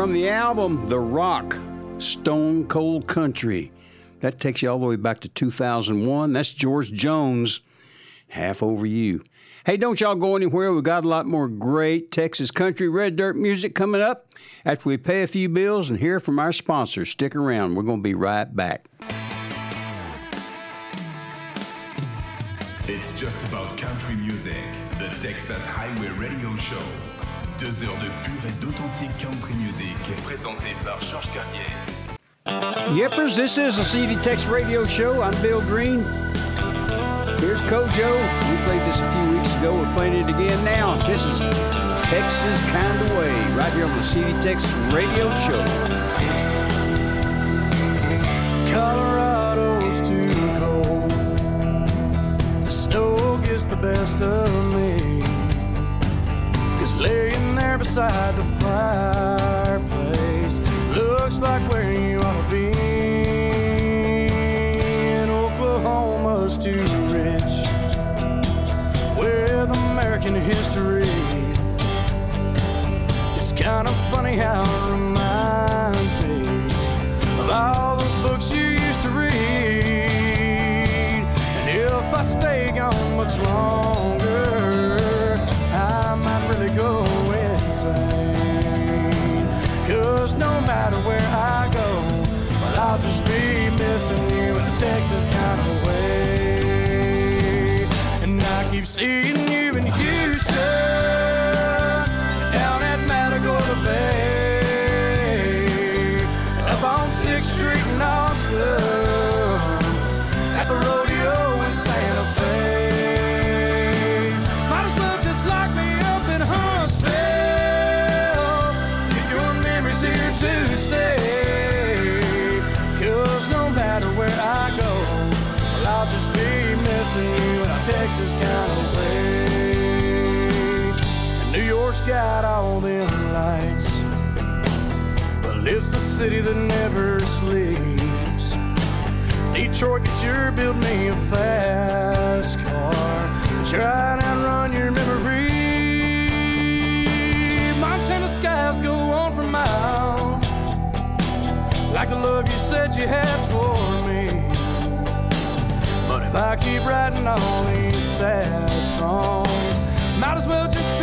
From 0.00 0.14
the 0.14 0.30
album 0.30 0.86
The 0.86 0.98
Rock, 0.98 1.58
Stone 1.98 2.68
Cold 2.68 3.06
Country. 3.06 3.70
That 4.20 4.40
takes 4.40 4.62
you 4.62 4.70
all 4.70 4.78
the 4.78 4.86
way 4.86 4.96
back 4.96 5.20
to 5.20 5.28
2001. 5.28 6.32
That's 6.32 6.54
George 6.54 6.90
Jones, 6.90 7.60
Half 8.28 8.62
Over 8.62 8.86
You. 8.86 9.22
Hey, 9.66 9.76
don't 9.76 10.00
y'all 10.00 10.14
go 10.14 10.36
anywhere. 10.36 10.72
We 10.72 10.80
got 10.80 11.04
a 11.04 11.08
lot 11.08 11.26
more 11.26 11.48
great 11.48 12.10
Texas 12.10 12.50
country 12.50 12.88
red 12.88 13.14
dirt 13.14 13.36
music 13.36 13.74
coming 13.74 14.00
up 14.00 14.30
after 14.64 14.88
we 14.88 14.96
pay 14.96 15.22
a 15.22 15.26
few 15.26 15.50
bills 15.50 15.90
and 15.90 15.98
hear 15.98 16.18
from 16.18 16.38
our 16.38 16.50
sponsors. 16.50 17.10
Stick 17.10 17.36
around. 17.36 17.74
We're 17.74 17.82
going 17.82 17.98
to 17.98 18.02
be 18.02 18.14
right 18.14 18.44
back. 18.56 18.88
It's 22.88 23.20
just 23.20 23.46
about 23.48 23.76
country 23.76 24.14
music. 24.14 24.56
The 24.98 25.10
Texas 25.20 25.62
Highway 25.66 26.08
Radio 26.12 26.56
Show. 26.56 26.80
Deux 27.60 27.84
heures 27.84 27.94
de 27.96 28.08
pure 28.24 28.48
et 28.48 28.64
d'authentique 28.64 29.10
country 29.18 29.52
music. 29.52 29.94
Présenté 30.24 30.74
par 30.82 30.98
Georges 31.02 31.28
Carrier. 31.30 31.68
Yippers, 32.96 33.36
this 33.36 33.58
is 33.58 33.78
a 33.78 33.84
CD 33.84 34.16
Tex 34.22 34.46
Radio 34.46 34.86
Show. 34.86 35.20
I'm 35.22 35.34
Bill 35.42 35.60
Green. 35.60 36.02
Here's 37.38 37.60
Kojo. 37.60 38.16
We 38.48 38.56
played 38.64 38.80
this 38.88 39.00
a 39.00 39.12
few 39.12 39.36
weeks 39.36 39.54
ago. 39.56 39.74
We're 39.74 39.94
playing 39.94 40.14
it 40.14 40.28
again 40.30 40.64
now. 40.64 40.96
This 41.06 41.22
is 41.26 41.38
Texas 42.08 42.62
Kind 42.72 43.02
of 43.02 43.10
Way, 43.18 43.30
right 43.54 43.72
here 43.74 43.84
on 43.84 43.94
the 43.94 44.02
CD 44.04 44.32
Tex 44.42 44.66
Radio 44.90 45.28
Show. 45.36 45.62
Colorado's 48.72 50.00
too 50.08 50.24
cold. 50.58 51.10
The 52.64 52.70
snow 52.70 53.36
gets 53.44 53.64
the 53.64 53.76
best 53.76 54.22
of 54.22 54.48
me. 54.74 54.99
Laying 56.96 57.54
there 57.54 57.78
beside 57.78 58.36
the 58.36 58.44
fireplace 58.60 60.58
looks 60.94 61.38
like 61.38 61.62
where 61.70 61.92
you 61.92 62.18
ought 62.20 62.50
to 62.50 62.50
be. 62.50 62.89
Got 132.10 132.44
all 132.44 132.80
them 132.80 133.32
lights. 133.32 134.00
Well, 135.44 135.64
it's 135.64 135.92
the 135.92 136.00
city 136.00 136.40
that 136.40 136.56
never 136.56 137.20
sleeps. 137.20 138.46
Detroit 139.54 140.04
can 140.04 140.14
sure 140.20 140.50
build 140.50 140.78
me 140.78 141.06
a 141.06 141.16
fast 141.30 142.58
car. 142.58 143.20
Try 143.64 144.14
and 144.14 144.22
outrun 144.22 144.72
your 144.72 144.90
memory. 144.90 145.52
Montana 147.78 148.28
skies 148.38 148.82
go 148.82 148.94
on 149.20 149.36
for 149.36 149.44
miles. 149.44 150.44
Like 151.94 152.08
the 152.08 152.16
love 152.16 152.50
you 152.50 152.58
said 152.58 152.92
you 152.96 153.06
had 153.06 153.38
for 153.52 153.76
me. 154.08 154.22
But 156.08 156.24
if 156.24 156.34
I 156.34 156.56
keep 156.56 156.84
writing 156.84 157.24
all 157.28 157.62
these 157.72 158.02
sad 158.18 158.68
songs, 158.98 160.18
might 160.18 160.38
as 160.38 160.46
well 160.48 160.68
just 160.68 160.99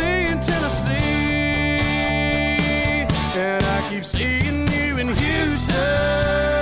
And 3.38 3.64
I 3.64 3.88
keep 3.88 4.04
seeing 4.04 4.66
you 4.66 4.98
in 4.98 5.14
Houston 5.14 6.57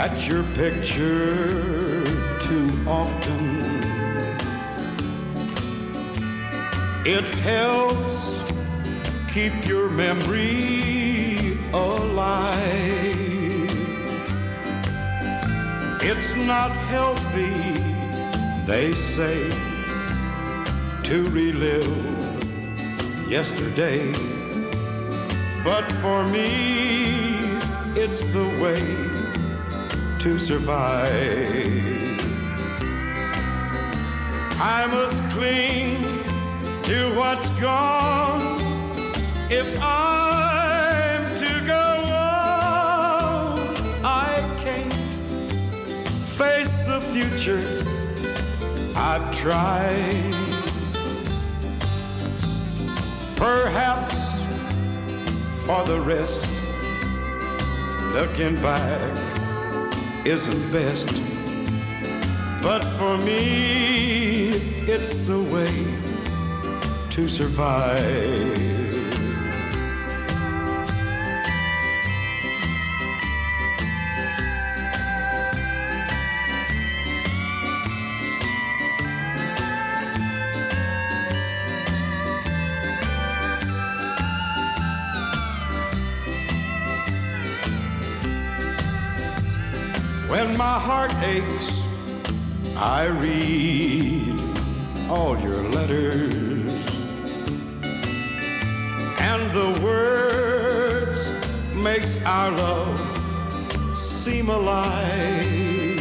at 0.00 0.26
your 0.26 0.42
picture 0.54 2.02
too 2.40 2.70
often. 2.86 3.42
It 7.04 7.26
helps 7.50 8.40
keep 9.28 9.52
your 9.66 9.90
memory 9.90 11.58
alive. 11.74 12.56
It's 16.00 16.34
not 16.34 16.70
healthy, 16.94 17.60
they 18.64 18.94
say, 18.94 19.50
to 21.08 21.16
relive 21.28 21.84
yesterday. 23.28 24.12
But 25.62 25.84
for 26.00 26.24
me, 26.24 27.58
it's 28.02 28.28
the 28.28 28.48
way 28.62 29.09
to 30.20 30.38
survive. 30.38 31.08
I 34.60 34.86
must 34.90 35.22
cling 35.30 36.02
to 36.82 37.14
what's 37.16 37.48
gone 37.58 38.60
if 39.50 39.78
I'm 39.80 41.38
to 41.38 41.66
go 41.66 42.12
on. 42.12 43.60
I 44.04 44.56
can't 44.58 44.92
face 46.24 46.84
the 46.84 47.00
future. 47.00 47.64
I've 48.94 49.34
tried. 49.34 50.34
Perhaps 53.36 54.42
for 55.64 55.82
the 55.84 55.98
rest, 55.98 56.46
looking 58.12 58.60
back 58.60 59.29
isn't 60.24 60.72
best. 60.72 61.08
But 62.62 62.84
for 62.98 63.16
me, 63.18 64.48
it's 64.86 65.26
the 65.26 65.42
way 65.42 65.72
to 67.10 67.28
survive. 67.28 68.79
I 92.82 93.06
read 93.06 94.40
all 95.08 95.38
your 95.38 95.62
letters. 95.62 96.74
And 99.20 99.42
the 99.52 99.80
words 99.82 101.30
makes 101.74 102.16
our 102.24 102.50
love 102.50 103.98
seem 103.98 104.48
alive. 104.48 106.00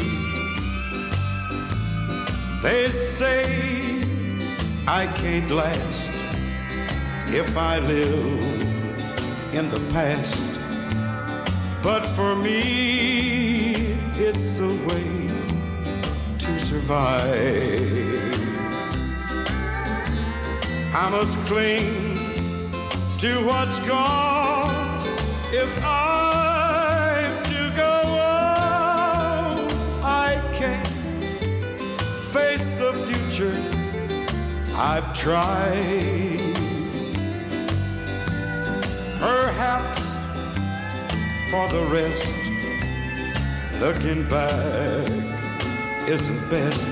They 2.63 2.89
say 2.89 4.03
I 4.87 5.05
can't 5.15 5.51
last 5.51 6.11
if 7.27 7.55
I 7.57 7.79
live 7.79 8.41
in 9.53 9.69
the 9.69 9.81
past. 9.91 10.41
But 11.83 12.05
for 12.15 12.35
me, 12.35 13.97
it's 14.15 14.59
the 14.59 14.73
way 14.87 15.08
I 16.91 18.17
must 21.11 21.37
cling 21.45 22.15
to 23.19 23.45
what's 23.45 23.77
gone 23.79 25.05
if 25.51 25.69
I'm 25.83 27.43
to 27.43 27.71
go 27.75 27.83
on. 27.83 29.69
I 30.01 30.41
can't 30.53 30.87
face 32.31 32.79
the 32.79 32.93
future. 33.07 33.53
I've 34.75 35.13
tried. 35.13 36.39
Perhaps 39.19 40.01
for 41.51 41.67
the 41.67 41.85
rest, 41.85 42.35
looking 43.79 44.23
back 44.27 45.18
isn't 46.09 46.49
best. 46.49 46.85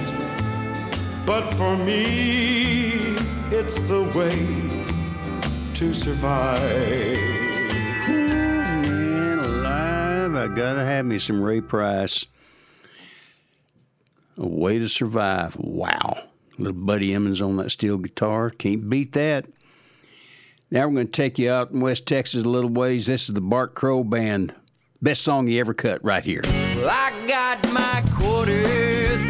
But 1.26 1.50
for 1.56 1.76
me, 1.76 3.16
it's 3.50 3.82
the 3.82 4.04
way 4.16 4.36
to 5.74 5.92
survive. 5.92 6.62
Man 8.08 9.40
alive, 9.40 10.36
I 10.36 10.48
gotta 10.56 10.86
have 10.86 11.06
me 11.06 11.18
some 11.18 11.42
Ray 11.42 11.62
Price. 11.62 12.28
A 14.38 14.48
way 14.48 14.78
to 14.78 14.88
survive. 14.88 15.58
Wow. 15.58 16.26
Little 16.60 16.74
Buddy 16.74 17.12
Emmons 17.16 17.42
on 17.42 17.58
that 17.58 17.72
steel 17.72 17.98
guitar. 17.98 18.52
Can't 18.52 18.88
beat 18.88 19.14
that. 19.14 19.48
Now 20.70 20.86
we're 20.86 20.94
going 20.94 21.08
to 21.08 21.12
take 21.12 21.40
you 21.40 21.50
out 21.52 21.72
in 21.72 21.80
West 21.80 22.06
Texas 22.06 22.44
a 22.44 22.50
little 22.50 22.70
ways. 22.70 23.08
This 23.08 23.30
is 23.30 23.34
the 23.34 23.42
Bart 23.42 23.74
Crow 23.74 24.04
Band. 24.04 24.54
Best 25.02 25.24
song 25.24 25.48
you 25.48 25.60
ever 25.60 25.74
cut 25.74 26.04
right 26.04 26.26
here. 26.26 26.42
Well, 26.44 26.90
I 26.90 27.12
got 27.28 27.74
my 27.74 28.04
quarters 28.12 28.67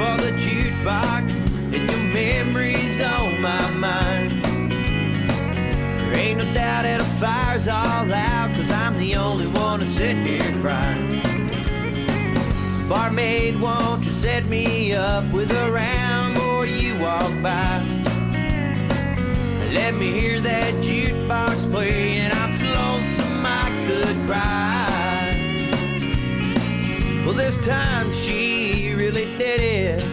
for 0.07 0.21
the 0.23 0.31
jukebox, 0.38 1.25
and 1.73 1.89
your 1.89 2.03
memories 2.13 3.01
on 3.01 3.41
my 3.41 3.71
mind. 3.71 4.31
There 5.99 6.17
ain't 6.17 6.38
no 6.38 6.45
doubt 6.53 6.84
that 6.84 7.01
a 7.01 7.09
fire's 7.19 7.67
all 7.67 8.11
out, 8.13 8.53
cause 8.55 8.71
I'm 8.71 8.97
the 8.97 9.15
only 9.15 9.47
one 9.47 9.79
to 9.81 9.85
sit 9.85 10.15
here 10.25 10.51
crying. 10.61 11.21
Barmaid, 12.88 13.59
won't 13.59 14.05
you 14.05 14.11
set 14.11 14.45
me 14.45 14.93
up 14.93 15.25
with 15.34 15.51
a 15.51 15.71
round 15.71 16.35
before 16.35 16.65
you 16.65 16.97
walk 16.99 17.31
by? 17.43 17.84
Let 19.73 19.93
me 19.95 20.11
hear 20.19 20.39
that 20.39 20.73
jukebox 20.75 21.69
play, 21.69 22.19
and 22.19 22.34
I'm 22.34 22.55
so 22.55 22.65
lonesome 22.65 23.45
I 23.45 23.69
could 23.85 24.15
cry. 24.25 24.67
Well, 27.25 27.35
this 27.35 27.57
time 27.57 28.09
she 28.13 28.46
really 29.07 29.38
did 29.38 29.61
it, 29.61 30.03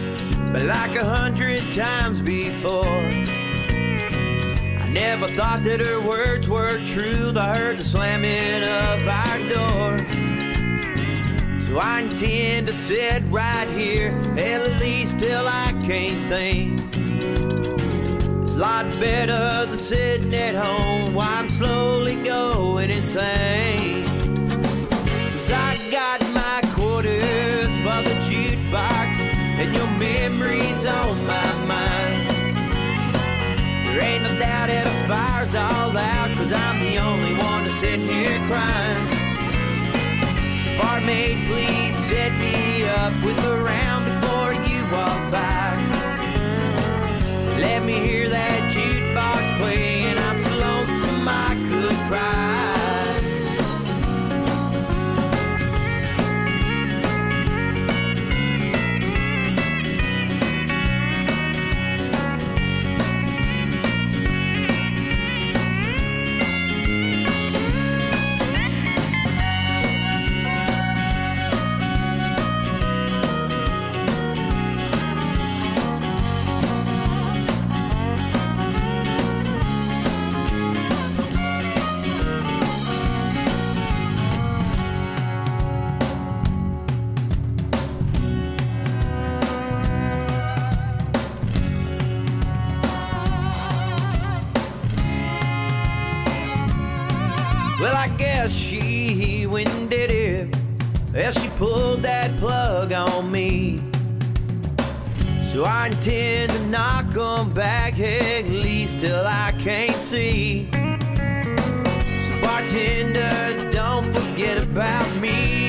but 0.53 0.61
like 0.61 0.95
a 0.95 1.03
hundred 1.03 1.59
times 1.73 2.21
before. 2.21 2.85
I 2.85 4.87
never 4.89 5.27
thought 5.27 5.63
that 5.63 5.85
her 5.85 5.99
words 5.99 6.47
were 6.47 6.79
true. 6.85 7.33
I 7.35 7.57
heard 7.57 7.77
the 7.77 7.83
slamming 7.83 8.63
of 8.63 9.05
our 9.05 9.37
door. 9.49 9.97
So 11.67 11.77
I 11.77 12.03
intend 12.03 12.67
to 12.67 12.73
sit 12.73 13.21
right 13.25 13.67
here, 13.67 14.11
at 14.37 14.79
least 14.79 15.19
till 15.19 15.45
I 15.45 15.73
can't 15.83 16.29
think. 16.29 16.79
It's 18.43 18.55
a 18.55 18.59
lot 18.59 18.85
better 18.97 19.65
than 19.65 19.79
sitting 19.79 20.33
at 20.33 20.55
home 20.55 21.13
while 21.13 21.27
I'm 21.27 21.49
slowly 21.49 22.15
going 22.23 22.91
insane. 22.91 24.04
Memories 30.85 31.07
on 31.07 31.25
my 31.25 31.65
mind. 31.65 32.29
There 33.87 34.01
ain't 34.01 34.23
no 34.23 34.37
doubt 34.39 34.67
that 34.67 34.85
the 34.85 35.07
fire's 35.07 35.55
all 35.55 35.97
out 35.97 36.29
Cause 36.37 36.51
I'm 36.51 36.79
the 36.79 36.97
only 36.97 37.33
one 37.33 37.63
to 37.63 37.69
sit 37.69 37.99
here 37.99 38.37
crying. 38.47 39.09
So 40.61 40.81
barmaid, 40.81 41.47
please 41.47 41.95
set 41.97 42.31
me 42.39 42.83
up 42.85 43.13
with 43.23 43.39
a 43.45 43.57
round 43.63 44.05
before 44.05 44.53
you 44.53 44.81
walk 44.91 45.31
by. 45.31 45.75
Let 47.59 47.83
me 47.83 48.05
hear 48.05 48.29
that 48.29 48.71
jukebox 48.71 49.57
play 49.59 50.03
And 50.09 50.19
I'm 50.19 50.39
so 50.41 50.51
lonesome 50.57 51.27
I 51.27 51.55
could 51.69 51.97
cry 52.09 52.34
I 105.85 105.89
intend 105.89 106.51
to 106.51 106.65
knock 106.65 107.15
knock 107.15 107.15
'em 107.15 107.53
back 107.53 107.99
at 107.99 108.49
least 108.49 108.97
till 108.97 109.23
I 109.23 109.51
can't 109.59 110.01
see. 110.01 110.67
So 110.71 112.41
bartender, 112.41 113.69
don't 113.69 114.11
forget 114.11 114.57
about 114.63 115.07
me 115.17 115.64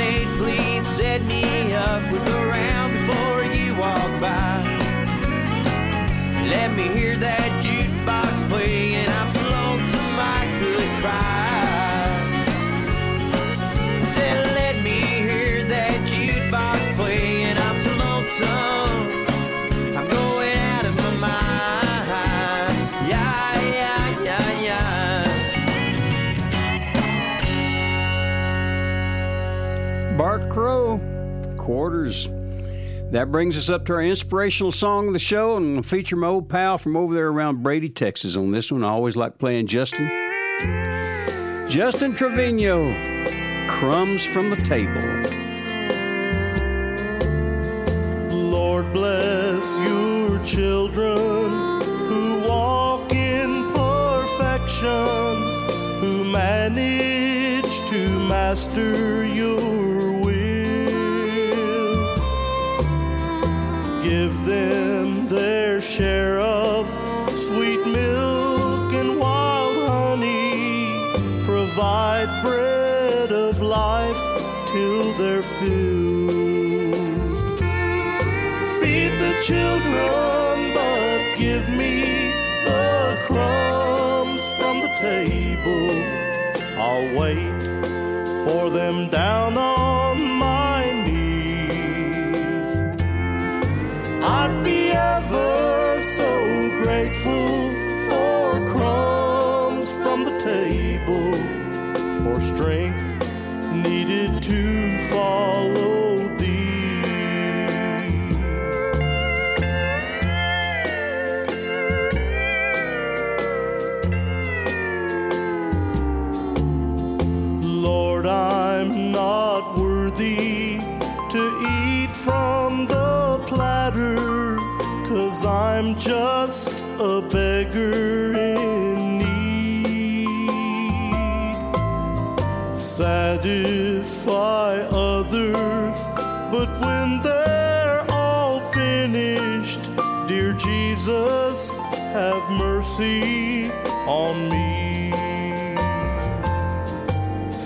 Barmaid, 0.00 0.28
please 0.38 0.86
set 0.86 1.20
me 1.24 1.74
up 1.74 2.10
with 2.10 2.26
a 2.26 2.46
round 2.46 2.92
before 2.94 3.44
you 3.44 3.74
walk 3.74 4.20
by. 4.20 4.62
Let 6.48 6.74
me 6.74 6.88
hear 6.88 7.16
that 7.18 7.59
Quarters. 31.56 32.28
That 33.12 33.32
brings 33.32 33.56
us 33.56 33.70
up 33.70 33.86
to 33.86 33.94
our 33.94 34.02
inspirational 34.02 34.72
song 34.72 35.06
of 35.08 35.14
the 35.14 35.18
show, 35.18 35.56
and 35.56 35.84
feature 35.84 36.16
my 36.16 36.26
old 36.26 36.48
pal 36.48 36.76
from 36.76 36.96
over 36.96 37.14
there 37.14 37.28
around 37.28 37.62
Brady, 37.62 37.88
Texas 37.88 38.36
on 38.36 38.50
this 38.50 38.70
one. 38.70 38.84
I 38.84 38.88
always 38.88 39.16
like 39.16 39.38
playing 39.38 39.68
Justin. 39.68 40.08
Justin 41.68 42.14
Trevino, 42.14 42.92
Crumbs 43.68 44.24
from 44.26 44.50
the 44.50 44.56
Table. 44.56 45.00
Lord 48.30 48.92
bless 48.92 49.78
your 49.78 50.38
children 50.44 51.80
who 52.06 52.48
walk 52.48 53.12
in 53.12 53.72
perfection, 53.72 54.88
who 56.00 56.24
manage 56.30 57.80
to 57.88 58.18
master 58.28 59.24
your 59.24 59.79
share 65.90 66.38
of 66.38 66.86
sweet 67.36 67.84
milk 67.84 68.92
and 68.92 69.18
wild 69.18 69.76
honey. 69.88 70.86
Provide 71.44 72.28
bread 72.44 73.32
of 73.32 73.60
life 73.60 74.16
till 74.68 75.12
they're 75.14 75.42
filled. 75.42 76.92
Feed 78.78 79.12
the 79.18 79.34
children, 79.42 80.74
but 80.74 81.36
give 81.36 81.68
me 81.70 82.30
the 82.64 83.18
crumbs 83.24 84.48
from 84.60 84.78
the 84.82 84.92
table. 85.00 85.90
I'll 86.78 87.16
wait 87.16 87.62
for 88.44 88.70
them 88.70 89.08
down 89.08 89.58
on 89.58 89.79
just 126.00 126.82
a 126.98 127.20
beggar 127.20 128.34
in 128.34 129.18
need. 129.18 130.26
Satisfy 132.74 134.30
others, 134.90 136.08
but 136.50 136.70
when 136.80 137.20
they're 137.20 138.10
all 138.10 138.60
finished, 138.72 139.90
dear 140.26 140.54
Jesus, 140.54 141.74
have 141.74 142.50
mercy 142.52 143.70
on 144.06 144.48
me. 144.48 145.12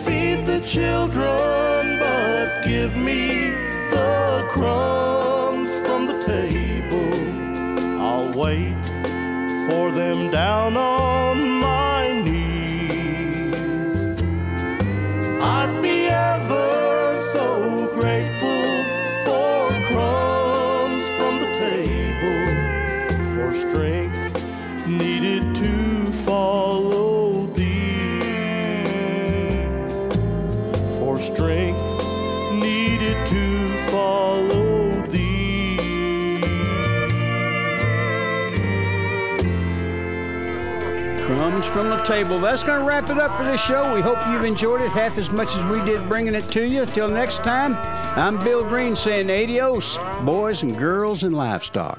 Feed 0.03 0.45
the 0.45 0.61
children, 0.65 2.01
but 2.01 2.65
give 2.65 2.97
me 2.97 3.51
the 3.91 4.45
crumbs 4.51 5.14
for 9.67 9.91
them 9.91 10.31
down 10.31 10.77
on 10.77 11.14
from 41.75 41.91
the 41.91 42.01
table. 42.05 42.39
That's 42.39 42.63
going 42.63 42.79
to 42.79 42.87
wrap 42.87 43.11
it 43.11 43.19
up 43.19 43.37
for 43.37 43.43
this 43.43 43.61
show. 43.61 43.93
We 43.93 44.01
hope 44.01 44.25
you've 44.29 44.45
enjoyed 44.45 44.81
it 44.81 44.93
half 44.93 45.19
as 45.19 45.33
much 45.33 45.57
as 45.57 45.67
we 45.67 45.85
did 45.85 46.09
bringing 46.09 46.37
it 46.37 46.49
to 46.51 46.65
you. 46.65 46.87
Till 46.87 47.09
next 47.09 47.43
time, 47.43 47.75
I'm 48.17 48.39
Bill 48.39 48.63
Green 48.63 48.95
saying 48.95 49.29
adios, 49.29 49.99
boys 50.23 50.63
and 50.63 50.79
girls 50.79 51.25
and 51.25 51.35
livestock. 51.35 51.99